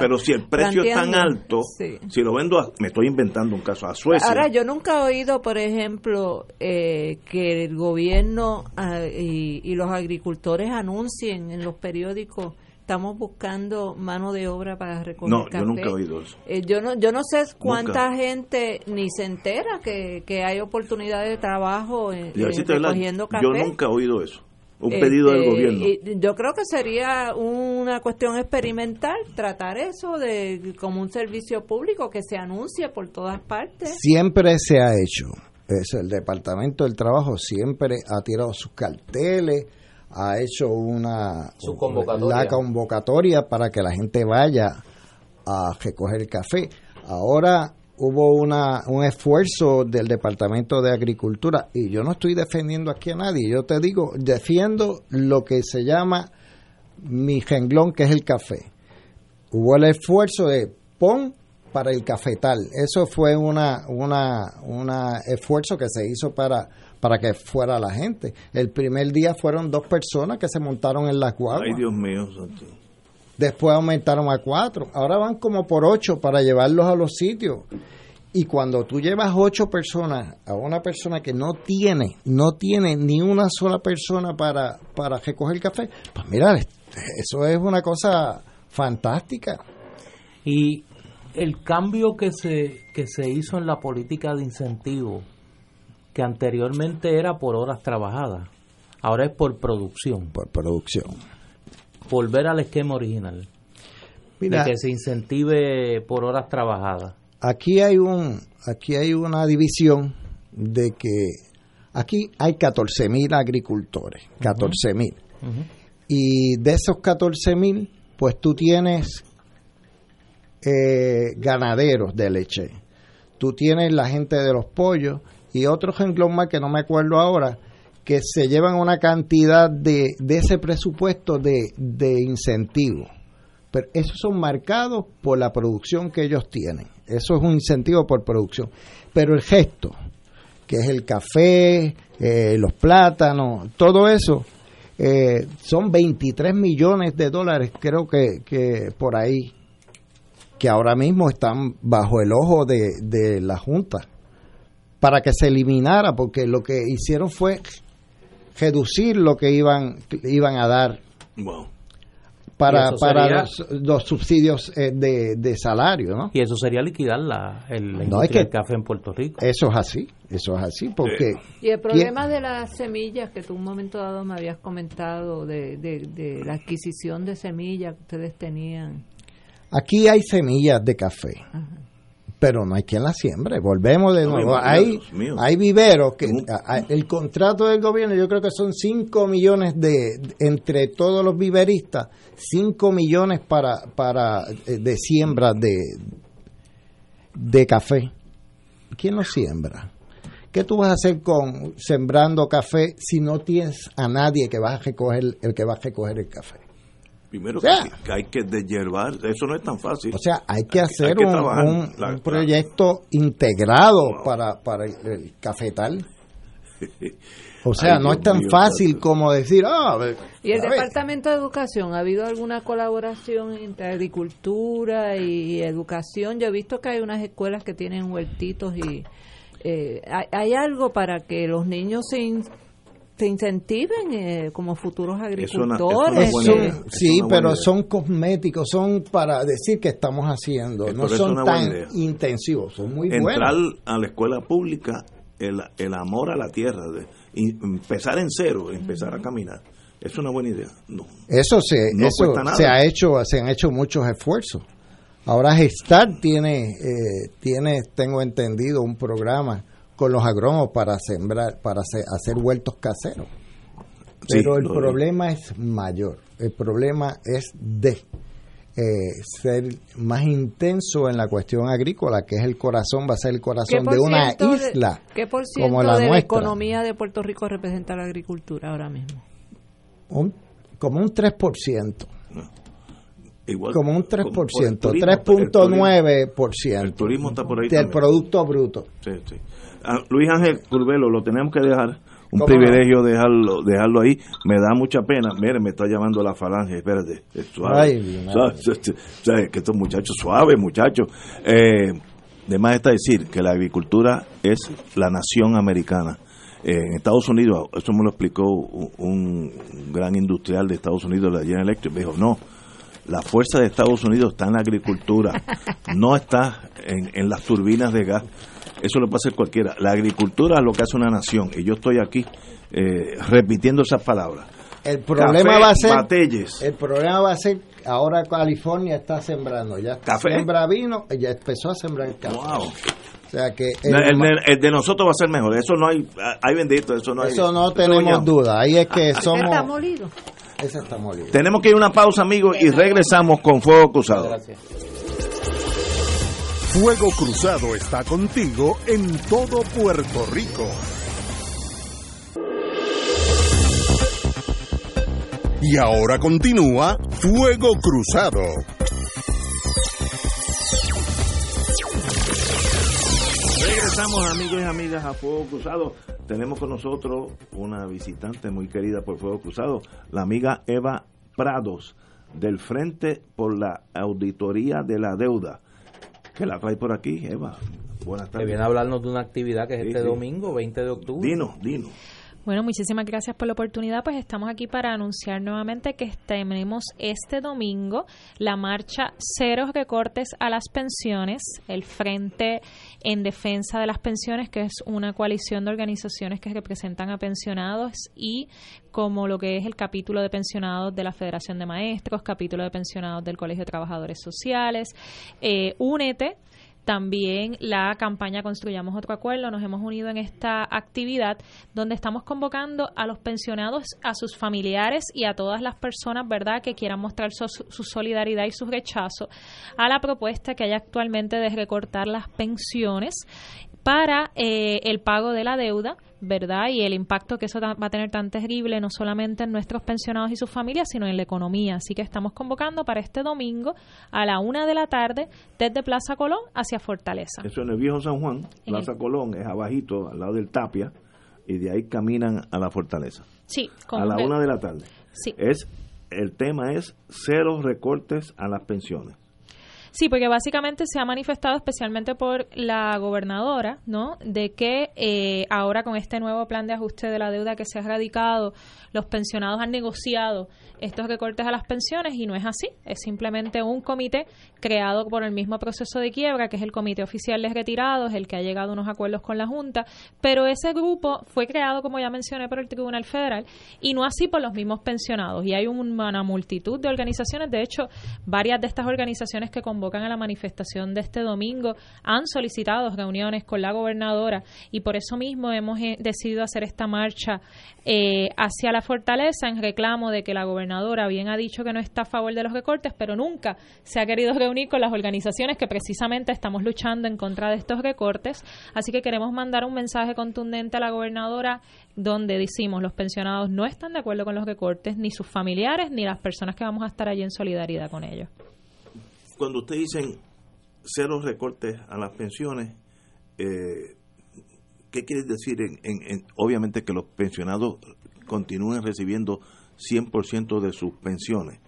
[0.00, 3.86] pero, si el precio es tan alto, si lo vendo, me estoy inventando un caso
[3.86, 4.28] a Suecia.
[4.28, 9.90] Ahora, yo nunca he oído, por ejemplo, eh, que el gobierno ah, y, y los
[9.90, 12.54] agricultores anuncien en los periódicos
[12.86, 16.36] estamos buscando mano de obra para recoger no, yo nunca he oído eso.
[16.46, 21.30] Eh, yo no yo no sé cuánta gente ni se entera que, que hay oportunidades
[21.30, 23.44] de trabajo en, recogiendo café.
[23.44, 24.40] Yo nunca he oído eso.
[24.78, 26.20] Un pedido del este, gobierno.
[26.20, 32.20] yo creo que sería una cuestión experimental tratar eso de como un servicio público que
[32.22, 33.96] se anuncie por todas partes.
[33.98, 35.28] Siempre se ha hecho.
[35.66, 39.66] Es el Departamento del Trabajo siempre ha tirado sus carteles,
[40.10, 42.36] ha hecho una convocatoria.
[42.36, 44.66] la convocatoria para que la gente vaya
[45.46, 46.68] a recoger el café.
[47.06, 53.10] Ahora hubo una, un esfuerzo del Departamento de Agricultura y yo no estoy defendiendo aquí
[53.10, 56.30] a nadie, yo te digo, defiendo lo que se llama
[57.02, 58.72] mi renglón que es el café.
[59.52, 61.34] Hubo el esfuerzo de pon
[61.72, 62.58] para el cafetal.
[62.72, 66.68] Eso fue una, una, una esfuerzo que se hizo para,
[67.00, 68.32] para que fuera la gente.
[68.52, 71.68] El primer día fueron dos personas que se montaron en la guaguas.
[71.68, 72.26] Ay, Dios mío,
[73.36, 74.88] Después aumentaron a cuatro.
[74.94, 77.60] Ahora van como por ocho para llevarlos a los sitios.
[78.32, 83.22] Y cuando tú llevas ocho personas a una persona que no tiene, no tiene ni
[83.22, 89.58] una sola persona para, para recoger café, pues mira, eso es una cosa fantástica.
[90.44, 90.84] Y
[91.34, 95.22] el cambio que se, que se hizo en la política de incentivo,
[96.12, 98.48] que anteriormente era por horas trabajadas,
[99.00, 100.30] ahora es por producción.
[100.30, 101.35] Por producción.
[102.10, 103.48] Volver al esquema original.
[104.40, 107.14] Mira, de que se incentive por horas trabajadas.
[107.40, 110.14] Aquí hay un aquí hay una división
[110.52, 111.28] de que
[111.92, 115.14] aquí hay 14 mil agricultores, 14 mil.
[116.08, 119.24] Y de esos 14 mil, pues tú tienes
[120.62, 122.70] eh, ganaderos de leche.
[123.38, 125.20] Tú tienes la gente de los pollos
[125.52, 127.58] y otro ejemplo más que no me acuerdo ahora,
[128.06, 133.10] que se llevan una cantidad de, de ese presupuesto de, de incentivos.
[133.72, 136.86] Pero esos son marcados por la producción que ellos tienen.
[137.04, 138.70] Eso es un incentivo por producción.
[139.12, 139.90] Pero el gesto,
[140.68, 144.44] que es el café, eh, los plátanos, todo eso,
[144.98, 149.52] eh, son 23 millones de dólares, creo que, que por ahí,
[150.58, 153.98] que ahora mismo están bajo el ojo de, la Junta
[155.00, 157.60] para que se eliminara, porque lo que hicieron fue
[158.58, 161.00] reducir lo que iban, iban a dar
[162.56, 166.16] para, para los, subsidios eh, de, salario.
[166.16, 166.30] ¿no?
[166.32, 169.44] Y eso sería liquidar la, el, industria café en Puerto Rico.
[169.44, 171.34] Eso es así, eso es así, porque...
[171.60, 175.76] Y el problema de las semillas que tú un momento dado me habías comentado, de,
[175.76, 179.04] de la adquisición de semillas que ustedes tenían
[179.70, 181.34] Aquí hay semillas de café,
[182.38, 183.60] pero no hay quien las siembre.
[183.60, 184.56] Volvemos de nuevo.
[184.56, 185.00] hay,
[185.38, 186.30] hay viveros que
[186.88, 192.08] el contrato del gobierno, yo creo que son 5 millones de, entre todos los viveristas,
[192.36, 195.76] 5 millones para, para eh, de siembra de,
[197.34, 198.12] de café.
[198.96, 199.92] ¿Quién lo siembra?
[200.52, 204.74] ¿Qué tú vas a hacer con sembrando café si no tienes a nadie que va
[204.74, 206.65] a recoger el que va a recoger el café?
[207.28, 207.68] Primero que,
[208.12, 210.14] hay que deshiervar, eso no es tan fácil.
[210.14, 216.06] O sea, hay que hacer un, proyecto integrado para, para el, cafetal.
[217.68, 219.98] O sea, no es tan fácil como decir, ah,
[220.40, 221.94] ¿Y el Departamento de Educación?
[221.94, 226.38] ¿Ha habido alguna colaboración entre agricultura y educación?
[226.38, 229.02] Yo he visto que hay unas escuelas que tienen huertitos y
[229.64, 230.00] eh,
[230.30, 232.20] hay, algo para que los niños se
[233.16, 236.30] se incentiven eh, como futuros agricultores.
[236.88, 242.94] sí, pero son cosméticos, son para decir que estamos haciendo, no son tan intensivos, son
[242.94, 245.04] muy Entrar a la escuela pública,
[245.38, 249.62] el, el amor a la tierra, de, empezar en cero, empezar a caminar.
[250.00, 250.68] Es una buena idea.
[250.88, 251.06] No.
[251.26, 254.62] Eso se, eso se ha hecho, se han hecho muchos esfuerzos.
[255.24, 259.64] Ahora Gestar tiene, eh, tiene, tengo entendido, un programa
[259.96, 263.26] con los agrónomos para sembrar, para hacer, huertos caseros.
[264.28, 266.18] Pero el problema es mayor.
[266.38, 267.98] El problema es de
[268.76, 269.64] eh, ser
[269.96, 273.84] más intenso en la cuestión agrícola, que es el corazón, va a ser el corazón
[273.84, 275.00] de una isla.
[275.14, 278.90] ¿Qué por ciento como la de la economía de Puerto Rico representa la agricultura ahora
[278.90, 279.22] mismo?
[280.10, 280.34] Un,
[280.78, 282.06] como un 3%.
[283.48, 286.82] Igual, como un 3%, 3.9%.
[286.82, 287.68] El turismo está por ahí.
[287.68, 288.88] Del Producto Bruto.
[289.00, 289.36] Sí, sí.
[290.10, 291.98] Luis Ángel Curvelo, lo tenemos que dejar.
[292.32, 294.18] Un privilegio dejarlo dejarlo ahí.
[294.44, 295.30] Me da mucha pena.
[295.40, 296.78] Mire, me está llamando la falange.
[296.78, 297.22] Espérate.
[297.52, 298.02] Suave.
[298.32, 301.06] suave, que estos muchachos, suaves muchachos.
[301.44, 301.92] Eh,
[302.46, 304.58] de más está decir que la agricultura es
[304.94, 306.18] la nación americana.
[306.62, 308.44] Eh, en Estados Unidos, eso me lo explicó
[308.98, 309.52] un,
[309.92, 312.38] gran industrial de Estados Unidos, la General Electric, me dijo, no,
[313.06, 315.32] la fuerza de Estados Unidos está en la agricultura,
[315.94, 318.24] no está en, en las turbinas de gas.
[318.82, 319.74] Eso lo puede hacer cualquiera.
[319.78, 321.50] La agricultura es lo que hace una nación.
[321.56, 322.24] Y yo estoy aquí
[322.72, 324.46] eh, repitiendo esas palabras.
[324.84, 325.92] El problema va a ser.
[326.62, 327.58] El problema va a ser.
[327.84, 329.78] Ahora California está sembrando.
[329.78, 330.30] Ya ¿Café?
[330.30, 331.06] sembra vino.
[331.18, 332.36] Ya empezó a sembrar el café.
[332.36, 335.56] O sea que el, de nosotros va a ser mejor.
[335.56, 336.06] Eso no hay.
[336.40, 336.94] Hay bendito.
[336.94, 337.32] Eso no hay.
[337.32, 338.60] Eso no tenemos duda.
[338.60, 339.42] Ahí es que somos.
[339.44, 340.08] Está molido.
[340.62, 341.26] Ese está molido.
[341.32, 344.28] Tenemos que ir a una pausa, amigos, y regresamos con Fuego Cruzado.
[344.28, 344.58] Gracias.
[346.78, 350.68] Fuego Cruzado está contigo en todo Puerto Rico.
[355.62, 358.42] Y ahora continúa Fuego Cruzado.
[363.66, 365.94] Regresamos amigos y amigas a Fuego Cruzado.
[366.28, 369.80] Tenemos con nosotros una visitante muy querida por Fuego Cruzado,
[370.10, 371.06] la amiga Eva
[371.38, 371.96] Prados,
[372.34, 375.60] del Frente por la Auditoría de la Deuda,
[376.36, 377.56] que la trae por aquí, Eva.
[378.04, 378.44] Buenas tardes.
[378.44, 381.28] Que viene a hablarnos de una actividad que es este domingo, 20 de octubre.
[381.28, 381.88] Dino, dino.
[382.46, 384.04] Bueno, muchísimas gracias por la oportunidad.
[384.04, 388.06] Pues estamos aquí para anunciar nuevamente que tenemos este domingo
[388.38, 392.60] la marcha Cero Recortes a las Pensiones, el Frente
[393.02, 397.94] en Defensa de las Pensiones, que es una coalición de organizaciones que representan a pensionados
[398.14, 398.46] y
[398.92, 402.70] como lo que es el capítulo de pensionados de la Federación de Maestros, capítulo de
[402.70, 404.94] pensionados del Colegio de Trabajadores Sociales.
[405.40, 406.36] Eh, únete
[406.86, 409.50] también la campaña Construyamos otro acuerdo.
[409.50, 411.36] Nos hemos unido en esta actividad
[411.74, 416.62] donde estamos convocando a los pensionados, a sus familiares y a todas las personas, ¿verdad?,
[416.62, 419.28] que quieran mostrar su, su solidaridad y su rechazo
[419.76, 423.14] a la propuesta que hay actualmente de recortar las pensiones
[423.86, 426.70] para eh, el pago de la deuda, ¿verdad?
[426.72, 430.32] Y el impacto que eso va a tener tan terrible, no solamente en nuestros pensionados
[430.32, 431.76] y sus familias, sino en la economía.
[431.76, 433.76] Así que estamos convocando para este domingo
[434.10, 437.42] a la una de la tarde desde Plaza Colón hacia Fortaleza.
[437.44, 440.90] Eso en el viejo San Juan, Plaza Colón es abajito, al lado del Tapia,
[441.46, 443.24] y de ahí caminan a la Fortaleza.
[443.44, 444.84] Sí, a la una de la tarde.
[445.12, 445.32] Sí.
[445.38, 445.68] Es,
[446.10, 449.16] el tema es cero recortes a las pensiones.
[449.98, 454.18] Sí, porque básicamente se ha manifestado especialmente por la gobernadora, ¿no?
[454.22, 457.78] De que eh, ahora con este nuevo plan de ajuste de la deuda que se
[457.78, 458.52] ha radicado,
[458.92, 460.48] los pensionados han negociado
[460.82, 462.68] estos recortes a las pensiones y no es así.
[462.84, 464.26] Es simplemente un comité
[464.60, 468.26] creado por el mismo proceso de quiebra, que es el Comité Oficial de Retirados, el
[468.26, 469.86] que ha llegado a unos acuerdos con la Junta,
[470.20, 473.46] pero ese grupo fue creado, como ya mencioné, por el Tribunal Federal
[473.80, 475.46] y no así por los mismos pensionados.
[475.46, 477.88] Y hay una multitud de organizaciones, de hecho,
[478.26, 483.44] varias de estas organizaciones que convocan a la manifestación de este domingo han solicitado reuniones
[483.44, 487.40] con la gobernadora y por eso mismo hemos eh, decidido hacer esta marcha
[487.84, 491.80] eh, hacia la fortaleza en reclamo de que la gobernadora bien ha dicho que no
[491.80, 495.56] está a favor de los recortes, pero nunca se ha querido reunir con las organizaciones
[495.56, 498.44] que precisamente estamos luchando en contra de estos recortes.
[498.74, 501.60] Así que queremos mandar un mensaje contundente a la gobernadora
[501.94, 506.04] donde decimos los pensionados no están de acuerdo con los recortes, ni sus familiares, ni
[506.04, 508.28] las personas que vamos a estar allí en solidaridad con ellos
[509.36, 510.18] cuando usted dicen
[510.82, 512.74] cero recortes a las pensiones,
[513.38, 513.96] eh,
[514.90, 515.58] ¿qué quiere decir?
[515.60, 517.76] En, obviamente que los pensionados
[518.26, 519.40] continúen recibiendo
[519.78, 521.60] 100% de sus pensiones.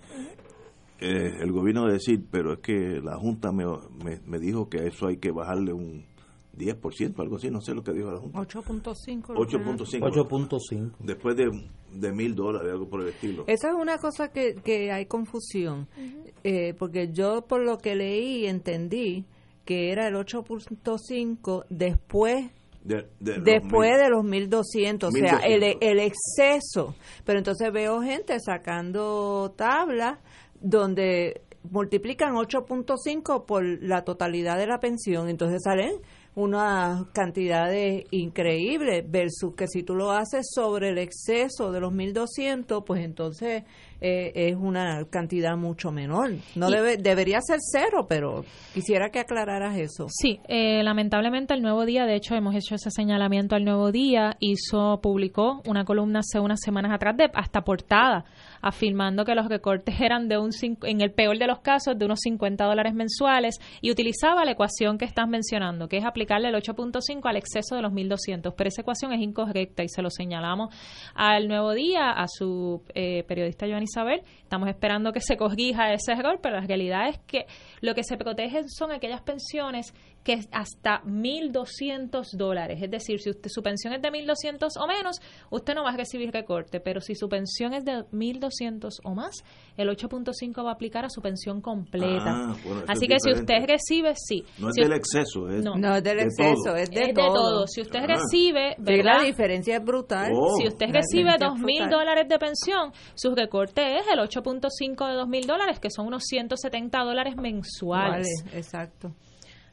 [1.01, 3.65] Eh, el gobierno va a decir, pero es que la Junta me,
[4.27, 6.05] me, dijo que eso hay que bajarle un
[6.59, 8.39] 10%, algo así, no sé lo que dijo la Junta.
[8.40, 9.35] 8.5.
[9.35, 10.97] 8.5.
[10.98, 11.51] Después de,
[11.93, 13.44] de mil dólares, algo por el estilo.
[13.47, 15.89] Esa es una cosa que, que hay confusión,
[16.43, 19.24] eh, porque yo por lo que leí entendí
[19.64, 22.51] que era el 8.5 después
[22.82, 26.94] de, después de los 1200, o sea, el, el exceso.
[27.24, 30.20] Pero entonces veo gente sacando tablas
[30.60, 36.01] donde multiplican 8.5 por la totalidad de la pensión, entonces salen
[36.39, 42.85] unas cantidades increíbles versus que si tú lo haces sobre el exceso de los 1200,
[42.86, 43.65] pues entonces
[44.01, 46.31] eh, es una cantidad mucho menor.
[46.55, 50.07] No debe, debería ser cero, pero quisiera que aclararas eso.
[50.09, 54.37] Sí, eh, lamentablemente el Nuevo Día, de hecho hemos hecho ese señalamiento al Nuevo Día,
[54.39, 58.25] hizo, publicó una columna hace unas semanas atrás de hasta portada,
[58.62, 60.51] afirmando que los recortes eran de un
[60.83, 64.99] en el peor de los casos de unos 50 dólares mensuales y utilizaba la ecuación
[64.99, 68.83] que estás mencionando, que es aplicarle el 8.5 al exceso de los 1.200, pero esa
[68.83, 70.75] ecuación es incorrecta y se lo señalamos
[71.15, 74.23] al Nuevo Día, a su eh, periodista Joanny Isabel.
[74.43, 77.47] Estamos esperando que se corrija ese error, pero la realidad es que
[77.81, 79.94] lo que se protege son aquellas pensiones
[80.29, 82.81] que es hasta 1.200 dólares.
[82.83, 85.17] Es decir, si usted, su pensión es de 1.200 o menos,
[85.49, 89.43] usted no va a recibir recorte, pero si su pensión es de 1.200 o más,
[89.79, 92.27] el 8.5 va a aplicar a su pensión completa.
[92.27, 92.57] Ah,
[92.89, 94.45] Así que si usted recibe, sí.
[94.59, 95.97] No es del exceso, es, no.
[95.97, 97.67] es del exceso, es de, todo.
[97.67, 98.17] Si usted ah.
[98.19, 99.21] recibe, ¿verdad?
[99.21, 100.31] La diferencia es brutal.
[100.35, 100.59] Oh.
[100.59, 104.61] si usted recibe 2.000 dólares de pensión, su recorte es el 8.5
[105.09, 108.29] de 2.000 dólares, que son unos 170 dólares mensuales.
[108.45, 109.15] Vale, exacto.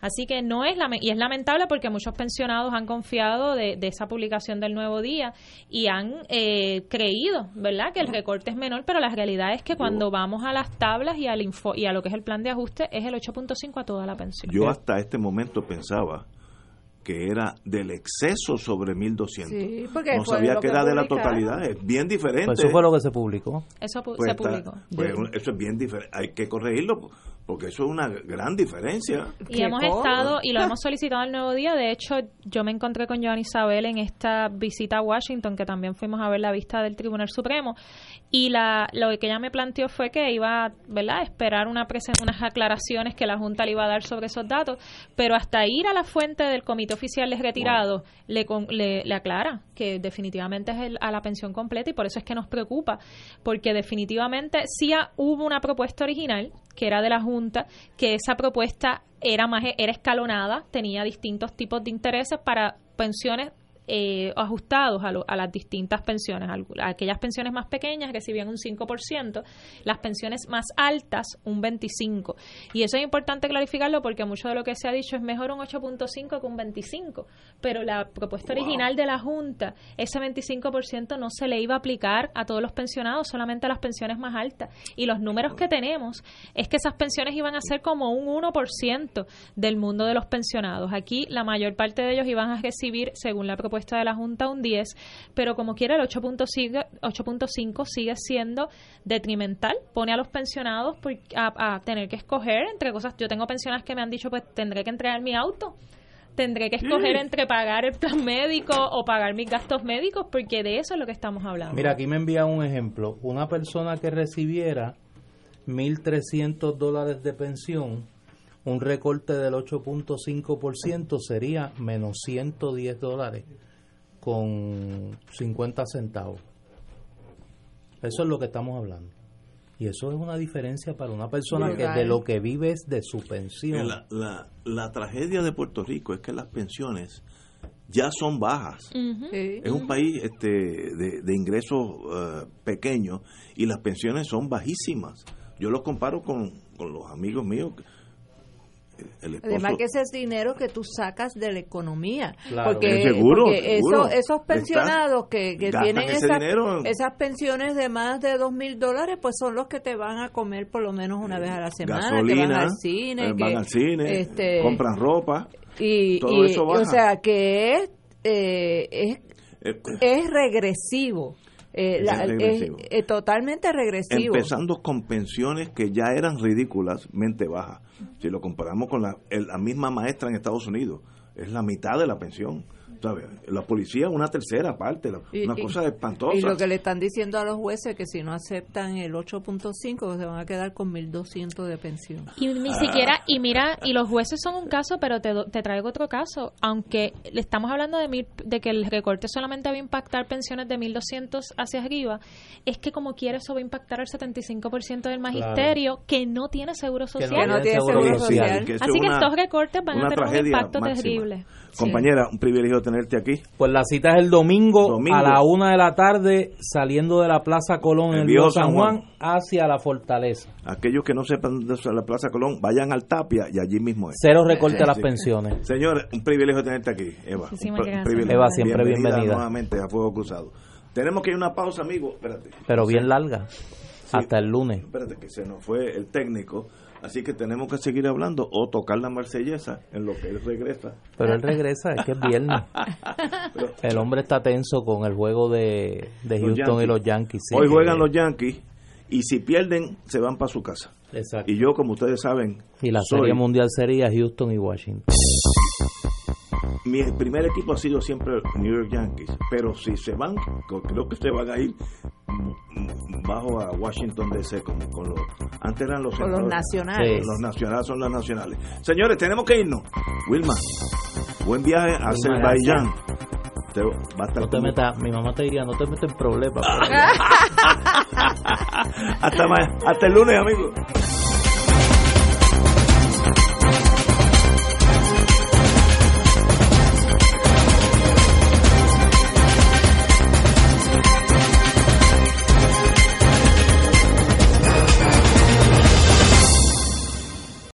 [0.01, 4.59] Así que no es y es lamentable porque muchos pensionados han confiado de, esa publicación
[4.59, 5.33] del Nuevo Día
[5.69, 9.75] y han eh, creído, ¿verdad?, que el recorte es menor, pero la realidad es que
[9.75, 12.43] cuando vamos a las tablas y al info, y a lo que es el plan
[12.43, 14.51] de ajuste es el 8.5 a toda la pensión.
[14.51, 16.25] Yo hasta este momento pensaba
[17.05, 19.51] que era del exceso sobre 1200.
[19.51, 22.47] Sí, porque no sabía que era de la totalidad, es bien diferente.
[22.47, 23.63] Pues eso fue lo que se publicó.
[23.79, 24.73] Eso pues se publicó.
[24.93, 27.11] Pues eso es bien diferente, hay que corregirlo
[27.45, 29.27] porque eso es una gran diferencia.
[29.49, 33.05] Y hemos estado, y lo hemos solicitado el nuevo día, de hecho yo me encontré
[33.05, 36.81] con Joan Isabel en esta visita a Washington, que también fuimos a ver la vista
[36.81, 37.75] del Tribunal Supremo,
[38.31, 41.19] y la, lo que ella me planteó fue que iba ¿verdad?
[41.19, 41.85] a esperar una
[42.21, 44.79] unas aclaraciones que la Junta le iba a dar sobre esos datos,
[45.15, 48.45] pero hasta ir a la fuente del Comité Oficial de Retirados le,
[49.05, 52.47] le, aclara que definitivamente es a la pensión completa y por eso es que nos
[52.47, 52.97] preocupa,
[53.43, 59.03] porque definitivamente sí hubo una propuesta original que era de la Junta, que esa propuesta
[59.21, 63.51] era más era escalonada, tenía distintos tipos de intereses para pensiones
[63.87, 66.49] eh, ajustados a, a, las distintas pensiones.
[66.81, 69.43] Aquellas pensiones más pequeñas recibían un 5%,
[69.83, 72.35] las pensiones más altas un 25%.
[72.73, 75.51] Y eso es importante clarificarlo porque mucho de lo que se ha dicho es mejor
[75.51, 77.25] un 8.5 que un 25%.
[77.61, 82.31] Pero la propuesta original de la Junta, ese 25% no se le iba a aplicar
[82.33, 84.69] a todos los pensionados, solamente a las pensiones más altas.
[84.95, 89.25] Y los números que tenemos es que esas pensiones iban a ser como un 1%
[89.55, 90.91] del mundo de los pensionados.
[90.93, 94.47] Aquí la mayor parte de ellos iban a recibir, según la propuesta, de la Junta
[94.49, 94.95] un 10,
[95.33, 98.69] pero como quiera el 8.5 sigue siendo
[99.03, 100.97] detrimental, pone a los pensionados
[101.35, 104.83] a, tener que escoger entre cosas, yo tengo pensionadas que me han dicho pues tendré
[104.83, 105.75] que entregar mi auto,
[106.35, 110.79] tendré que escoger entre pagar el plan médico o pagar mis gastos médicos, porque de
[110.79, 111.75] eso es lo que estamos hablando.
[111.75, 113.17] Mira, aquí me envía un ejemplo.
[113.21, 114.95] Una persona que recibiera
[115.67, 118.05] 1.300 dólares de pensión,
[118.65, 123.45] un recorte del 8.5% sería menos 110 dólares
[124.25, 126.41] con 50 centavos.
[128.01, 129.13] Eso es lo que estamos hablando.
[129.77, 133.01] Y eso es una diferencia para una persona que de lo que vive es de
[133.03, 133.87] su pensión.
[133.87, 137.21] La, la, la, tragedia de Puerto Rico es que las pensiones
[137.87, 138.89] ya son bajas.
[139.31, 143.21] Es un país este, de, de ingresos uh, pequeños
[143.55, 145.23] y las pensiones son bajísimas.
[145.59, 147.73] Yo lo comparo con, con los amigos míos
[149.43, 152.35] Además que ese es dinero que tú sacas de la economía.
[152.63, 159.35] Porque, seguro, esos pensionados que, tienen esas, pensiones de más de dos mil dólares, pues
[159.39, 162.11] son los que te van a comer por lo menos una vez a la semana,
[162.11, 165.47] Gasolina, van al cine, van al cine, este, compran ropa,
[165.79, 167.89] y, todo eso O sea que es,
[168.23, 169.17] eh, es,
[169.61, 171.35] eh, es regresivo.
[171.77, 172.05] Eh,
[172.89, 174.33] es, totalmente regresivo.
[174.33, 177.81] Empezando con pensiones que ya eran ridículamente bajas.
[178.19, 181.01] Si lo comparamos con la, la misma maestra en Estados Unidos,
[181.35, 182.63] es la mitad de la pensión.
[183.47, 186.37] La policía una tercera parte, una cosa espantosa.
[186.37, 190.17] Y lo que le están diciendo a los jueces que si no aceptan el 8.5
[190.17, 192.25] se van a quedar con 1.200 de pensión.
[192.37, 195.89] Y ni siquiera, y mira, y los jueces son un caso, pero te, te traigo
[195.89, 196.53] otro caso.
[196.61, 200.77] Aunque le estamos hablando de, de que el recorte solamente va a impactar pensiones de
[200.77, 202.19] 1.200 hacia arriba,
[202.65, 206.75] es que como quiere eso va a impactar al 75% del magisterio que no tiene
[206.75, 207.29] seguro social.
[207.29, 208.65] Que no, tiene seguro, social.
[208.79, 211.45] Así que estos recortes van a tener un impacto terrible.
[211.77, 213.41] Compañera, un privilegio tenerte aquí.
[213.57, 217.41] Pues la cita es el domingo, a la una de la tarde, saliendo de la
[217.41, 220.49] Plaza Colón en el Viejo San Juan, hacia la Fortaleza.
[220.63, 224.17] Aquellos que no sepan de la Plaza Colón, vayan al Tapia y allí mismo es.
[224.19, 225.67] Cero recorte a las pensiones.
[225.67, 227.49] Señores, un privilegio tenerte aquí, Eva.
[227.51, 230.51] Eva, siempre bienvenida, Nuevamente a Fuego Cruzado.
[230.93, 232.13] Tenemos que ir a una pausa, amigo.
[232.13, 232.51] Espérate.
[232.65, 233.47] Pero bien larga.
[234.13, 234.83] hasta el lunes.
[234.83, 236.67] Espérate, que se nos fue el técnico.
[237.05, 240.95] Así que tenemos que seguir hablando o tocar la marsellesa en lo que él regresa.
[241.15, 242.63] Pero él regresa, es que es viernes.
[243.83, 247.43] el hombre está tenso con el juego de, Houston y los Yankees.
[247.53, 248.59] Hoy juegan los Yankees
[249.07, 250.95] y si pierden se van para su casa.
[251.13, 251.51] Exacto.
[251.51, 252.57] Y yo, como ustedes saben...
[252.81, 255.13] Y la Serie Mundial sería Houston y Washington
[256.85, 260.35] mi primer equipo ha sido siempre New York Yankees, pero si se van,
[260.67, 261.73] creo que se van a ir
[263.27, 265.19] bajo a Washington DC con, los
[265.61, 267.25] antes eran los, los nacionales.
[267.25, 268.59] Los nacionales son los nacionales.
[268.81, 269.81] Señores, tenemos que irnos.
[270.29, 270.53] Wilma,
[271.45, 272.93] buen viaje a Azerbaiyán.
[274.35, 276.65] no te metas, mi mamá te diría, no te metas en problemas.
[279.21, 279.43] hasta,
[279.85, 281.24] hasta el lunes, amigos.